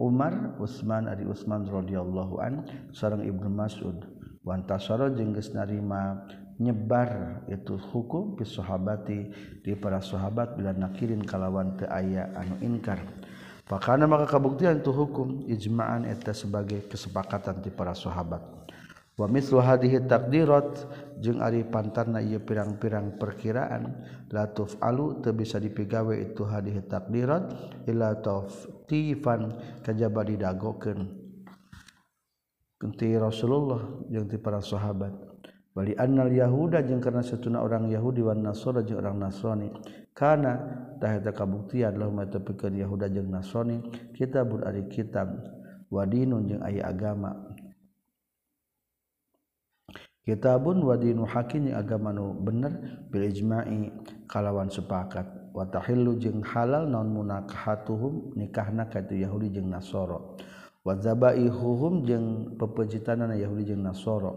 Umar 0.02 0.58
Utsman 0.60 1.08
Ari 1.08 1.26
Utsman 1.30 1.66
radhiyallahu 1.70 2.36
an 2.42 2.66
sareng 2.92 3.24
Ibnu 3.26 3.50
Mas'ud. 3.50 4.06
Wa 4.46 4.56
antasara 4.58 5.10
jeung 5.14 5.34
geus 5.34 5.54
narima 5.54 6.26
nyebar 6.60 7.44
itu 7.52 7.76
hukum 7.76 8.40
pisohabati 8.40 9.20
di 9.64 9.76
para 9.76 10.00
sahabat 10.00 10.56
bila 10.56 10.72
nakirin 10.72 11.24
kalawan 11.24 11.76
teu 11.76 11.90
aya 11.92 12.32
anu 12.36 12.56
inkar 12.64 13.04
Pakana 13.66 14.06
maka 14.06 14.30
kabuktian 14.30 14.78
itu 14.78 14.94
hukum 14.94 15.42
ijma'an 15.50 16.06
eta 16.06 16.38
sebagai 16.38 16.86
kesepakatan 16.86 17.66
di 17.66 17.74
para 17.74 17.98
sahabat. 17.98 18.46
Wa 19.18 19.26
mislu 19.26 19.58
hadhihi 19.58 20.06
taqdirat 20.06 20.86
jeung 21.18 21.42
ari 21.42 21.66
pantarna 21.66 22.22
ieu 22.22 22.38
pirang-pirang 22.38 23.18
perkiraan 23.18 24.06
la 24.30 24.46
tuf'alu 24.54 25.18
teu 25.26 25.34
bisa 25.34 25.58
dipigawe 25.58 26.14
itu 26.14 26.46
hadhihi 26.46 26.86
taqdirat 26.86 27.44
illa 27.90 28.14
tawtifan 28.22 29.58
kajaba 29.82 30.22
didagokeun. 30.30 31.26
Kunti 32.78 33.18
Rasulullah 33.18 33.82
jeung 34.14 34.30
ti 34.30 34.38
para 34.38 34.62
sahabat. 34.62 35.35
Bali 35.76 35.92
annal 36.00 36.32
yahuda 36.32 36.80
jeung 36.88 37.04
karena 37.04 37.20
satuna 37.20 37.60
orang 37.60 37.92
Yahudi 37.92 38.24
wan 38.24 38.40
Nasara 38.40 38.80
jeung 38.80 39.04
orang 39.04 39.20
Nasrani. 39.20 39.68
Kana 40.16 40.56
tah 41.04 41.20
eta 41.20 41.36
kabuktian 41.36 42.00
lahum 42.00 42.24
Yahuda 42.24 43.12
jeung 43.12 43.28
Nasrani 43.28 43.84
kitabun 44.16 44.64
ari 44.64 44.88
kitab 44.88 45.36
wadinun 45.92 46.48
jeung 46.48 46.64
aya 46.64 46.88
agama. 46.88 47.36
Kitabun 50.24 50.80
wa 50.80 50.96
dinu 50.96 51.28
hakim 51.28 51.68
agama 51.76 52.16
nu 52.16 52.34
bener 52.40 53.04
bil 53.12 53.28
ijma'i 53.28 53.92
kalawan 54.32 54.72
sepakat. 54.72 55.28
Wa 55.52 55.68
tahillu 55.68 56.16
jeung 56.16 56.40
halal 56.40 56.88
non 56.88 57.12
munakahatuhum 57.12 58.32
nikahna 58.40 58.88
ka 58.88 59.04
Yahudi 59.12 59.52
jeung 59.52 59.68
Nasara 59.68 60.20
wa 60.86 60.94
zabaihuhum 61.00 62.08
jeung 62.08 62.56
Yahudi 63.36 63.64
jeung 63.76 63.84
Nasara 63.84 64.32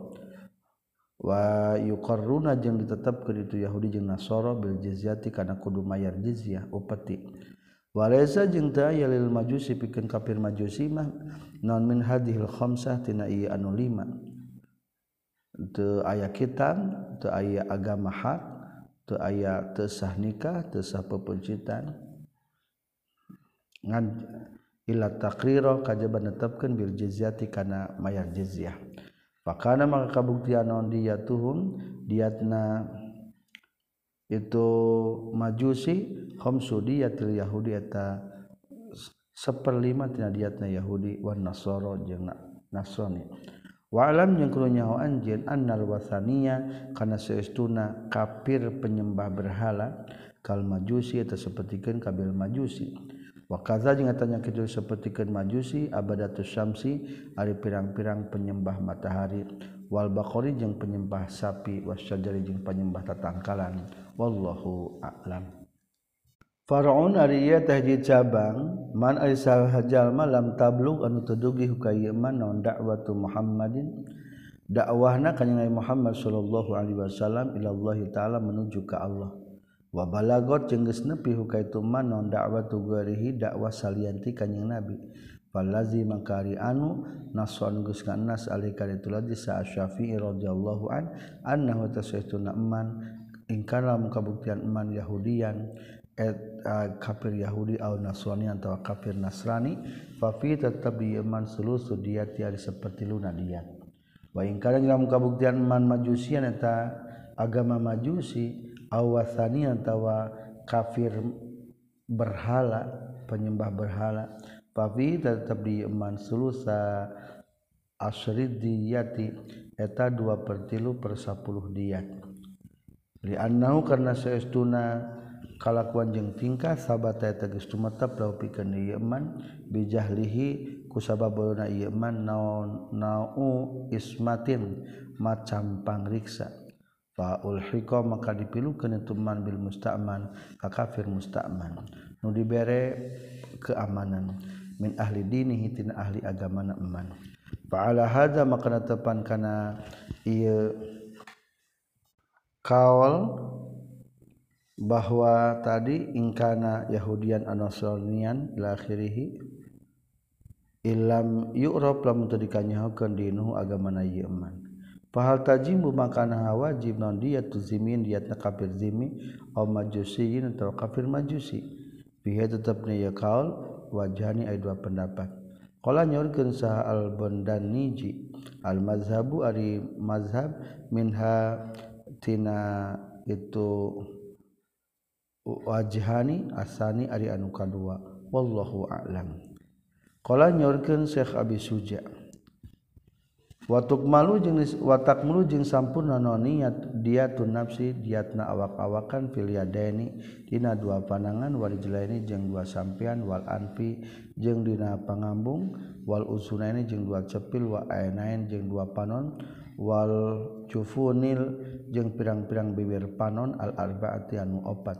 wa 1.18 1.74
yuqarruna 1.74 2.54
jeung 2.62 2.78
ditetepkeun 2.78 3.42
itu 3.42 3.66
Yahudi 3.66 3.98
jeung 3.98 4.06
Nasara 4.06 4.54
bil 4.54 4.78
jizyati 4.78 5.34
kana 5.34 5.58
kudu 5.58 5.82
mayar 5.82 6.14
jizyah 6.22 6.66
upeti. 6.70 7.18
Walaysa 7.90 8.46
jeung 8.46 8.70
teu 8.70 8.86
aya 8.86 9.10
lil 9.10 9.26
majusi 9.26 9.74
pikeun 9.74 10.06
kafir 10.06 10.38
majusi 10.38 10.86
mah 10.86 11.10
non 11.66 11.82
min 11.82 11.98
hadhil 11.98 12.46
khamsah 12.46 13.02
tina 13.02 13.26
ieu 13.26 13.50
anu 13.50 13.74
lima. 13.74 14.06
Teu 15.74 16.06
aya 16.06 16.30
kitan 16.30 16.94
teu 17.18 17.34
aya 17.34 17.66
agama 17.66 18.14
hak 18.14 18.40
teu 19.10 19.18
aya 19.18 19.74
teu 19.74 19.90
sah 19.90 20.14
nikah 20.14 20.70
teu 20.70 20.86
sah 20.86 21.02
pepencitan. 21.02 21.98
Ngan 23.82 24.04
ila 24.86 25.18
taqrira 25.18 25.82
kajaba 25.82 26.22
netepkeun 26.22 26.78
bil 26.78 26.94
jizyati 26.94 27.50
kana 27.50 27.90
mayar 27.98 28.30
jizyah. 28.30 28.78
Pakana 29.48 29.88
maka 29.88 30.20
kabuktian 30.20 30.68
non 30.68 30.92
dia 30.92 31.16
tuhum 31.24 31.80
diatna 32.04 32.84
itu 34.28 34.68
majusi 35.32 36.04
khamsu 36.36 36.84
diatil 36.84 37.32
Yahudi 37.32 37.72
eta 37.72 38.20
seperlima 39.32 40.12
tina 40.12 40.28
diatna 40.28 40.68
Yahudi 40.68 41.24
wan 41.24 41.40
Nasoro 41.40 41.96
jeung 42.04 42.28
Nasrani. 42.68 43.24
Wa 43.88 44.12
alam 44.12 44.36
jeung 44.36 44.52
kudu 44.52 44.68
nyaho 44.68 45.00
anjeun 45.00 45.48
annal 45.48 45.88
wasania 45.88 46.92
kana 46.92 47.16
saestuna 47.16 48.12
kafir 48.12 48.68
penyembah 48.84 49.32
berhala 49.32 50.04
kal 50.44 50.60
majusi 50.60 51.24
eta 51.24 51.40
sapertikeun 51.40 52.04
kabil 52.04 52.36
majusi 52.36 53.07
wakaza 53.48 53.96
jeung 53.96 54.12
tanya 54.12 54.44
kitu 54.44 54.68
sepertikan 54.68 55.32
majusi 55.32 55.88
abadatus 55.88 56.52
syamsi 56.52 57.00
ari 57.32 57.56
pirang-pirang 57.56 58.28
penyembah 58.28 58.76
matahari 58.78 59.48
wal 59.88 60.12
baqari 60.12 60.52
jeung 60.54 60.76
penyembah 60.76 61.26
sapi 61.32 61.80
wasyajari 61.80 62.44
jeung 62.44 62.60
penyembah 62.60 63.02
tatangkalan. 63.08 63.88
Wallahu 64.20 65.00
a'lam. 65.00 65.48
Faraun 66.68 67.16
Arya 67.16 67.64
tahji 67.64 68.04
cabang 68.04 68.92
man 68.92 69.16
aisal 69.16 69.72
hajal 69.72 70.12
malam 70.12 70.52
tablug 70.60 71.00
anu 71.00 71.24
tedugi 71.24 71.64
hukayeman 71.64 72.36
non 72.36 72.60
dakwatu 72.60 73.16
Muhammadin? 73.16 74.04
Dakwahna 74.68 75.32
kanjeng 75.32 75.72
Muhammad 75.72 76.12
sallallahu 76.12 76.76
alaihi 76.76 77.00
wasallam 77.00 77.56
ila 77.56 77.72
Allah 77.72 77.98
taala 78.12 78.36
menuju 78.36 78.84
ke 78.84 79.00
Allah 79.00 79.32
wabalagot 79.92 80.68
jengges 80.68 81.04
nepi 81.04 81.32
huka 81.32 81.64
itu 81.64 81.80
manon 81.80 82.28
dakwah 82.28 82.68
tugarihi 82.68 83.40
dakwah 83.40 83.72
salianti 83.72 84.36
kanyang 84.36 84.78
nabi. 84.78 84.96
Falazi 85.48 86.04
mangkari 86.04 86.60
anu 86.60 87.08
nason 87.32 87.80
geus 87.80 88.04
ka 88.04 88.12
nas 88.20 88.52
ali 88.52 88.76
ka 88.76 88.84
itu 88.84 89.08
lagi 89.08 89.32
sa 89.32 89.64
syafi'i 89.64 90.20
radhiyallahu 90.20 90.92
an 90.92 91.08
annahu 91.40 91.88
tasaytuna 91.88 92.52
man 92.52 93.00
ingkara 93.48 93.96
kabuktian 94.12 94.60
iman 94.60 94.92
yahudian 94.92 95.72
et 96.20 96.36
uh, 96.68 97.00
kafir 97.00 97.32
yahudi 97.32 97.80
au 97.80 97.96
nasrani 97.96 98.50
atau 98.52 98.76
kafir 98.84 99.16
nasrani 99.16 99.78
fa 100.20 100.36
fi 100.36 100.58
tetap 100.58 101.00
di 101.00 101.16
iman 101.16 101.48
sulusu 101.48 101.96
dia 101.96 102.28
tiari 102.28 102.60
seperti 102.60 103.08
luna 103.08 103.32
dia. 103.32 103.64
Wa 104.36 104.44
ingkara 104.44 104.84
kabuktian 104.84 105.64
iman 105.64 105.96
majusian 105.96 106.44
eta 106.44 106.92
agama 107.40 107.80
majusi 107.80 108.67
awasani 108.88 109.68
atau 109.68 110.08
kafir 110.68 111.12
berhala 112.08 112.88
penyembah 113.28 113.70
berhala. 113.72 114.24
Fafi 114.72 115.18
tetap 115.18 115.66
di 115.66 115.82
iman 115.82 116.14
seluruh 116.14 116.54
asrid 117.98 118.62
diyati 118.62 119.26
eta 119.74 120.06
dua 120.06 120.38
per 120.46 120.70
tilu 120.70 121.02
per 121.02 121.18
sepuluh 121.18 121.66
diat 121.74 122.06
li 123.26 123.34
annahu 123.34 123.82
karena 123.82 124.14
seestuna 124.14 125.02
kalakuan 125.58 126.14
jeung 126.14 126.38
tingkah 126.38 126.78
sahabat 126.78 127.18
teges 127.18 127.66
tumetep 127.66 128.14
lau 128.22 128.38
pikeun 128.38 128.70
ieu 128.78 129.02
eman 129.02 129.42
bijahlihi 129.66 130.78
sababna 130.98 131.66
ieu 131.70 131.90
eman 131.90 132.26
naon 132.26 132.90
nau 132.94 133.86
ismatin 133.90 134.82
macam 135.18 135.82
pangriksa 135.82 136.50
ulhiko 137.42 138.06
maka 138.06 138.30
dipilukan 138.30 138.94
ituman 139.02 139.42
Bil 139.42 139.58
mustaman 139.58 140.30
kakafir 140.62 141.10
mustaman. 141.10 141.82
Nu 142.22 142.30
dibere 142.30 142.94
keamanan. 143.58 144.38
Min 144.78 144.94
ahli 144.94 145.26
dini 145.26 145.58
hitin 145.66 145.90
ahli 145.90 146.22
agama 146.22 146.62
na 146.62 146.78
eman. 146.78 147.10
Paala 147.66 148.06
hada 148.06 148.46
maka 148.46 148.78
tepan 148.86 149.26
kana 149.26 149.82
iya 150.22 150.70
kawal 152.62 153.34
bahwa 154.78 155.58
tadi 155.66 156.14
ingkana 156.14 156.86
Yahudian 156.86 157.50
anosonian 157.50 158.54
lakhirihi 158.54 159.42
ilam 160.86 161.50
yu'rab 161.58 162.06
lam 162.06 162.30
tadi 162.30 162.46
hukum 162.46 163.18
dinuh 163.18 163.58
agama 163.58 163.90
na 163.90 164.06
ieu 164.06 164.30
aman 164.30 164.67
pahal 165.08 165.40
tajimu 165.40 165.88
makan 165.92 166.36
wajib 166.56 167.00
non 167.00 167.16
dia 167.16 167.40
tuzimin 167.40 168.04
diat 168.04 168.28
na 168.28 168.36
kafir 168.36 168.68
zimi 168.76 169.16
au 169.56 169.64
majusiyin 169.64 170.54
atau 170.54 170.72
kafir 170.76 171.08
majusi. 171.08 171.64
Biha 172.22 172.44
tetap 172.44 172.84
ya 172.86 173.08
kaul 173.14 173.56
wajhani 173.88 174.44
ay 174.44 174.60
dua 174.60 174.76
pendapat. 174.76 175.32
Qala 175.80 176.04
nyorkeun 176.04 176.52
saha 176.52 176.84
al 176.84 177.16
niji 177.64 178.28
al 178.66 178.82
mazhabu 178.82 179.46
ari 179.46 179.80
mazhab 179.96 180.60
minha 180.92 181.70
tina 182.20 182.92
itu 183.24 184.02
wajhani 185.46 186.52
asani 186.52 187.08
ari 187.08 187.32
anu 187.32 187.48
kadua. 187.48 187.96
Wallahu 188.28 188.92
a'lam. 188.92 189.40
Qala 190.20 190.52
nyorkeun 190.52 191.08
Syekh 191.08 191.32
Abi 191.32 191.56
Suja 191.56 192.04
watuk 193.68 194.00
malu 194.08 194.40
jenis 194.40 194.80
watak 194.80 195.28
mulu 195.28 195.44
jeung 195.44 195.60
sampurna 195.60 196.16
non 196.16 196.40
niat 196.40 197.04
dia 197.04 197.28
tu 197.36 197.44
nafsi 197.44 197.92
diatna 197.92 198.48
awak-awakan 198.48 199.28
filiadaini 199.28 200.08
dina 200.48 200.72
dua 200.72 201.04
panangan 201.04 201.52
wal 201.52 201.76
jelaini 201.76 202.24
jeung 202.24 202.48
dua 202.48 202.64
sampean 202.64 203.28
wal 203.28 203.44
anfi 203.44 204.00
jeung 204.40 204.64
dina 204.64 204.96
pangambung 205.04 205.76
wal 206.08 206.24
usunaini 206.24 206.88
jeung 206.88 207.04
dua 207.04 207.28
cepil 207.28 207.68
wa 207.76 207.84
ainain 207.92 208.48
jeung 208.48 208.72
dua 208.72 208.88
panon 208.88 209.36
wal 209.76 210.48
cufunil 210.72 211.60
jeung 211.92 212.16
pirang-pirang 212.16 212.72
bibir 212.72 213.04
panon 213.20 213.52
al 213.60 213.76
arbaati 213.76 214.40
anu 214.40 214.64
opat. 214.64 214.96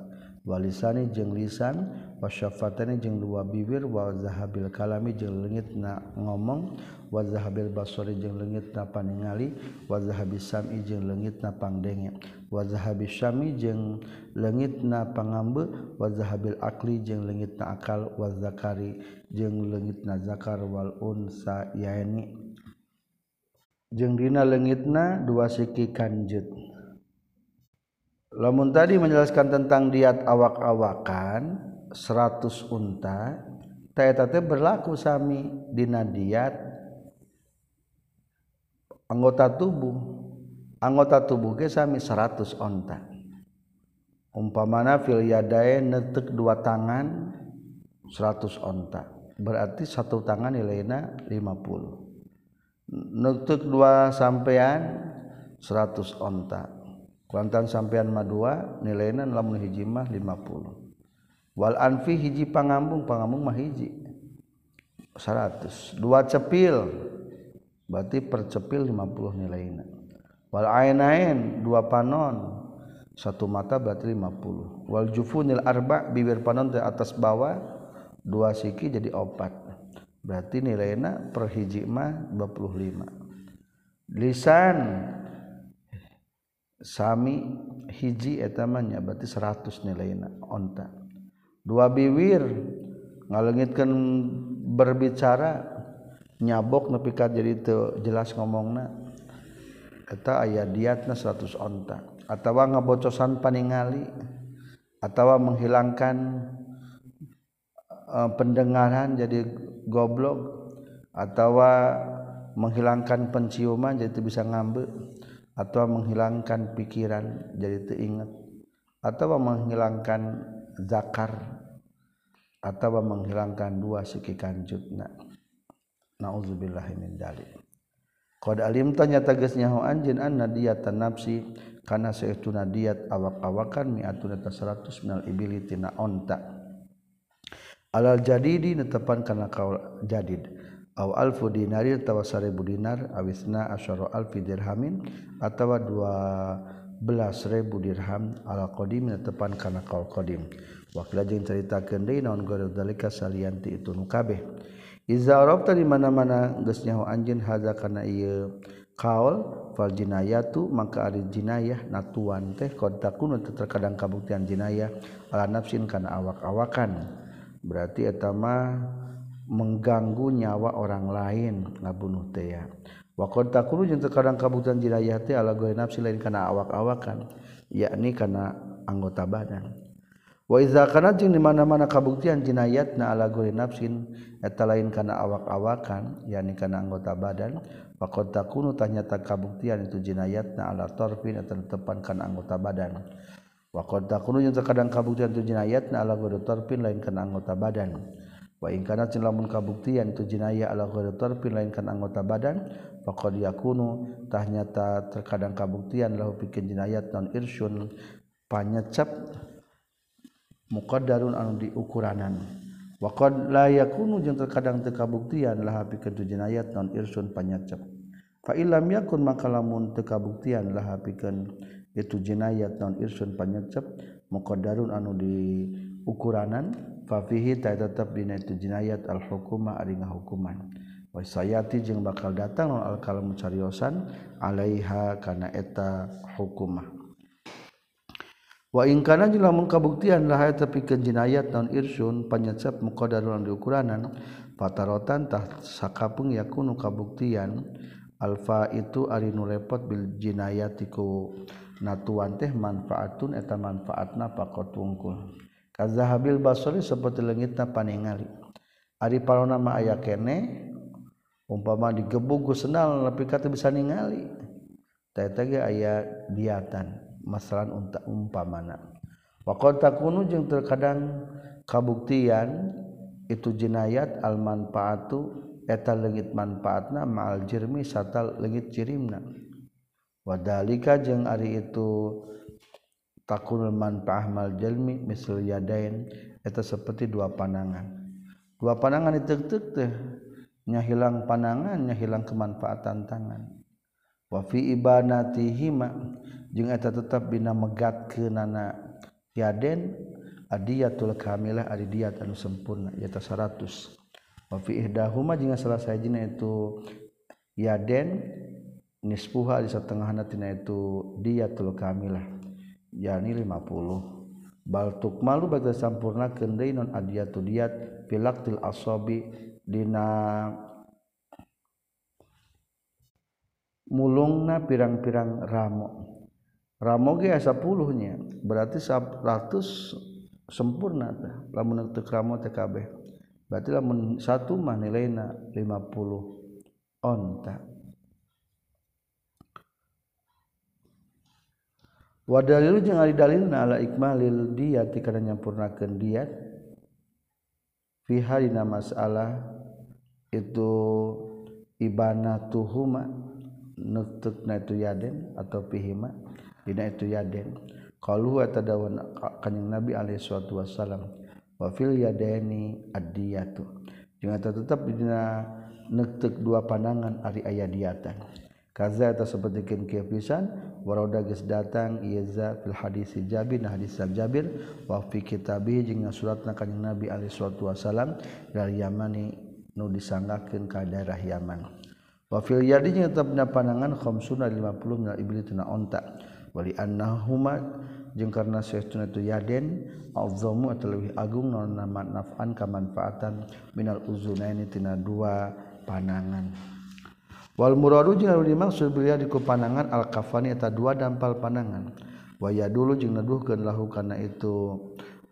walisani 0.47 1.11
jeung 1.11 1.34
lisan 1.34 1.89
wasyafatani 2.20 2.99
jeung 2.99 3.18
dua 3.22 3.43
bibir 3.43 3.86
wa 3.86 4.12
zahabil 4.14 4.70
kalami 4.70 5.14
jeung 5.14 5.43
leungit 5.43 5.70
na 5.74 6.03
ngomong 6.18 6.78
wa 7.09 7.24
zahabil 7.24 7.72
basori 7.72 8.14
jeung 8.20 8.36
leungit 8.36 8.68
na 8.76 8.84
paningali 8.84 9.55
wa 9.89 9.97
zahabis 10.01 10.45
sam'i 10.45 10.84
jeung 10.84 11.09
leungit 11.09 11.41
na 11.41 11.51
pangdenge 11.55 12.12
wa 12.53 12.64
zahabis 12.64 13.12
syami 13.16 13.57
jeung 13.57 14.01
leungit 14.36 14.84
na 14.84 15.05
pangambe 15.09 15.68
wa 15.97 16.09
zahabil 16.12 16.57
akli 16.61 17.01
jeung 17.01 17.24
leungit 17.24 17.57
na 17.57 17.76
akal 17.76 18.12
wa 18.16 18.28
zakari 18.30 19.01
jeung 19.32 19.72
leungit 19.72 20.05
na 20.05 20.20
zakar 20.20 20.61
wal 20.64 20.93
unsa 21.01 21.72
yaini 21.76 22.34
jeung 23.93 24.16
dina 24.20 24.45
leungitna 24.45 25.24
dua 25.24 25.49
siki 25.49 25.93
kanjut 25.97 26.68
lamun 28.39 28.70
tadi 28.70 28.95
menjelaskan 28.97 29.51
tentang 29.51 29.91
diat 29.91 30.22
awak-awakan 30.22 31.59
100 31.91 32.70
unta 32.70 33.43
eta 33.99 34.30
teh 34.30 34.39
berlaku 34.39 34.95
sami 34.95 35.51
dina 35.74 36.07
diat 36.07 36.55
anggota 39.11 39.51
tubuh. 39.59 39.99
Anggota 40.78 41.26
tubuh 41.26 41.59
ge 41.59 41.66
sami 41.66 41.99
100 41.99 42.55
onta 42.62 43.03
umpamana 44.39 45.03
fil 45.03 45.26
yadain 45.26 45.91
netek 45.91 46.30
dua 46.30 46.62
tangan 46.62 47.34
100 48.07 48.62
onta 48.62 49.11
berarti 49.34 49.82
satu 49.82 50.22
tangan 50.22 50.55
nilainya 50.55 51.26
50 51.26 52.95
netek 53.18 53.66
dua 53.66 54.14
sampean 54.14 55.11
100 55.59 56.22
onta 56.22 56.78
kuantan 57.29 57.68
sampean 57.68 58.09
mah 58.09 58.24
dua 58.24 58.81
nilainya 58.81 59.29
lamun 59.29 59.61
hiji 59.61 59.85
mah 59.85 60.09
50 60.09 60.89
wal 61.55 61.76
anfi 61.76 62.16
hiji 62.16 62.49
pangambung 62.49 63.05
pangambung 63.05 63.45
mah 63.45 63.55
hiji. 63.55 63.93
100 65.18 65.99
dua 65.99 66.22
cepil 66.24 66.89
berarti 67.91 68.22
percepil 68.22 68.87
50 68.87 69.43
nilainya. 69.45 69.85
Wal 70.49 70.64
ainain 70.64 71.61
dua 71.61 71.85
panon 71.91 72.64
satu 73.18 73.51
mata 73.51 73.76
berarti 73.76 74.14
50 74.14 74.89
wal 74.89 75.11
jufunil 75.12 75.61
arba 75.66 76.09
bibir 76.09 76.41
panon 76.41 76.72
di 76.72 76.81
atas 76.81 77.12
bawah 77.12 77.59
dua 78.24 78.57
siki 78.57 78.89
jadi 78.89 79.12
opat. 79.12 79.53
Berarti 80.22 80.64
nilainya 80.64 81.35
per 81.35 81.51
hiji 81.51 81.85
mah 81.85 82.33
25 82.33 83.29
lisan 84.16 84.76
Sami 86.79 87.43
hiji 87.91 88.39
etamanya 88.39 89.03
berarti 89.03 89.26
100 89.26 89.83
nilainya 89.83 90.31
onta. 90.47 90.87
Dua 91.66 91.91
biwir 91.91 92.47
ngalengitkan 93.26 93.91
berbicara 94.79 95.66
nyabok 96.39 96.95
nepi 96.95 97.11
ka 97.12 97.26
jadi 97.26 97.59
teu 97.59 97.99
jelas 98.01 98.31
ngomongna. 98.39 98.95
Eta 100.09 100.41
aya 100.47 100.64
diatna 100.64 101.18
100 101.18 101.59
onta 101.59 102.18
atawa 102.29 102.68
ngabocosan 102.76 103.41
paningali 103.41 104.05
atawa 105.01 105.41
menghilangkan 105.41 106.45
uh, 108.05 108.31
pendengaran 108.37 109.16
jadi 109.16 109.49
goblok 109.89 110.68
atawa 111.16 111.97
menghilangkan 112.53 113.33
penciuman 113.33 113.97
jadi 113.97 114.18
bisa 114.20 114.45
ngambil 114.45 114.87
atau 115.59 115.91
menghilangkan 115.91 116.79
pikiran 116.79 117.59
jadi 117.59 117.83
teringat. 117.83 118.31
Atau 119.03 119.35
menghilangkan 119.35 120.23
zakar. 120.87 121.35
Atau 122.63 123.03
menghilangkan 123.03 123.83
dua 123.83 124.07
siki 124.07 124.39
kanjutna 124.39 125.11
naudzubillah 126.19 126.87
min 126.99 127.15
dalik. 127.15 127.47
Qad 128.39 128.63
alimta 128.63 129.07
tagasnya 129.07 129.71
ho 129.71 129.83
anjeun 129.83 130.23
anna 130.23 130.47
diyatan 130.47 130.99
nafsi. 130.99 131.43
Kana 131.89 132.13
saestuna 132.13 132.69
diat 132.69 133.09
awak-awakan 133.09 133.97
mi'atun 133.97 134.37
ta 134.45 134.53
100 134.53 135.09
minal 135.09 135.25
ibili 135.25 135.65
tina 135.65 135.89
onta. 135.97 136.37
Alal 137.97 138.21
jadidi 138.21 138.77
netepan 138.77 139.25
kana 139.25 139.49
kaul 139.49 140.05
jadid 140.05 140.53
aw 140.99 141.15
alfu 141.15 141.47
dinari 141.47 141.95
tawa 142.03 142.27
seribu 142.27 142.67
dinar 142.67 143.15
awisna 143.15 143.71
asyara 143.71 144.11
alfi 144.11 144.43
dirhamin 144.43 144.99
atawa 145.39 145.79
dua 145.79 146.15
belas 146.99 147.47
ribu 147.47 147.79
dirham 147.79 148.35
ala 148.43 148.75
qadim 148.75 149.15
tepan 149.23 149.55
kana 149.55 149.87
kaul 149.87 150.11
qadim 150.11 150.51
wakila 150.91 151.23
jeung 151.23 151.47
caritakeun 151.47 152.03
deui 152.03 152.19
naon 152.19 152.43
guru 152.43 152.67
dalika 152.75 153.07
salian 153.07 153.63
ti 153.63 153.79
itu 153.79 153.95
nu 153.95 154.11
kabeh. 154.11 154.43
Iza 155.09 155.41
arabta 155.41 155.73
di 155.73 155.87
mana-mana 155.89 156.59
geus 156.67 156.85
nyaho 156.85 157.09
anjeun 157.09 157.41
hadza 157.41 157.73
kana 157.79 158.05
ieu 158.05 158.61
kaul 158.99 159.73
fal 159.73 159.95
jinayatu 159.95 160.69
maka 160.69 161.09
ari 161.09 161.25
jinayah 161.33 161.87
natuan 161.89 162.53
teh 162.59 162.75
qad 162.75 163.01
takunu 163.01 163.41
terkadang 163.41 163.97
kabuktian 163.97 164.45
jinayah 164.45 164.91
ala 165.31 165.47
nafsin 165.47 165.87
kana 165.87 166.13
awak-awakan. 166.19 167.09
Berarti 167.63 168.05
eta 168.11 168.35
mah 168.35 168.98
mengganggu 169.49 170.29
nyawa 170.45 170.77
orang 170.77 171.09
lain 171.09 171.55
ngabunuh 171.81 172.29
tea 172.37 172.69
wakon 173.19 173.51
takulu 173.51 173.89
yang 173.89 173.99
terkadang 173.99 174.39
kabutan 174.39 174.79
jirayati 174.79 175.35
ala 175.35 175.57
goy 175.57 175.75
nafsi 175.75 175.99
lain 175.99 176.23
karena 176.23 176.47
awak-awakan 176.53 177.27
yakni 177.73 178.15
karena 178.17 178.57
anggota 178.89 179.29
badan. 179.29 179.69
Wa 180.49 180.65
iza 180.65 180.89
kana 180.89 181.13
jeung 181.13 181.37
di 181.37 181.43
mana-mana 181.43 181.85
kabuktian 181.85 182.41
jinayatna 182.41 183.13
ala 183.13 183.29
goy 183.29 183.53
nafsin 183.53 184.09
eta 184.41 184.65
lain 184.65 184.89
karena 184.89 185.21
awak-awakan 185.21 186.25
yakni 186.25 186.57
karena 186.57 186.81
anggota 186.81 187.13
badan. 187.13 187.61
Wakon 188.01 188.31
takunu 188.33 188.73
tanyata 188.73 189.21
kabuktian 189.21 189.85
itu 189.85 190.01
jinayatna 190.01 190.73
ala 190.73 190.89
torfin 190.89 191.37
eta 191.37 191.53
tetepan 191.53 192.01
karena 192.01 192.31
anggota 192.31 192.57
badan. 192.57 192.97
Wakon 193.77 194.09
takunu 194.09 194.41
yang 194.41 194.57
terkadang 194.57 194.89
kabuktian 194.89 195.37
itu 195.37 195.45
jinayatna 195.45 196.01
ala 196.01 196.17
goy 196.17 196.33
torfin 196.41 196.81
lain 196.81 197.05
karena 197.05 197.29
anggota 197.29 197.53
badan. 197.53 198.01
lamun 198.59 199.47
kabuktian 199.47 200.11
itu 200.15 200.27
jenaya 200.27 200.75
alatorpin 200.75 201.55
lainkan 201.55 201.87
anggota 201.87 202.27
badan 202.27 202.67
pokok 203.07 203.31
dia 203.39 203.55
kuntahnyata 203.55 205.15
terkadang 205.15 205.55
kabuktian 205.55 206.19
lalu 206.19 206.47
bikin 206.47 206.67
jenayat 206.67 207.15
non 207.15 207.31
Irsyun 207.31 207.87
panyecap 208.51 209.07
muka 210.75 210.99
darun 211.01 211.39
anu 211.39 211.57
di 211.57 211.69
ukuranan 211.71 212.43
wakon 212.99 213.55
layak 213.55 213.95
kuno 213.95 214.19
yang 214.19 214.35
terkadang 214.35 214.83
tekabuktian 214.83 215.63
lah 215.63 215.87
pikan 215.87 216.13
tu 216.19 216.27
jenayat 216.27 216.75
non 216.75 216.91
Irsyun 216.91 217.31
panyecap. 217.31 217.79
Fa'ilam 218.43 218.89
yakun 218.89 219.23
maka 219.23 219.45
lamun 219.45 219.93
tekabuktian 219.93 220.73
lah 220.75 220.99
pikan 220.99 221.47
itu 221.95 222.19
jenayat 222.19 222.81
non 222.83 222.99
Irsyun 222.99 223.39
panyecap 223.39 223.87
muka 224.35 224.59
darun 224.59 224.91
anu 224.91 225.15
di 225.15 225.69
ukuranan 226.05 226.98
fafihi 227.09 227.65
ta 227.65 227.73
tetap 227.73 228.13
dina 228.13 228.37
itu 228.37 228.53
jinayat 228.53 229.09
al 229.09 229.25
hukuma 229.25 229.81
ari 229.81 229.97
ngahukuman 229.97 230.69
wa 231.09 231.25
sayati 231.25 231.81
jeung 231.81 232.05
bakal 232.05 232.37
datang 232.37 232.69
al 232.77 233.01
kalam 233.01 233.33
cariosan 233.33 234.13
alaiha 234.45 235.17
kana 235.25 235.49
eta 235.57 236.13
hukumah 236.37 236.85
wa 238.69 238.85
in 238.85 239.01
kana 239.01 239.33
lamun 239.33 239.65
kabuktian 239.65 240.29
lah 240.29 240.53
eta 240.53 240.69
pikeun 240.69 241.01
jinayat 241.01 241.49
non 241.49 241.73
irsun 241.73 242.29
panyecep 242.29 242.85
muqaddarun 242.85 243.49
diukuranan 243.49 244.13
patarotan 244.61 245.33
tah 245.33 245.65
sakapeung 245.65 246.37
yakunu 246.37 246.77
kabuktian 246.77 247.65
alfa 248.21 248.69
itu 248.77 249.09
ari 249.09 249.33
nu 249.33 249.49
repot 249.49 249.81
bil 249.89 250.21
jinayatiku. 250.21 251.33
Natuan 251.79 252.35
teh 252.43 252.51
manfaatun 252.51 253.39
eta 253.39 253.55
manfaatna 253.55 254.35
pakot 254.35 254.75
wungkul 254.75 255.15
kazahabil 255.79 256.43
basori 256.43 256.83
seperti 256.83 257.22
lengitna 257.22 257.70
paningali 257.70 258.26
ari 258.99 259.22
palona 259.22 259.57
mah 259.57 259.79
aya 259.79 259.95
kene 260.03 260.66
umpama 261.49 261.95
digebuk 261.95 262.51
ku 262.51 262.53
sendal 262.53 263.09
tapi 263.09 263.24
kata 263.24 263.49
bisa 263.49 263.72
ningali. 263.72 264.29
Eta 265.18 265.43
ge 265.43 265.59
aya 265.59 266.07
biatan 266.31 266.95
masalah 267.26 267.66
unta 267.74 267.99
umpamana. 268.07 268.79
Wa 269.43 269.59
qad 269.59 269.83
takunu 269.83 270.22
jeung 270.31 270.47
terkadang 270.47 271.26
kabuktian 271.66 272.70
itu 273.26 273.51
jinayat 273.51 274.22
al 274.22 274.39
manfaatu 274.39 275.43
eta 275.66 275.99
leungit 275.99 276.31
manfaatna 276.31 277.03
ma'al 277.03 277.51
jirmi 277.51 277.83
satal 277.83 278.39
leungit 278.39 278.70
cirimna 278.70 279.18
wadalika 280.22 281.03
jeung 281.03 281.26
ari 281.26 281.66
itu 281.66 282.22
takul 283.29 283.68
manfaahmal 283.68 284.57
jalmi 284.57 284.97
misal 285.05 285.45
yadain 285.45 286.09
eta 286.41 286.64
seperti 286.64 287.05
dua 287.05 287.29
panangan 287.29 287.85
dua 288.57 288.81
panangan 288.81 289.20
ditetek 289.20 289.62
teh 289.76 289.93
nya 290.68 290.85
hilang 290.85 291.24
panangan 291.24 291.81
nya 291.81 291.97
hilang 291.97 292.29
kemanfaatan 292.29 293.09
tangan. 293.09 293.43
Wa 294.29 294.45
fi 294.45 294.76
ibanatihima 294.76 295.89
jeung 296.53 296.68
eta 296.68 296.93
tetap 296.93 297.33
bina 297.33 297.57
megatkeunana 297.57 298.76
yaden 299.33 299.97
adiyatul 300.53 301.16
kamilah 301.16 301.64
adiyat 301.72 302.20
anu 302.20 302.37
sempurna 302.37 302.93
eta 303.01 303.24
100 303.24 304.53
wa 304.53 304.61
fi 304.61 304.85
ihdahuma 304.85 305.41
jeung 305.41 305.57
salah 305.57 305.81
sajina 305.81 306.20
itu 306.29 306.85
yaden 307.57 308.20
nisfuha 309.01 309.64
di 309.64 309.72
satengahna 309.72 310.29
tina 310.29 310.53
itu 310.53 311.16
diyatul 311.24 311.72
kamilah. 311.72 312.38
Yani 312.93 313.45
50 313.45 314.64
baltuk 314.68 315.24
malu 315.24 315.49
bagi 315.49 315.72
sampurna 315.72 316.36
kendai 316.36 316.76
non 316.76 316.93
adiyatu 316.93 317.41
diat 317.41 318.05
filaktil 318.12 318.61
asobi 318.61 319.24
dina 319.64 320.49
mulungna 323.89 324.61
pirang-pirang 324.68 325.49
ramo. 325.49 325.89
Ramo 326.78 327.18
ge 327.18 327.34
asa 327.34 327.59
puluhnya 327.59 328.14
berarti 328.45 328.78
100 328.78 330.47
sempurna 330.47 331.11
lamun 331.51 331.91
teu 331.91 332.05
ramo 332.07 332.39
teh 332.39 332.53
kabeh. 332.53 332.86
Berarti 333.49 333.72
lamun 333.72 334.20
satu 334.20 334.55
mah 334.61 334.76
nilainya 334.76 335.57
50 335.57 337.03
onta 337.03 337.78
wa 342.29 342.45
dalilu 342.45 342.85
jeung 342.85 343.01
ari 343.01 343.16
dalilna 343.16 343.64
ala 343.64 343.76
ikmalil 343.81 344.53
diyat 344.53 344.93
kana 345.01 345.33
nyampurnakeun 345.33 345.97
diyat 345.97 346.29
fi 348.05 348.20
halina 348.20 348.68
masalah 348.68 349.41
itu 350.29 350.72
ibanatuhuma 351.81 353.09
nutukna 353.81 354.61
itu 354.61 354.76
yaden 354.85 355.33
atau 355.41 355.64
pihima 355.64 356.12
dina 356.68 356.93
itu 356.93 357.09
yaden. 357.09 357.57
Qalu 357.99 358.41
wa 358.41 358.47
tadawan 358.47 358.95
kanjing 359.43 359.68
nabi 359.72 359.93
alaihi 359.97 360.20
wasallam 360.22 361.11
wafil 361.59 361.99
yadeni 361.99 362.79
adiyatu 362.95 363.66
jeung 364.22 364.35
eta 364.35 364.55
tetep 364.55 364.87
dina 364.87 365.43
nektek 365.91 366.39
dua 366.39 366.62
pandangan 366.62 367.18
ari 367.26 367.43
aya 367.43 367.66
diatan 367.66 368.14
kaza 368.70 369.11
eta 369.11 369.26
sapertikeun 369.26 369.91
kieu 369.91 370.07
pisan 370.07 370.47
warada 370.87 371.22
geus 371.24 371.43
datang 371.47 372.03
iza 372.05 372.59
fil 372.62 372.74
hadis 372.74 373.14
Jabir 373.26 373.62
nah 373.62 373.74
hadis 373.74 373.99
Jabir 374.12 374.47
wa 374.87 375.03
fi 375.07 375.22
kitabih 375.22 375.83
jeung 375.87 376.07
suratna 376.11 376.53
kanjing 376.55 376.83
Nabi 376.83 377.07
alaihi 377.11 377.33
salatu 377.33 377.70
wasalam 377.70 378.18
dari 378.51 378.83
Yamani 378.83 379.35
nu 379.79 379.87
disanggakeun 379.87 380.66
ka 380.66 380.83
daerah 380.83 381.18
Yaman. 381.18 381.66
Wa 382.29 382.43
fil 382.43 382.66
yadi 382.66 382.93
jeung 382.93 383.09
tetepna 383.09 383.49
pandangan 383.49 383.95
khamsuna 383.97 384.51
50 384.51 385.01
minal 385.01 385.16
ibli 385.16 385.41
tuna 385.47 385.64
onta. 385.64 386.03
Wali 386.53 386.74
annahuma 386.74 387.61
jeung 388.18 388.35
karena 388.35 388.59
saestuna 388.59 389.07
itu 389.07 389.22
yaden 389.22 389.87
azzamu 390.16 390.74
atau 390.74 390.91
lebih 390.91 391.14
agung 391.14 391.55
nama 391.55 392.03
naf'an 392.03 392.57
kamanfaatan 392.57 393.47
minal 393.79 394.03
uzunaini 394.11 394.66
tina 394.66 394.99
dua 394.99 395.55
panangan 395.87 396.51
wal 397.59 397.75
muradu 397.75 398.15
jeung 398.15 398.31
anu 398.31 398.47
dimaksud 398.47 398.95
beliau 398.95 399.19
di 399.19 399.27
panangan 399.27 399.91
al 399.91 400.07
kafani 400.09 400.55
eta 400.55 400.71
dua 400.71 400.95
dampal 400.95 401.43
panangan 401.43 401.91
wa 402.39 402.49
dulu 402.55 402.95
jeung 402.95 403.19
naduhkeun 403.19 403.67
lahu 403.67 403.91
kana 403.91 404.15
itu 404.15 404.79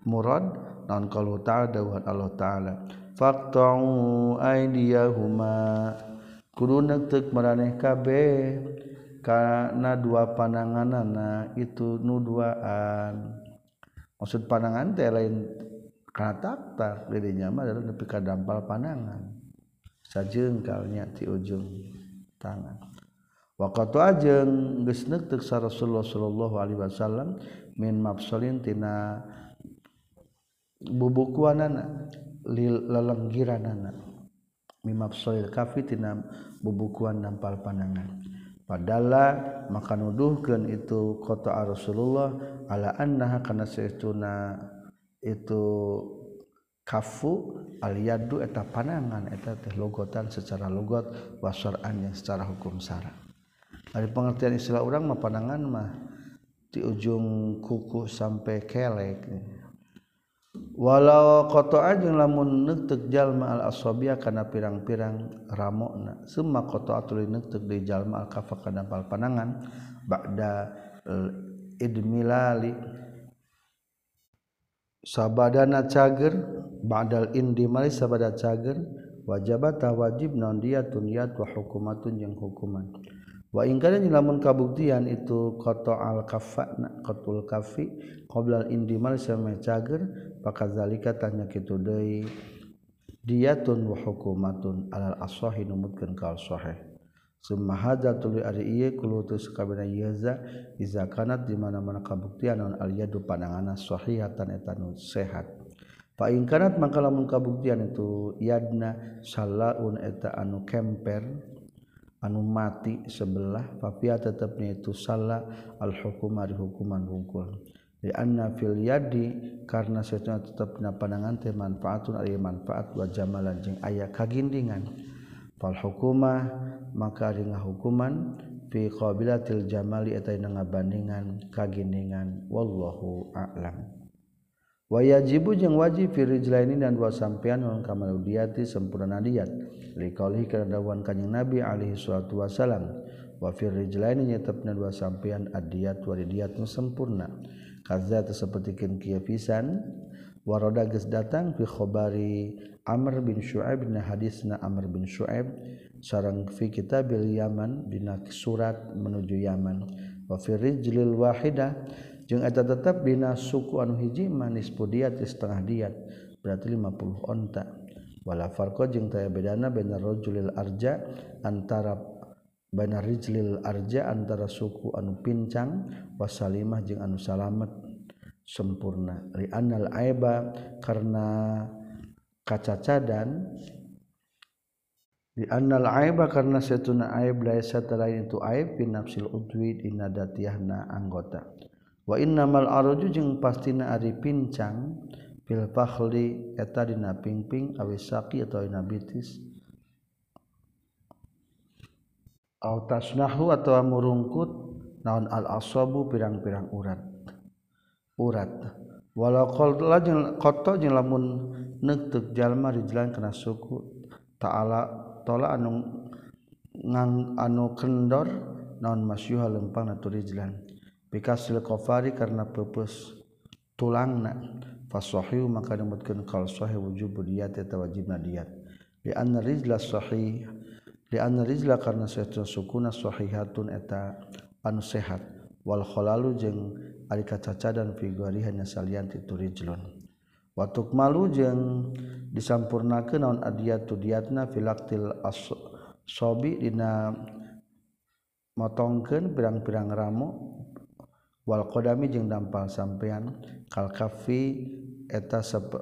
murad 0.03 0.75
non 0.87 1.11
qalu 1.11 1.43
ta'ala 1.43 1.67
dawuhan 1.71 2.03
Allah 2.07 2.31
taala. 2.39 2.73
Faqta'u 3.19 4.39
aydiyahuma. 4.39 5.57
Kudu 6.57 6.81
nektek 6.81 7.35
maraneh 7.37 7.77
kabeh 7.77 8.61
karena 9.21 9.93
dua 9.99 10.33
panangan 10.33 10.89
anak 10.89 11.53
itu 11.59 12.01
nuduaan. 12.01 13.45
Maksud 14.17 14.49
panangan 14.49 14.97
teh 14.97 15.13
lain 15.13 15.45
kata 16.09 16.81
tak 16.81 17.13
dirinya 17.13 17.53
mah 17.53 17.69
adalah 17.69 17.93
nepi 17.93 18.05
ka 18.09 18.25
dampal 18.25 18.65
panangan 18.65 19.37
sajengkalnya 20.09 21.05
ti 21.13 21.29
ujung 21.29 21.67
tangan. 22.41 22.77
Waktu 23.57 23.97
ajeng 23.97 24.51
gesnek 24.85 25.33
teksa 25.33 25.57
Rasulullah 25.57 26.05
Shallallahu 26.05 26.57
Alaihi 26.61 26.77
Wasallam 26.77 27.41
min 27.81 28.05
mafsolin 28.05 28.61
tina 28.61 29.25
bubukuanana 30.85 32.13
lelenggiranana 32.45 33.97
min 34.85 34.97
mafsolil 35.01 35.49
kafi 35.49 35.89
tina 35.89 36.21
bubukuan 36.61 37.25
nampal 37.25 37.57
pandangan. 37.65 38.21
Padala 38.67 39.27
maka 39.71 39.95
nuduhkeun 39.95 40.69
itu 40.69 41.23
kota 41.23 41.55
Rasulullah 41.65 42.35
ala 42.67 42.93
annaha 42.99 43.39
kana 43.41 43.65
saytuna 43.65 44.59
itu 45.23 45.63
kafu 46.87 47.59
aliyadu 47.83 48.39
eta 48.47 48.63
panangan 48.63 49.27
eta 49.35 49.59
teh 49.59 49.75
logotan 49.75 50.31
secara 50.31 50.71
logot 50.71 51.11
wasar'an 51.43 52.07
yang 52.07 52.15
secara 52.15 52.47
hukum 52.47 52.79
sara. 52.79 53.11
Dari 53.91 54.07
pengertian 54.07 54.55
istilah 54.55 54.87
orang 54.87 55.11
mah 55.11 55.19
panangan 55.19 55.63
mah 55.67 55.89
di 56.71 56.87
ujung 56.87 57.59
kuku 57.59 58.07
sampai 58.07 58.63
kelek. 58.65 59.27
Walau 60.77 61.53
koto 61.53 61.85
aja 61.85 62.09
lamun 62.09 62.65
nektek 62.65 63.13
jalma 63.13 63.61
al 63.61 63.69
asobia 63.69 64.17
karena 64.17 64.49
pirang-pirang 64.49 65.49
ramokna 65.53 66.25
semua 66.25 66.65
koto 66.65 66.97
atuli 66.97 67.29
nektek 67.29 67.61
di 67.69 67.85
jalma 67.85 68.25
al 68.25 68.29
kafa 68.33 68.65
karena 68.65 68.85
pal 68.89 69.05
panangan 69.05 69.69
bakda 70.07 70.53
eh, 71.05 71.29
idmilali. 71.81 72.73
Sabadana 75.07 75.87
cager 75.87 76.35
ba'dal 76.83 77.31
indimali 77.39 77.95
sabada 77.95 78.35
cager 78.35 78.75
wajabata 79.23 79.95
wajib 79.95 80.35
non 80.35 80.59
dia 80.59 80.83
tunyat 80.83 81.39
wa 81.39 81.47
hukumatun 81.47 82.19
yang 82.19 82.35
hukuman. 82.35 82.91
Wa 83.55 83.63
ingkana 83.63 84.03
lamun 84.03 84.43
kabuktian 84.43 85.07
itu 85.07 85.55
koto 85.63 85.95
al 85.95 86.27
kafa 86.27 86.75
kotul 87.07 87.47
kafi 87.47 87.87
qoblal 88.27 88.67
indimal 88.69 89.15
sama 89.15 89.55
cager 89.63 90.03
pakazalika 90.43 91.15
tanya 91.17 91.47
kitu 91.47 91.79
deui 91.79 92.27
diyatun 93.25 93.87
wa 93.87 93.97
hukumatun 93.97 94.91
alal 94.93 95.17
asahi 95.23 95.65
numutkeun 95.65 96.13
ka 96.13 96.35
sahih 96.37 96.77
Sumahaza 97.47 98.19
tuli 98.19 98.43
ari 98.43 98.67
ieu 98.67 98.99
kulutus 98.99 99.47
kabina 99.55 99.87
yaza 99.87 100.43
iza 100.83 101.07
kanat 101.07 101.47
di 101.47 101.55
mana-mana 101.55 102.03
kabuktian 102.03 102.59
naon 102.59 102.75
al 102.83 102.91
yadu 102.91 103.23
pandanganna 103.23 103.79
sahihatan 103.79 104.51
eta 104.51 104.75
nu 104.75 104.99
sehat. 104.99 105.47
Fa 106.19 106.27
in 106.27 106.43
kanat 106.43 106.75
mangka 106.83 106.99
lamun 106.99 107.31
kabuktian 107.31 107.87
itu 107.87 108.35
yadna 108.43 109.23
salaun 109.23 109.95
eta 110.03 110.35
anu 110.35 110.67
kemper 110.67 111.23
anu 112.19 112.43
mati 112.43 113.07
sebelah 113.07 113.79
papia 113.79 114.19
tetapnya 114.19 114.83
itu 114.83 114.91
salah 114.91 115.47
al 115.79 115.95
hukum 115.95 116.43
di 116.51 116.55
hukuman 116.59 117.07
hukum. 117.07 117.63
Di 118.03 118.11
anna 118.11 118.59
fil 118.59 118.75
yadi 118.75 119.63
karena 119.71 120.03
sesuatu 120.03 120.51
tetepna 120.51 120.99
pandangan 120.99 121.39
teh 121.39 121.55
manfaatun 121.55 122.19
ari 122.19 122.35
manfaat 122.35 122.91
wa 122.91 123.07
jamalan 123.07 123.63
jeung 123.63 123.79
aya 123.87 124.11
kagindingan. 124.11 125.15
Fal 125.57 125.77
hukumah 125.77 126.49
maka 126.97 127.33
ari 127.33 127.45
hukuman. 127.53 128.41
Fi 128.67 128.91
qabilatil 128.91 129.71
jamali 129.71 130.19
eta 130.19 130.35
ngabandingan 130.35 131.49
kagindingan 131.55 132.51
wallahu 132.51 133.31
a'lam. 133.31 133.95
Wayajibu 134.91 135.55
jeung 135.55 135.79
wajib 135.79 136.11
firijlaini 136.15 136.75
dan 136.83 136.99
dua 136.99 137.15
sampean 137.15 137.63
non 137.63 137.87
kamaludiyati 137.87 138.67
sempurna 138.67 139.23
diat. 139.23 139.47
Liqaulihi 139.95 140.51
kana 140.51 140.67
dawan 140.77 141.07
kanjing 141.07 141.31
Nabi 141.31 141.63
alaihi 141.63 141.95
salatu 141.95 142.43
wasalam 142.43 143.07
wa 143.39 143.55
firijlaini 143.55 144.35
nyetepna 144.35 144.75
dua 144.75 144.91
sampean 144.91 145.47
adiyat 145.55 146.03
wa 146.03 146.19
diyat 146.19 146.59
nu 146.59 146.67
sempurna 146.67 147.31
kaza 147.87 148.27
sapertikeun 148.27 148.99
kieu 148.99 149.23
pisan 149.23 149.79
waroda 150.47 150.87
geus 150.87 151.11
datang 151.11 151.53
fi 151.59 151.67
khabari 151.67 152.55
Amr 152.87 153.19
bin 153.19 153.43
Syu'aib 153.43 153.83
na 153.91 153.99
hadisna 153.99 154.63
Amr 154.63 154.87
bin 154.87 155.03
Syu'aib 155.11 155.51
sareng 155.99 156.47
fi 156.55 156.71
kitabil 156.71 157.35
Yaman 157.35 157.91
dina 157.91 158.23
surat 158.31 158.95
menuju 158.95 159.43
Yaman. 159.43 159.83
Wa 160.31 160.39
fi 160.39 160.55
rijlil 160.55 161.19
wahidah 161.19 161.75
jeung 162.31 162.47
eta 162.47 162.63
tetep 162.63 163.03
dina 163.03 163.35
suku 163.35 163.83
anu 163.83 163.99
hiji 163.99 164.31
manis 164.31 164.71
pudiat 164.71 165.19
setengah 165.19 165.61
diat 165.67 165.95
berarti 166.39 166.71
50 166.71 167.27
onta. 167.27 167.67
Wala 168.23 168.47
farqa 168.55 168.87
jeung 168.87 169.11
taya 169.11 169.31
bedana 169.31 169.67
benar 169.71 169.99
rajulil 169.99 170.55
arja 170.55 171.03
antara 171.43 171.99
benar 172.71 173.03
rijlil 173.03 173.67
arja 173.67 174.07
antara 174.11 174.47
suku 174.47 174.95
anu 174.95 175.19
pincang 175.27 175.91
wasalimah 176.19 176.87
jeung 176.87 177.03
anu 177.03 177.19
salamet. 177.19 177.86
Sempurna. 178.47 179.27
Li 179.35 179.51
annal 179.51 179.91
aiba 179.91 180.55
karena 180.79 181.61
kacacadan 182.47 183.59
di 185.37 185.45
annal 185.51 185.85
aiba 185.91 186.31
karena 186.31 186.63
satuna 186.63 187.13
aib 187.21 187.43
laisa 187.43 187.83
lain 187.99 188.31
itu 188.31 188.39
aib. 188.41 188.79
Fi 188.79 188.87
nafsil 188.87 189.27
udwi 189.27 189.83
dina 189.83 190.07
datiyahna 190.09 190.89
anggota. 190.89 191.43
Wa 192.07 192.17
innamal 192.23 192.71
arju 192.71 193.11
jeung 193.11 193.43
pastina 193.43 193.93
ari 193.93 194.15
pincang. 194.15 195.05
Fil 195.47 195.67
fakhli 195.71 196.59
eta 196.59 196.87
dina 196.87 197.15
pingping 197.19 197.79
awis 197.83 198.09
saqi 198.09 198.43
atau 198.47 198.63
dina 198.67 198.83
bitis. 198.83 199.43
Au 202.67 202.83
tasnahu 202.89 203.55
atau 203.55 203.79
murungkut 203.85 204.51
naon 205.07 205.31
al 205.31 205.47
asabu 205.47 206.11
pirang-pirang 206.11 206.67
urat 206.75 206.99
urat. 208.19 208.53
Walau 209.17 209.49
koto 210.37 210.77
jeung 210.77 210.93
lamun 210.93 211.25
nektuk 211.81 212.37
jalma 212.37 212.69
rijlan 212.73 213.13
kena 213.13 213.33
suku 213.33 213.81
ta'ala 214.37 215.23
tola 215.25 215.57
anu 215.57 215.81
ngang 216.77 217.41
anu 217.41 217.73
kendor 217.73 218.29
naon 218.81 219.01
masyuha 219.09 219.49
lempang 219.49 219.89
natu 219.89 220.13
rijlan 220.13 220.53
bikasil 221.09 221.65
kofari 221.65 222.13
karena 222.13 222.45
pepus 222.45 223.17
tulangna. 223.77 224.37
Fasahihu 224.87 225.51
maka 225.51 225.75
dimutkeun 225.75 226.23
qal 226.23 226.47
sahih 226.47 226.79
wujub 226.79 227.19
diyat 227.27 227.59
eta 227.59 227.75
wajibna 227.75 228.23
diyat. 228.23 228.47
Li 229.03 229.11
anna 229.11 229.43
rijla 229.43 229.83
sahih 229.83 230.47
li 231.11 231.19
anna 231.19 231.43
rijla 231.43 231.75
karena 231.83 232.07
saetu 232.07 232.47
sukuna 232.47 232.95
sahihatun 232.95 233.67
eta 233.67 234.15
anu 234.63 234.79
sehat. 234.79 235.21
Wal 235.67 235.83
khalalu 235.83 236.39
jeung 236.39 236.61
alika 237.13 237.39
cacadan 237.39 237.95
figuri 237.95 238.43
hanya 238.43 238.67
salian 238.67 239.07
titu 239.07 239.39
rijlun 239.39 240.07
watuk 240.57 240.97
malu 240.97 241.29
jeung 241.29 241.93
disampurnakeun 242.33 243.21
naon 243.23 243.39
adiyatu 243.45 244.01
diatna 244.01 244.49
filaktil 244.51 245.13
asobi 245.23 246.57
dina 246.57 247.13
motongkeun 248.57 249.37
pirang-pirang 249.37 249.93
ramu. 249.93 250.29
wal 251.47 251.71
kodami 251.71 252.11
jeng 252.11 252.27
dampal 252.27 252.67
sampean 252.67 253.39
kal 253.71 253.87
kafi 253.95 254.67
eta 255.07 255.39
sepe 255.39 255.79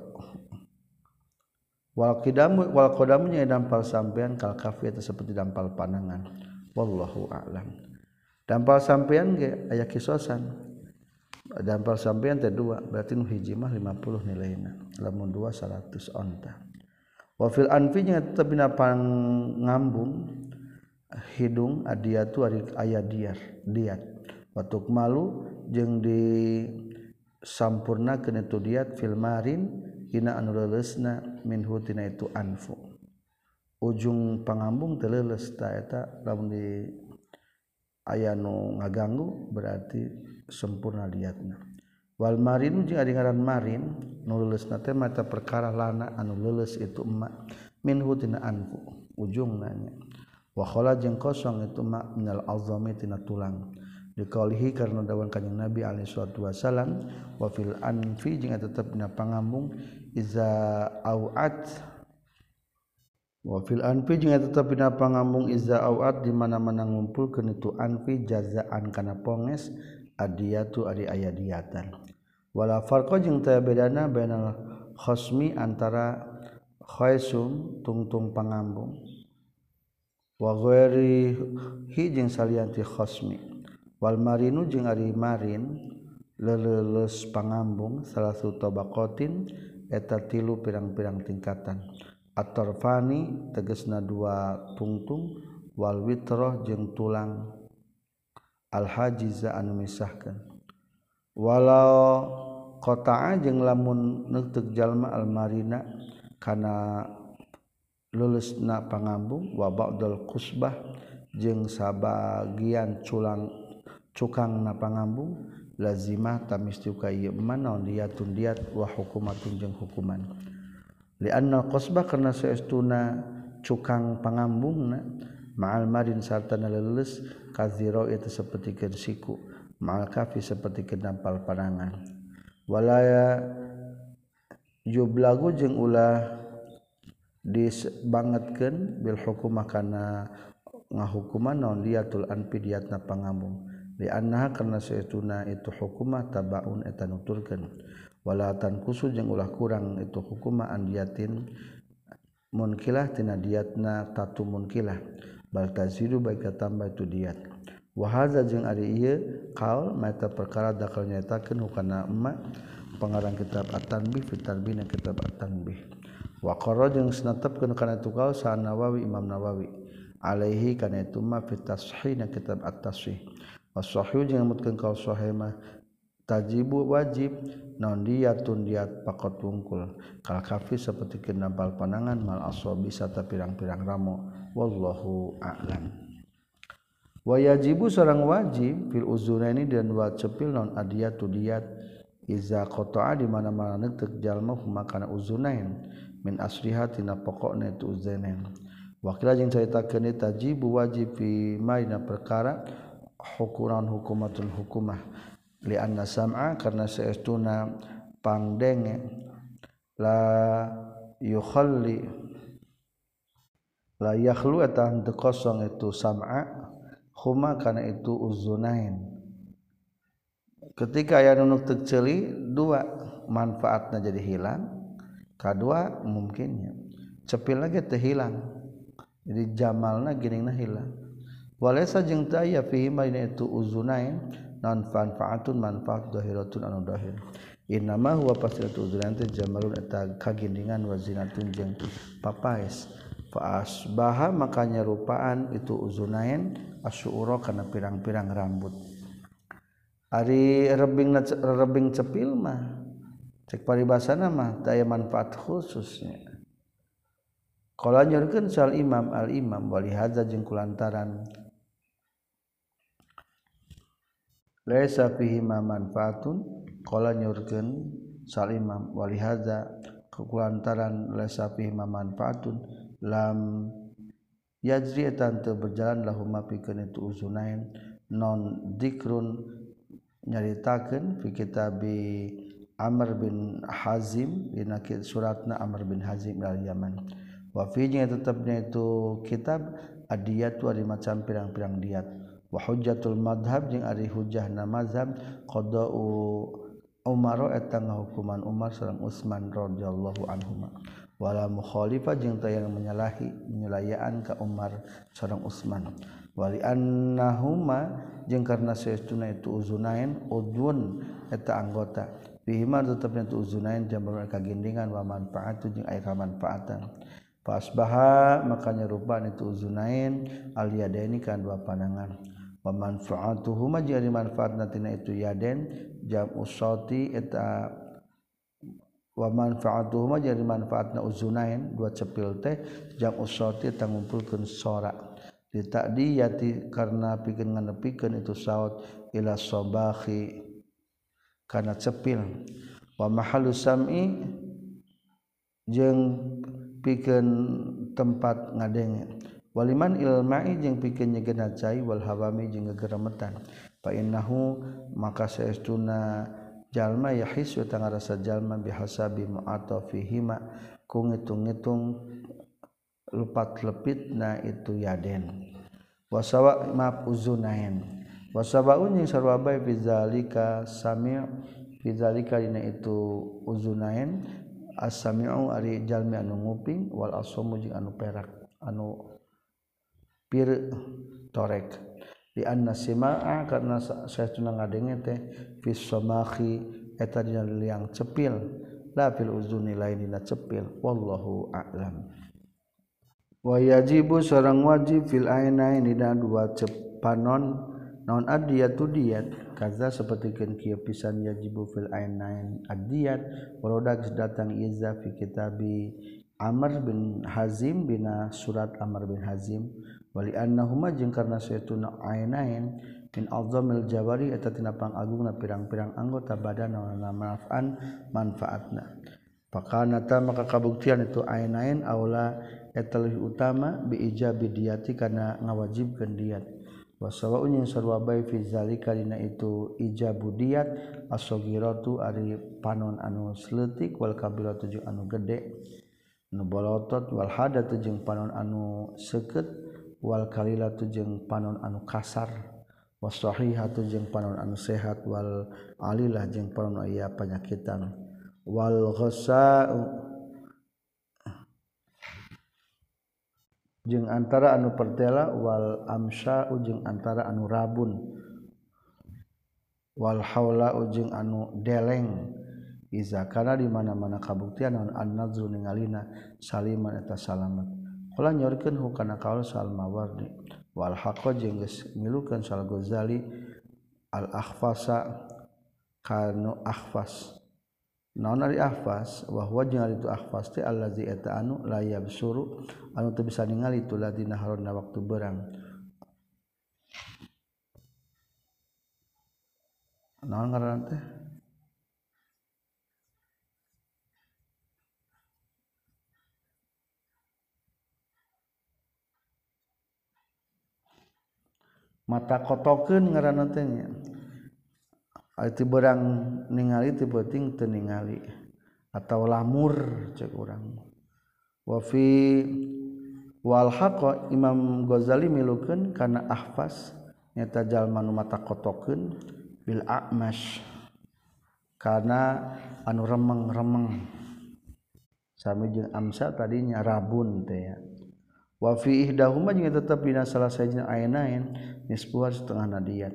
wal 1.97 2.21
qidamu 2.21 2.69
wal 2.69 2.93
qadamu 2.93 3.33
nya 3.33 3.49
dampal 3.49 3.81
sampean 3.81 4.37
kal 4.37 4.53
kafi 4.61 4.93
eta 4.93 5.01
seperti 5.01 5.33
dampal 5.33 5.73
panangan 5.73 6.29
wallahu 6.77 7.33
a'lam. 7.33 7.71
Dampal 8.45 8.77
sampean 8.77 9.41
ge 9.41 9.73
aya 9.73 9.89
kisosan. 9.89 10.64
dampal 11.45 12.01
sampean 12.01 12.41
teh 12.41 12.49
dua 12.49 12.81
berarti 12.81 13.13
nu 13.13 13.29
hiji 13.29 13.53
mah 13.53 13.69
50 13.69 14.25
nilaina 14.25 14.73
lamun 15.01 15.29
dua 15.29 15.53
100 15.53 16.17
onta. 16.17 16.57
Wa 17.37 17.51
fil 17.53 17.69
anfi 17.69 18.07
jeung 18.07 18.17
tetep 18.17 18.47
dina 18.49 18.73
pangambung 18.73 20.31
hidung 21.37 21.85
adiatu 21.85 22.49
ari 22.49 22.65
aya 22.79 23.05
diar 23.05 23.37
diat. 23.67 24.01
Watuk 24.55 24.89
malu 24.89 25.51
jeung 25.69 26.01
di 26.01 26.65
sampurna 27.43 28.23
kana 28.23 28.47
tu 28.47 28.63
diat 28.63 28.97
fil 28.97 29.19
marin 29.19 29.69
dina 30.09 30.39
anu 30.39 30.55
leulesna 30.55 31.43
minhu 31.45 31.83
tina 31.85 32.09
itu 32.09 32.31
anfu. 32.33 32.73
Ujung 33.85 34.47
pangambung 34.49 34.97
teu 34.97 35.13
leuleus 35.13 35.53
ta 35.59 35.75
eta 35.77 36.25
lamun 36.25 36.49
di 36.49 36.89
aya 38.09 38.33
nu 38.33 38.81
ngaganggu 38.81 39.53
berarti 39.53 40.03
sempurna 40.49 41.09
diatna 41.09 41.57
wal 42.21 42.37
marinu 42.39 42.85
jeung 42.87 43.01
ari 43.01 43.13
ngaran 43.13 43.41
marin 43.41 43.83
nu 44.25 44.35
lelesna 44.41 44.79
teh 44.79 44.95
mata 44.95 45.27
perkara 45.27 45.75
lana 45.75 46.15
anu 46.17 46.39
leles 46.39 46.79
itu 46.81 47.03
emak 47.05 47.53
min 47.85 48.01
hutina 48.01 48.41
anfu 48.45 48.79
ujung 49.19 49.59
nanya 49.61 49.93
wa 50.55 50.65
khala 50.65 50.95
jeung 50.97 51.19
kosong 51.19 51.67
itu 51.67 51.83
mak 51.83 52.15
minal 52.15 52.47
azami 52.47 52.95
tina 52.95 53.19
tulang. 53.23 53.75
Dikalihi 54.15 54.71
karena 54.71 55.03
dawan 55.03 55.27
kanjeng 55.27 55.59
Nabi 55.59 55.83
alaihi 55.83 56.07
salatu 56.07 56.47
wasalam 56.47 57.03
wa 57.35 57.51
fil 57.51 57.75
anfi 57.83 58.39
jeung 58.39 58.55
tetep 58.55 58.95
dina 58.95 59.11
pangambung 59.11 59.75
iza 60.15 60.47
auat 61.03 61.67
wa 63.43 63.59
fil 63.67 63.83
anfi 63.83 64.15
jeung 64.15 64.39
tetep 64.39 64.71
dina 64.71 64.95
pangambung 64.95 65.51
iza 65.51 65.83
auat 65.83 66.23
di 66.23 66.31
mana-mana 66.31 66.87
ngumpulkeun 66.87 67.59
itu 67.59 67.75
anfi 67.75 68.23
jazaan 68.23 68.95
kana 68.95 69.19
ponges 69.19 69.75
adiyatu 70.19 70.87
ari 70.87 71.07
aya 71.07 71.31
diatan. 71.35 71.95
Wala 72.55 72.83
farqa 72.87 73.19
jeung 73.19 73.43
teu 73.43 73.59
bedana 73.59 74.07
bainal 74.07 74.55
khosmi 74.95 75.55
antara 75.59 76.23
khaisum 76.83 77.83
tungtung 77.83 78.31
pangambung. 78.31 79.03
Wa 80.39 80.55
ghairi 80.55 81.35
hi 81.91 82.05
jeung 82.15 82.31
salianti 82.31 82.83
khosmi. 82.83 83.39
Wal 83.99 84.19
marinu 84.19 84.67
jeung 84.71 84.87
ari 84.87 85.11
marin 85.15 85.91
leleles 86.39 87.27
pangambung 87.31 88.03
salah 88.07 88.35
satu 88.35 88.71
bakotin 88.71 89.47
eta 89.91 90.19
tilu 90.27 90.59
pirang-pirang 90.63 91.23
tingkatan. 91.23 91.79
Atorfani 92.35 93.51
tegesna 93.55 94.03
dua 94.03 94.59
tungtung 94.75 95.39
wal 95.79 96.03
witroh 96.03 96.67
jeung 96.67 96.91
tulang 96.95 97.54
alhajiza 98.75 99.55
anu 99.55 99.79
misahkan 99.87 100.35
walau 101.39 102.27
kota 102.83 103.39
jeung 103.39 103.63
lamun 103.63 104.27
nutuk 104.27 104.75
jalma 104.75 105.15
almarina 105.15 105.87
kana 106.43 107.07
lulus 108.11 108.59
na 108.59 108.83
pangambung 108.83 109.55
wa 109.55 109.71
ba'dal 109.71 110.27
kusbah 110.27 110.75
jeung 111.35 111.71
sabagian 111.71 113.03
culang 113.07 113.51
cukang 114.15 114.63
na 114.63 114.75
pangambung 114.75 115.51
lazimah 115.79 116.47
tamistu 116.47 116.95
kayeu 116.95 117.35
manaon 117.35 117.83
diatun 117.83 118.31
diat 118.31 118.71
wa 118.71 118.87
hukumatun 118.87 119.59
jeung 119.59 119.75
hukuman. 119.75 120.23
Li 121.19 121.31
anna 121.35 121.67
qasbah 121.67 122.07
karna 122.07 122.31
saestuna 122.31 123.19
cukang 123.65 124.23
pangambungna 124.23 125.03
ma'al 125.55 125.87
marin 125.87 126.19
sarta 126.19 126.59
nalelus 126.59 127.23
kaziro 127.55 128.11
itu 128.11 128.27
seperti 128.27 128.75
siku 128.99 129.39
ma'al 129.83 130.11
kafi 130.11 130.41
seperti 130.41 130.87
kenampal 130.87 131.43
panangan. 131.45 131.93
Walaya 132.65 133.45
jublagu 134.85 135.53
jeung 135.53 135.77
ulah 135.77 136.41
dibangetkeun 137.45 139.05
bil 139.05 139.21
hukumah 139.21 139.69
kana 139.69 140.33
ngahukuman 140.89 141.57
non 141.61 141.85
diatul 141.85 142.25
anfi 142.29 142.59
diatna 142.63 143.03
pangambung. 143.05 143.69
Li 143.95 144.11
karena 144.11 144.83
saytuna 144.83 145.47
itu 145.47 145.71
hukumah 145.71 146.33
tabaun 146.33 146.83
eta 146.83 147.07
nuturkeun. 147.07 147.63
Walatan 148.25 148.81
tankusu 148.81 149.13
jeung 149.13 149.29
ulah 149.29 149.53
kurang 149.53 150.01
itu 150.01 150.25
hukumah 150.25 150.73
andiatin 150.73 151.45
munkilah 152.57 153.13
tina 153.13 153.37
diatna 153.37 154.17
tatu 154.17 154.49
munkilah. 154.49 154.97
baltazidu 155.55 156.19
baik 156.19 156.59
tambah 156.59 156.91
itu 156.91 157.07
diat 157.07 157.39
wahaza 157.95 158.43
jeung 158.43 158.67
ari 158.67 158.91
ieu 158.91 159.15
kaul 159.55 159.95
mata 159.95 160.27
perkara 160.27 160.75
dakal 160.75 161.07
nyatakeun 161.07 161.63
hukana 161.63 162.11
emma 162.11 162.35
pengarang 162.99 163.39
kitab 163.39 163.67
at-tanbih 163.75 164.23
fi 164.23 164.35
tarbina 164.39 164.87
kitab 164.87 165.19
at-tanbih. 165.19 165.79
Wa 166.43 166.55
qara 166.59 166.91
jeung 166.91 167.11
sanatepkeun 167.11 167.75
kana 167.75 167.99
tu 167.99 168.11
kaul 168.15 168.35
sa 168.35 168.55
Nawawi 168.55 169.03
Imam 169.03 169.27
Nawawi. 169.27 169.71
Alaihi 170.25 170.79
kana 170.79 171.05
itu 171.05 171.21
ma 171.21 171.43
fi 171.45 171.59
tashihna 171.59 172.31
kitab 172.31 172.63
at-tashih. 172.65 173.19
Wasahih 173.75 174.27
jeung 174.29 174.47
mutkeun 174.47 174.79
kaul 174.79 174.95
sahih 174.95 175.35
mah 175.35 175.55
tajibu 176.25 176.87
wajib 176.89 177.35
non 177.77 178.07
diatun 178.07 178.65
diat 178.65 179.05
pakot 179.05 179.43
wungkul 179.45 179.99
kal 180.25 180.41
kafi 180.41 180.81
seperti 180.81 181.21
kenampal 181.21 181.77
panangan 181.77 182.17
mal 182.17 182.41
asobi 182.49 182.89
sata 182.89 183.27
pirang-pirang 183.27 183.83
ramo 183.85 184.33
wallahu 184.55 185.37
a'lam. 185.43 185.91
Wayajibu 187.25 187.91
seorang 187.91 188.23
wajib 188.25 188.95
fil 188.95 189.05
uzuna 189.05 189.51
ini 189.51 189.67
dan 189.67 189.91
wa 189.91 190.13
cepil 190.15 190.55
non 190.55 190.73
adiyatu 190.79 191.27
diat. 191.27 191.65
Iza 192.25 192.65
qata'a 192.65 193.21
di 193.21 193.29
mana-mana 193.29 193.77
netek 193.77 194.17
jalma 194.17 194.57
makana 194.57 195.05
uzunain 195.13 195.77
min 196.25 196.41
asliha 196.41 196.89
tina 196.89 197.13
pokokna 197.21 197.77
itu 197.77 197.93
uzunain. 197.93 198.41
Wakila 199.05 199.37
jeung 199.37 199.53
caritakeun 199.53 200.09
tajibu 200.17 200.81
wajib 200.81 201.21
fi 201.21 201.61
maina 201.61 202.01
perkara 202.01 202.65
hukuran 203.37 203.85
hukumatul 203.85 204.49
hukumah. 204.57 204.97
Li 205.69 205.77
anna 205.77 206.09
sam'a 206.09 206.57
karena 206.57 206.89
saestuna 206.89 207.69
pangdenge. 208.25 209.01
La 210.01 210.65
yukhalli 211.21 212.05
la 214.03 214.19
yakhlu 214.19 214.63
eta 214.65 214.91
henteu 214.91 215.15
kosong 215.15 215.67
itu 215.67 215.95
sam'a 215.95 216.71
huma 217.25 217.57
kana 217.59 217.87
itu 217.87 218.11
uzunain. 218.11 218.99
Ketika 220.75 221.23
aya 221.23 221.39
nu 221.39 221.63
terceli 221.63 222.27
dua 222.51 222.83
manfaatna 223.31 224.03
jadi 224.03 224.19
hilang. 224.19 224.63
Kedua 225.39 226.03
mungkinnya. 226.03 226.75
Cepil 227.29 227.63
lagi 227.63 227.79
teh 227.85 228.01
hilang. 228.01 228.43
Jadi 229.23 229.55
jamalna 229.55 230.13
giningna 230.19 230.51
hilang. 230.51 230.91
Walaysa 231.63 232.03
jeung 232.03 232.27
teu 232.27 232.43
aya 232.43 232.67
fihi 232.67 232.91
itu 232.91 233.47
uzunain 233.47 234.19
non 234.59 234.91
manfaatun 234.91 235.57
manfaat 235.57 236.11
dohiratun 236.11 236.67
anu 236.67 236.83
dohir. 236.83 237.15
Innama 237.65 238.13
huwa 238.13 238.37
pasiratu 238.37 238.85
uzuran 238.85 239.17
teh 239.17 239.25
jamalun 239.31 239.73
eta 239.79 240.21
kagindingan 240.21 240.85
wa 240.85 241.01
zinatun 241.01 241.49
jeung 241.55 241.73
papais 242.21 242.91
faasbaha 243.35 244.31
makanya 244.31 244.87
rupaan 244.87 245.51
itu 245.51 245.75
uzunain 245.75 246.55
asyura 246.87 247.43
kana 247.43 247.67
pirang-pirang 247.67 248.31
rambut. 248.31 248.71
Ari 250.15 250.71
rebing 250.71 251.19
rebing 251.43 251.91
cepil 251.91 252.39
mah 252.39 252.87
cek 253.51 253.67
paribasana 253.67 254.31
mah 254.31 254.63
daya 254.63 254.87
manfaat 254.87 255.35
khususnya. 255.35 256.23
Kala 257.75 258.07
nyurkeun 258.07 258.47
sal 258.47 258.79
imam 258.79 259.11
al 259.11 259.35
imam 259.35 259.67
wali 259.67 259.91
hadza 259.91 260.23
jeung 260.23 260.47
kulantaran. 260.47 261.27
Laisa 264.65 265.11
fihi 265.19 265.43
ma 265.43 265.59
manfaatun 265.59 266.41
qala 266.87 267.11
nyurkeun 267.19 267.91
soal 268.25 268.55
imam 268.55 268.95
wali 268.95 269.19
hadza 269.21 269.67
kulantaran 270.15 271.13
laisa 271.13 271.51
fihi 271.53 271.75
ma 271.75 271.85
manfaatun 271.85 272.63
lam 273.05 273.69
yajri 274.65 275.13
tante 275.13 275.53
berjalan 275.53 276.09
lahuma 276.09 276.49
pikeun 276.49 276.89
itu 276.89 277.13
uzunain. 277.13 277.69
Non 278.09 278.75
dikrun 278.81 279.45
nyaritakeun 280.25 281.21
fi 281.21 281.29
kitabi 281.37 281.99
Amr 282.81 283.15
bin 283.15 283.63
Hazim 283.69 284.51
dina 284.51 284.81
suratna 285.05 285.61
Amr 285.61 285.85
bin 285.85 286.01
Hazim 286.01 286.41
dari 286.41 286.65
Yaman. 286.67 286.97
Wa 287.55 287.71
fi 287.71 287.87
tetapnya 287.87 288.67
itu 288.67 289.21
kitab 289.29 289.79
adiyat 290.11 290.59
wa 290.59 290.97
macam 290.97 291.23
pirang-pirang 291.23 291.79
diat 291.79 292.07
wa 292.51 292.61
hujjatul 292.63 293.19
madhab 293.19 293.71
jeung 293.71 293.87
ari 293.87 294.07
hujjahna 294.11 294.67
mazhab 294.67 295.15
qada'u 295.51 296.51
Umar 297.05 297.53
eta 297.53 297.85
ngahukuman 297.85 298.41
Umar 298.49 298.73
sareng 298.73 298.97
Utsman 299.05 299.53
radhiyallahu 299.53 300.25
anhuma. 300.25 300.73
wala 301.19 301.47
mukhalifah 301.47 302.19
jeung 302.19 302.43
teu 302.43 302.51
yang 302.51 302.71
menyalahi 302.71 303.31
menyulayaan 303.47 304.27
ka 304.27 304.35
Umar 304.43 304.83
sareng 305.15 305.43
Utsman. 305.47 305.95
Wali 306.35 306.59
annahuma 306.67 308.03
jeung 308.27 308.43
karna 308.43 308.75
saestuna 308.75 309.31
itu 309.31 309.63
uzunain 309.63 310.19
udun 310.27 310.99
eta 311.31 311.63
anggota. 311.63 312.11
Bihima 312.43 312.83
tetepna 312.83 313.25
itu 313.25 313.41
uzunain 313.41 313.87
jambar 313.87 314.27
kagindingan 314.27 314.91
wa 314.91 315.07
manfaatu 315.07 315.71
jeung 315.71 315.87
aya 315.87 316.03
kamanfaatan 316.03 316.85
fasbaha 317.45 318.41
makanya 318.45 318.89
nyerupaan 318.89 319.31
itu 319.31 319.53
uzunain 319.53 320.27
aliyadaini 320.59 321.23
kan 321.23 321.41
dua 321.41 321.61
pandangan. 321.63 322.19
Wa 322.65 322.73
manfaatuhuma 322.73 323.85
jeung 323.87 324.11
manfaatna 324.11 324.67
tina 324.73 324.97
itu 324.97 325.15
yaden 325.15 325.71
jam 326.09 326.35
usati 326.35 327.15
eta 327.15 327.71
wa 329.15 329.31
manfaatuhuma 329.31 330.19
jadi 330.19 330.43
manfaatna 330.43 330.99
uzunain 331.03 331.75
dua 331.79 331.95
cepil 331.95 332.43
teh 332.43 332.59
jam 332.99 333.15
usoti 333.19 333.71
eta 333.71 333.87
ngumpulkeun 333.87 334.43
sora. 334.47 334.91
Takdiyati 335.55 336.67
karena 336.75 337.15
pikeun 337.23 337.55
nganepikeun 337.55 338.19
itu 338.19 338.35
saut 338.35 338.83
ila 339.15 339.39
sabahi 339.39 340.43
kana 341.47 341.79
cepil. 341.79 342.19
Wa 342.99 343.07
mahallu 343.07 343.55
sam'i 343.55 344.19
jeung 345.71 345.99
pikeun 346.83 347.29
tempat 347.95 348.51
ngadenge. 348.51 349.07
Waliman 349.55 349.95
ilmai 349.95 350.59
jeung 350.59 350.83
pikeun 350.83 351.15
nyegenna 351.15 351.55
cai 351.55 351.79
wal 351.79 352.03
hawami 352.03 352.51
jeung 352.51 352.75
gegeremetan. 352.75 353.39
Fa 353.79 353.95
innahu 353.95 354.59
maka 354.99 355.31
saestuna 355.31 356.27
jalma 356.75 357.15
yahis 357.15 357.55
eta 357.55 357.79
rasa 357.79 358.19
jalma 358.19 358.59
bihasabi 358.59 359.31
mu'atafihima 359.31 360.43
ku 360.91 361.07
ngitung-ngitung 361.07 362.03
lupat 363.15 363.63
lepitna 363.63 364.43
itu 364.43 364.83
yaden. 364.83 365.55
Wasawa 366.11 366.67
maaf 366.75 367.07
uzunain 367.07 367.79
wasabaun 368.35 368.99
jeung 368.99 369.07
sarwa 369.07 369.39
bae 369.39 369.63
bizalika 369.63 370.67
sami' 370.67 371.23
bizalika 371.87 372.43
dina 372.43 372.59
itu 372.59 373.23
uzunain 373.47 374.27
as-sami'u 374.75 375.55
ari 375.55 375.87
jalmi 375.87 376.19
anu 376.19 376.35
nguping 376.43 376.91
wal 376.91 377.15
asamu 377.15 377.63
jeung 377.63 377.79
anu 377.79 377.95
perak 377.95 378.27
anu 378.59 379.15
pir 380.27 380.75
torek. 381.31 381.94
Di 382.35 382.43
simaa 382.75 383.47
karena 383.47 383.79
saya 384.11 384.27
tunang 384.35 384.59
ngadenge 384.59 384.95
teh 385.07 385.19
fi 385.63 385.71
samahi 385.71 386.53
eta 386.99 387.23
dina 387.23 387.47
liang 387.47 387.95
cepil. 387.95 388.35
La 388.95 389.15
fil 389.15 389.31
uzuni 389.31 389.75
lain 389.75 390.03
dina 390.03 390.19
cepil. 390.19 390.83
Wallahu 390.83 391.55
a'lam. 391.55 392.11
Wa 393.43 393.59
yajibu 393.63 394.19
sareng 394.19 394.67
wajib 394.67 395.07
fil 395.07 395.31
ainain 395.31 395.87
dina 395.87 396.11
dua 396.15 396.51
cepanon. 396.59 397.71
Naon 398.05 398.29
adiyatu 398.29 398.85
diat 398.91 399.57
kaza 399.57 399.89
sapertikeun 399.89 400.61
kieu 400.61 400.77
pisan 400.83 401.23
yajibu 401.23 401.71
fil 401.71 401.87
ainain 401.95 402.67
adiyat. 402.67 403.23
Warodak 403.63 404.11
datang 404.19 404.59
iza 404.59 404.99
fi 404.99 405.15
kitabi 405.15 405.95
Amr 406.35 406.83
bin 406.83 407.23
Hazim 407.23 407.87
bina 407.87 408.27
surat 408.35 408.75
Amr 408.83 409.07
bin 409.07 409.23
Hazim 409.23 409.71
wali 410.15 410.33
annahuma 410.33 410.95
jeung 410.95 411.11
karna 411.11 411.43
saytuna 411.43 411.99
ainain 412.07 412.79
min 413.15 413.27
azamil 413.31 413.87
jawari 413.91 414.31
eta 414.31 414.51
tina 414.51 414.75
pangagungna 414.75 415.35
pirang-pirang 415.35 415.95
anggota 415.99 416.35
badan 416.39 416.75
anu 416.75 416.99
manfaatan 416.99 417.65
manfaatna. 418.11 418.85
Pakana 419.55 420.03
ta 420.03 420.19
maka 420.19 420.51
kabuktian 420.51 421.07
itu 421.07 421.23
ainain 421.23 421.87
aula 421.87 422.43
eta 422.75 422.99
leuwih 422.99 423.23
utama 423.23 423.79
bi 423.87 424.03
ijabi 424.03 424.51
diati 424.51 424.99
kana 424.99 425.39
ngawajibkeun 425.39 426.19
diat. 426.19 426.43
Wasawa 426.99 427.47
jeung 427.47 427.63
sarwa 427.67 428.03
bae 428.03 428.27
fi 428.27 428.43
zalika 428.43 428.95
dina 428.99 429.15
itu 429.15 429.79
ijabu 429.79 430.35
diat 430.35 430.67
asogiratu 431.07 432.03
ari 432.03 432.35
panon 432.59 432.99
anu 432.99 433.31
sleutik 433.39 433.95
wal 434.03 434.19
kabiratu 434.19 434.67
jeung 434.67 434.87
anu 434.91 435.07
gede. 435.07 435.55
Nu 436.35 436.43
bolotot 436.43 437.15
wal 437.15 437.31
hadatu 437.31 437.79
jeung 437.79 438.03
panon 438.03 438.35
anu 438.35 438.91
seukeut 438.99 439.64
wal 440.05 440.29
kalila 440.29 440.69
jeung 440.93 441.25
panon 441.25 441.57
anu 441.65 441.81
kasar 441.89 442.29
wasahihatu 443.01 443.89
jeung 443.89 444.05
panon 444.13 444.37
anu 444.37 444.53
sehat 444.53 445.01
wal 445.09 445.49
alilah 445.81 446.29
jeung 446.29 446.53
panon 446.53 446.85
aya 446.85 447.09
panyakitan 447.09 447.89
wal 448.45 448.93
ghasa 448.93 449.73
jeung 453.89 454.05
antara 454.13 454.53
anu 454.61 454.77
pertela 454.77 455.33
wal 455.33 455.89
amsya 455.89 456.53
jeung 456.61 456.85
antara 456.85 457.25
anu 457.25 457.49
rabun 457.49 457.97
wal 459.97 460.21
haula 460.21 460.77
jeung 460.93 461.09
anu 461.17 461.49
deleng. 461.65 462.45
Iza 462.95 463.27
kana 463.27 463.59
di 463.59 463.67
mana-mana 463.67 464.23
kabuktian 464.23 464.79
naon 464.79 464.95
an-nazru 464.95 465.51
ningalina 465.51 466.07
saliman 466.39 466.95
eta 466.95 467.19
salamet. 467.19 467.84
Kula 468.15 468.31
nyorkeun 468.31 468.79
hukana 468.79 469.19
kaul 469.19 469.43
Sal 469.43 469.71
Mawardi 469.75 470.31
wal 470.75 470.95
haqqo 470.95 471.35
jeung 471.35 471.59
geus 471.59 471.83
milukeun 471.99 472.47
Sal 472.47 472.63
Ghazali 472.63 473.19
al 474.15 474.31
akhfasa 474.31 475.27
kanu 476.07 476.55
akhfas 476.63 477.35
naon 478.15 478.47
ari 478.47 478.63
akhfas 478.63 479.27
wa 479.27 479.43
huwa 479.51 479.67
jeung 479.67 479.83
ari 479.83 479.99
tu 479.99 480.07
akhfas 480.07 480.55
teh 480.55 480.63
allazi 480.63 481.03
eta 481.03 481.35
anu 481.43 481.59
la 481.67 481.83
yabsuru 481.83 482.63
anu 482.95 483.11
teu 483.11 483.27
bisa 483.27 483.43
ningali 483.43 483.83
tu 483.91 483.99
ladina 483.99 484.39
haronna 484.39 484.71
waktu 484.71 484.99
berang 485.03 485.39
naon 490.23 490.47
ngaranna 490.55 490.87
teh? 490.87 491.24
mata 502.05 502.41
kotoken 502.45 503.13
ngaran 503.13 503.49
tenya 503.53 503.89
itu 505.45 505.67
berang 505.67 506.01
ningali 506.53 506.95
itu 506.95 507.09
penting 507.11 507.59
teningali 507.59 508.23
atau 508.95 509.27
lamur 509.27 509.75
cek 510.15 510.31
orang 510.37 510.79
wafi 511.67 512.45
wal 513.45 513.69
haqa 513.69 514.31
Imam 514.33 514.89
Ghazali 514.89 515.29
milukeun 515.29 515.93
kana 515.93 516.25
ahfas 516.31 516.97
nyata 517.35 517.67
jalma 517.67 518.01
nu 518.01 518.15
mata 518.15 518.41
kotokeun 518.41 519.11
bil 519.65 519.83
a'mash 519.85 520.61
kana 521.81 522.55
anu 522.89 523.05
remeng-remeng. 523.05 523.89
Sami 525.37 525.69
jeung 525.77 525.93
amsa 525.93 526.33
tadinya 526.33 526.81
rabun 526.81 527.45
teh 527.45 527.61
ya. 527.69 527.77
Wa 528.57 528.73
fi 528.81 529.05
ihdahuma 529.05 529.53
jeung 529.53 529.69
tetep 529.69 530.01
dina 530.01 530.25
salah 530.25 530.49
sajina 530.49 530.89
ainain 530.89 531.53
nisbuha 531.91 532.33
setengah 532.33 532.79
nadiat 532.79 533.15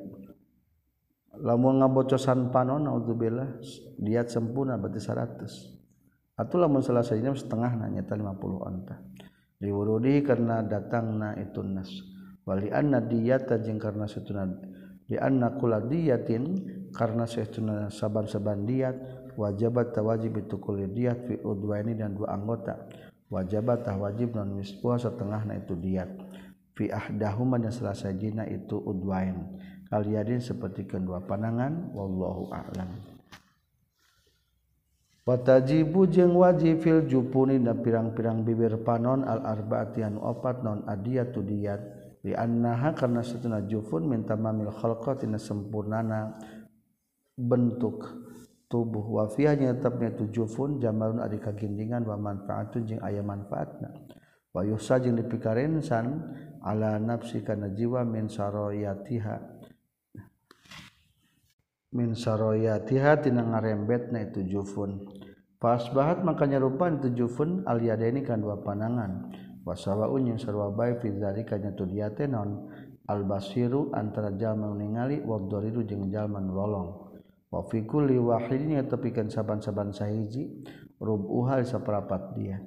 lamun 1.40 1.80
ngabocosan 1.82 2.50
panon 2.54 2.90
naudzubillah 2.90 3.62
diat 4.02 4.28
sempurna 4.28 4.76
berarti 4.76 5.02
100 5.02 6.40
atau 6.40 6.56
lamun 6.58 6.82
selesainya 6.84 7.36
setengah 7.36 7.76
nanya 7.80 8.04
50 8.04 8.16
onta 8.60 8.96
diwurudi 9.60 10.24
karena 10.24 10.64
datangna 10.64 11.36
itu 11.36 11.60
nas. 11.62 11.91
Wali 12.48 12.72
anna 12.72 13.04
diyata 13.04 13.62
jeung 13.62 13.78
karena 13.78 14.10
satuna 14.10 14.48
di 15.06 15.20
anna 15.20 15.54
kula 15.54 15.84
diyatin 15.86 16.44
karena 16.96 17.28
satuna 17.30 17.91
saban-saban 17.91 18.66
diat 18.66 18.96
wajibat 19.38 19.94
tawajib 19.94 20.40
itu 20.41 20.58
kulit 20.58 20.96
diat 20.96 21.30
fi 21.30 21.36
udwaini 21.38 21.94
dan 21.94 22.18
dua 22.18 22.34
anggota. 22.34 22.90
Wajibat 23.30 23.86
wajib 23.86 24.34
non 24.34 24.58
mispuah 24.58 24.98
setengah 24.98 25.46
na 25.46 25.62
itu 25.62 25.78
diat 25.78 26.10
fi 26.80 26.88
ahdahuma 26.88 27.60
dan 27.60 27.76
selasajina 27.76 28.47
itu 28.47 28.80
udwain. 28.80 29.60
Kalian 29.91 30.39
seperti 30.39 30.88
kedua 30.88 31.19
panangan 31.19 31.91
wallahu 31.91 32.47
a'lam. 32.56 32.88
Watajibu 35.27 36.07
jeung 36.10 36.39
wajib 36.39 36.80
fil 36.81 37.03
jupuni 37.06 37.60
dan 37.60 37.84
pirang-pirang 37.85 38.41
bibir 38.47 38.80
panon 38.81 39.27
al 39.27 39.45
arbaati 39.45 40.01
anu 40.01 40.23
opat 40.26 40.65
non 40.65 40.88
adiyatu 40.89 41.45
diyat 41.45 41.81
li 42.26 42.34
annaha 42.34 42.97
karena 42.97 43.22
satuna 43.22 43.61
jufun 43.61 44.10
min 44.10 44.26
tamamil 44.26 44.73
khalqa 44.73 45.22
tina 45.22 45.38
sempurnana 45.38 46.34
bentuk 47.38 48.10
tubuh. 48.69 49.06
Wa 49.22 49.30
fiha 49.30 49.53
tetapnya 49.53 50.18
tu 50.18 50.30
jufun 50.34 50.81
jamalun 50.81 51.22
ari 51.22 51.38
kagindingan 51.38 52.10
wa 52.10 52.18
manfaatun 52.18 52.89
jeung 52.89 53.01
aya 53.06 53.22
manfaatna. 53.22 53.89
Wa 54.49 54.65
yusa 54.65 54.97
jeung 54.97 55.14
dipikarensan 55.14 56.06
ala 56.64 56.99
nafsi 56.99 57.44
kana 57.44 57.72
jiwa 57.72 58.03
min 58.03 58.27
saroyatiha. 58.27 59.36
Min 61.95 62.14
saroyatiha 62.14 63.23
tina 63.23 63.44
ngarembet 63.44 64.14
na 64.14 64.27
itu 64.27 64.45
jufun. 64.45 65.06
Pas 65.60 65.84
bahat 65.91 66.23
makanya 66.23 66.64
rupa 66.64 66.88
itu 66.88 67.11
jufun 67.11 67.68
al 67.68 67.84
yadaini 67.84 68.23
kan 68.23 68.40
dua 68.40 68.64
panangan 68.64 69.27
Wasawa 69.69 70.10
yang 70.18 70.40
sarwa 70.40 70.73
bae 70.73 70.98
fi 70.98 71.14
dzalika 71.14 71.60
nyatudiate 71.61 72.26
non 72.26 72.72
al 73.06 73.22
basiru 73.27 73.94
antara 73.94 74.34
jalma 74.34 74.72
ningali 74.73 75.22
wa 75.22 75.38
dhariru 75.38 75.86
jeung 75.86 76.10
jalma 76.10 76.41
lolong 76.41 77.11
wa 77.53 77.61
fi 77.69 77.86
kulli 77.86 78.18
wahidin 78.18 78.81
tepikeun 78.90 79.30
saban-saban 79.30 79.94
sahiji 79.94 80.65
rubuhal 80.98 81.68
saparapat 81.68 82.34
dia. 82.34 82.57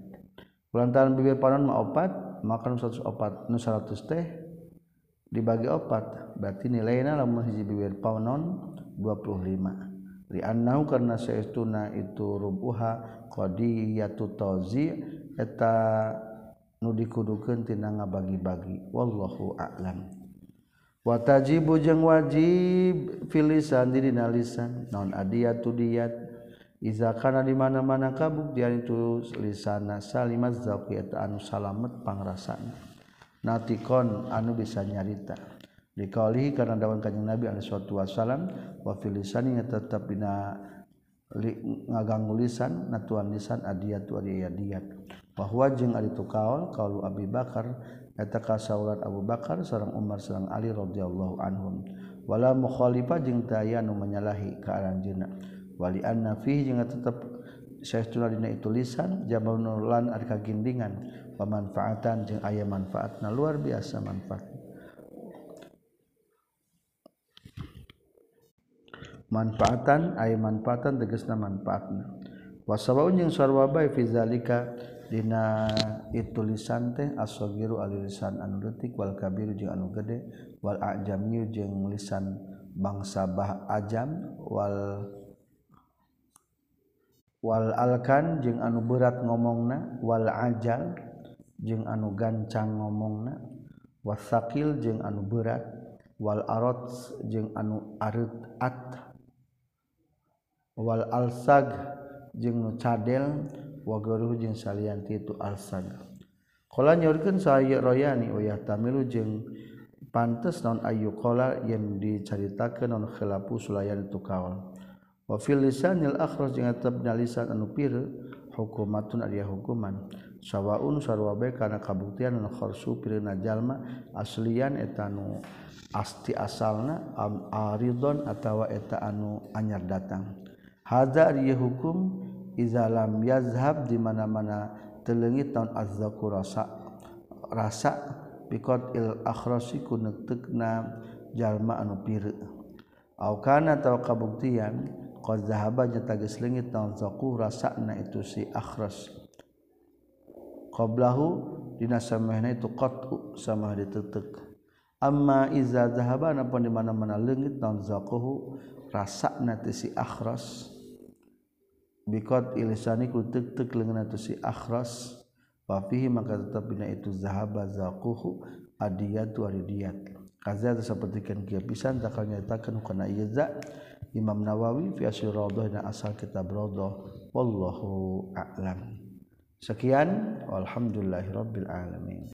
Kulantaran 0.71 1.19
bibir 1.19 1.43
panon 1.43 1.67
maopat 1.67 2.13
maka 2.43 2.71
104 2.71 3.51
nu 3.51 3.59
100 3.59 4.11
teh 4.11 4.25
dibagi 5.33 5.67
opat 5.67 6.37
berarti 6.37 6.69
nilainya 6.69 7.19
lamun 7.19 7.47
hiji 7.49 7.63
bibir 7.65 7.97
paunon 7.99 8.75
25 9.01 10.37
li 10.37 10.41
annau 10.45 10.85
karena 10.85 11.17
saestuna 11.17 11.93
itu 11.97 12.37
rubuha 12.37 13.25
qadiyatu 13.33 14.37
tawzi 14.37 14.93
eta 15.41 15.75
nu 16.83 16.91
dikudukeun 16.91 17.63
tina 17.63 17.95
ngabagi-bagi. 17.95 18.91
Wallahu 18.91 19.55
a'lam. 19.55 20.11
Wa 21.07 21.19
tajibu 21.23 21.79
jeung 21.79 22.03
wajib 22.03 23.27
filisan 23.31 23.95
di 23.95 24.11
dina 24.11 24.27
lisan 24.27 24.91
naon 24.91 25.15
adiyatu 25.15 25.71
diyat. 25.71 26.15
Iza 26.83 27.15
kana 27.15 27.47
di 27.47 27.55
mana-mana 27.55 28.11
kabuk 28.11 28.59
dia 28.59 28.67
itu 28.67 29.23
lisana 29.39 30.03
salimaz 30.03 30.59
eta 30.67 31.23
anu 31.23 31.39
salamet 31.39 32.03
pangrasana. 32.03 32.75
Natikon 33.47 34.27
anu 34.27 34.59
bisa 34.59 34.83
nyarita. 34.83 35.39
Dikali 35.95 36.51
karena 36.51 36.75
dawan 36.75 36.99
kanjeng 36.99 37.23
Nabi 37.23 37.47
alaihi 37.47 37.63
salatu 37.63 38.03
wasalam 38.03 38.51
wa 38.83 38.99
fil 38.99 39.15
lisani 39.15 39.55
tetap 39.63 40.11
dina 40.11 40.59
li, 41.39 41.55
ngaganggu 41.87 42.35
lisan 42.35 42.91
natuan 42.91 43.31
lisan 43.31 43.63
adiyat 43.63 44.11
wa 44.11 44.19
adiat. 44.19 44.85
Bahwa 45.39 45.71
jeung 45.79 45.95
ari 45.95 46.11
tu 46.19 46.27
kaul 46.27 46.75
kaulu 46.75 47.07
Abi 47.07 47.31
Bakar 47.31 47.79
eta 48.19 48.43
kasaulat 48.43 49.07
Abu 49.07 49.23
Bakar 49.23 49.63
sareng 49.63 49.95
Umar 49.95 50.19
sareng 50.19 50.51
Ali 50.51 50.75
radhiyallahu 50.75 51.39
anhum. 51.39 51.87
Wala 52.27 52.59
mukhalifah 52.59 53.23
jeung 53.23 53.47
tayanu 53.47 53.95
menyalahi 53.95 54.59
ka 54.59 54.83
aranjeunna. 54.83 55.52
wali 55.81 56.01
anna 56.05 56.37
fi 56.41 56.65
jeung 56.67 56.83
tetep 56.83 57.17
saestuna 57.83 58.31
dina 58.31 58.49
itu 58.53 58.71
lisan 58.71 59.27
jamalnulan 59.27 60.13
ari 60.13 60.27
kagindingan. 60.29 60.93
Pamanfaatan 61.33 62.29
jeung 62.29 62.45
aya 62.45 62.63
manfaatna 62.63 63.33
luar 63.33 63.57
biasa 63.59 63.99
manfaat. 64.05 64.45
Manfaatan 69.33 70.21
aya 70.21 70.37
manfaatan 70.37 71.01
tegasna 71.01 71.35
manfaatna. 71.35 72.21
Wasawaun 72.69 73.17
jeung 73.17 73.33
sarwa 73.33 73.67
bae 73.67 73.91
fi 73.91 74.07
zalika 74.07 74.77
dina 75.09 75.67
itu 76.13 76.41
lisan 76.45 76.95
teh 76.95 77.11
asogiru 77.17 77.81
alilisan 77.81 78.39
anu 78.39 78.65
leutik 78.65 78.93
wal 78.95 79.17
kabiru 79.17 79.57
jeung 79.57 79.73
anu 79.73 79.91
gede 79.93 80.25
wal 80.61 80.79
ajamiu 80.79 81.49
jeung 81.49 81.89
lisan 81.91 82.39
bangsa 82.77 83.25
bah 83.29 83.67
ajam 83.73 84.37
wal 84.41 85.05
wal 87.43 87.75
alkan 87.75 88.39
jeung 88.39 88.63
anu 88.63 88.81
berat 88.87 89.19
ngomongna 89.19 89.99
wal 89.99 90.31
ajal 90.31 90.95
jeung 91.59 91.83
anu 91.91 92.15
gancang 92.15 92.79
ngomongna 92.79 93.35
wasakil 94.07 94.79
jeung 94.79 95.03
anu 95.03 95.27
berat 95.27 95.67
wal 96.23 96.47
arot 96.47 96.87
jeung 97.27 97.51
anu 97.59 97.99
areat 97.99 98.79
wal 100.79 101.03
alsag 101.11 101.67
jeung 102.39 102.63
nu 102.63 102.71
cadel 102.79 103.51
wagaruh 103.83 104.39
jeung 104.39 104.55
salian 104.55 105.03
itu 105.11 105.35
alsag. 105.43 105.85
Qala 106.73 106.97
nyorkeun 106.97 107.37
saya 107.37 107.85
royani 107.85 108.33
oh 108.33 108.41
uyah 108.41 108.57
tamilu 108.65 109.05
jeung 109.05 109.45
pantes 110.09 110.65
non 110.65 110.81
ayu 110.81 111.13
qala 111.21 111.61
yen 111.69 112.01
dicaritakeun 112.01 112.97
non 112.97 113.05
khilafu 113.13 113.61
sulayan 113.61 114.09
itu 114.09 114.17
kaul 114.25 114.72
wa 115.33 115.41
fil 115.41 115.65
lisanil 115.65 116.21
akhraj 116.21 116.53
jeung 116.53 116.69
tetep 116.69 117.01
lisan 117.17 117.49
anu 117.49 117.73
pir 117.73 117.97
hukumatun 118.53 119.25
ari 119.25 119.41
hukuman. 119.41 120.13
Sawaun 120.45 121.01
sarwa 121.01 121.33
bae 121.33 121.57
kana 121.57 121.81
kabuktian 121.81 122.37
anu 122.37 122.53
kharsu 122.53 123.01
pirna 123.01 123.33
jalma 123.41 123.81
aslian 124.13 124.77
eta 124.77 125.09
nu 125.09 125.41
asti 125.97 126.37
asalna 126.37 127.17
am 127.17 127.49
aridon 127.49 128.29
atawa 128.29 128.69
eta 128.69 129.01
anu 129.01 129.41
anyar 129.57 129.81
datang. 129.89 130.37
Hadza 130.85 131.33
ari 131.33 131.49
hukum 131.57 132.13
iza 132.61 132.85
lam 132.93 133.25
yazhab 133.25 133.89
di 133.89 133.97
mana-mana 133.97 134.69
telengit 135.09 135.57
taun 135.57 135.73
azzaku 135.73 136.29
rasa 136.29 136.69
rasa 137.49 137.93
bikot 138.53 138.93
il 138.93 139.17
akhrasi 139.25 139.81
kunektekna 139.81 141.01
jalma 141.33 141.81
anu 141.81 141.97
pir. 142.05 142.37
Au 143.17 143.39
kana 143.39 143.79
taw 143.79 144.03
kabuktian 144.03 145.01
qad 145.23 145.47
zahaba 145.47 145.87
nya 145.87 146.03
tagis 146.03 146.43
leungit 146.43 146.75
tahun 146.75 146.99
zaku 146.99 147.39
rasana 147.39 148.03
itu 148.03 148.21
si 148.27 148.43
akhras. 148.51 149.09
Qablahu 150.75 151.27
dina 151.79 152.03
samehna 152.03 152.51
itu 152.53 152.67
qatu 152.75 153.39
sama 153.39 153.73
ditetek. 153.79 154.35
Amma 155.03 155.51
iza 155.55 155.91
zahabana 155.95 156.47
pun 156.47 156.63
di 156.67 156.71
mana-mana 156.71 157.15
leungit 157.15 157.63
naon 157.63 157.81
zaquhu 157.87 158.59
rasa 158.91 159.39
nanti 159.39 159.71
si 159.71 159.89
akhras. 159.95 160.75
Bikot 162.03 162.59
ilisani 162.59 163.07
ku 163.07 163.23
tek 163.31 163.55
tek 163.55 163.71
leungeun 163.79 164.11
tu 164.11 164.19
si 164.19 164.35
akhras. 164.43 165.23
Wa 165.71 165.79
fihi 165.87 166.11
maka 166.11 166.35
tetap 166.35 166.67
dina 166.67 166.91
itu 166.91 167.15
zahaba 167.15 167.71
zaquhu 167.71 168.43
adiyatu 168.83 169.47
adiyat 169.47 170.23
kaza 170.43 170.75
sapertikeun 170.83 171.47
kieu 171.47 171.63
pisan 171.63 172.03
takal 172.03 172.27
nyatakeun 172.27 172.83
kana 172.83 173.07
za 173.31 173.55
Imam 174.13 174.45
Nawawi 174.45 174.93
fi 174.95 175.09
asli 175.09 175.33
Raudhah 175.33 175.73
dan 175.73 175.83
asal 175.89 176.13
kitab 176.13 176.53
Raudhah. 176.53 176.93
Wallahu 177.33 178.29
a'lam. 178.37 179.01
Sekian. 179.65 180.43
Walhamdulillahirabbil 180.53 181.69
alamin. 181.71 182.29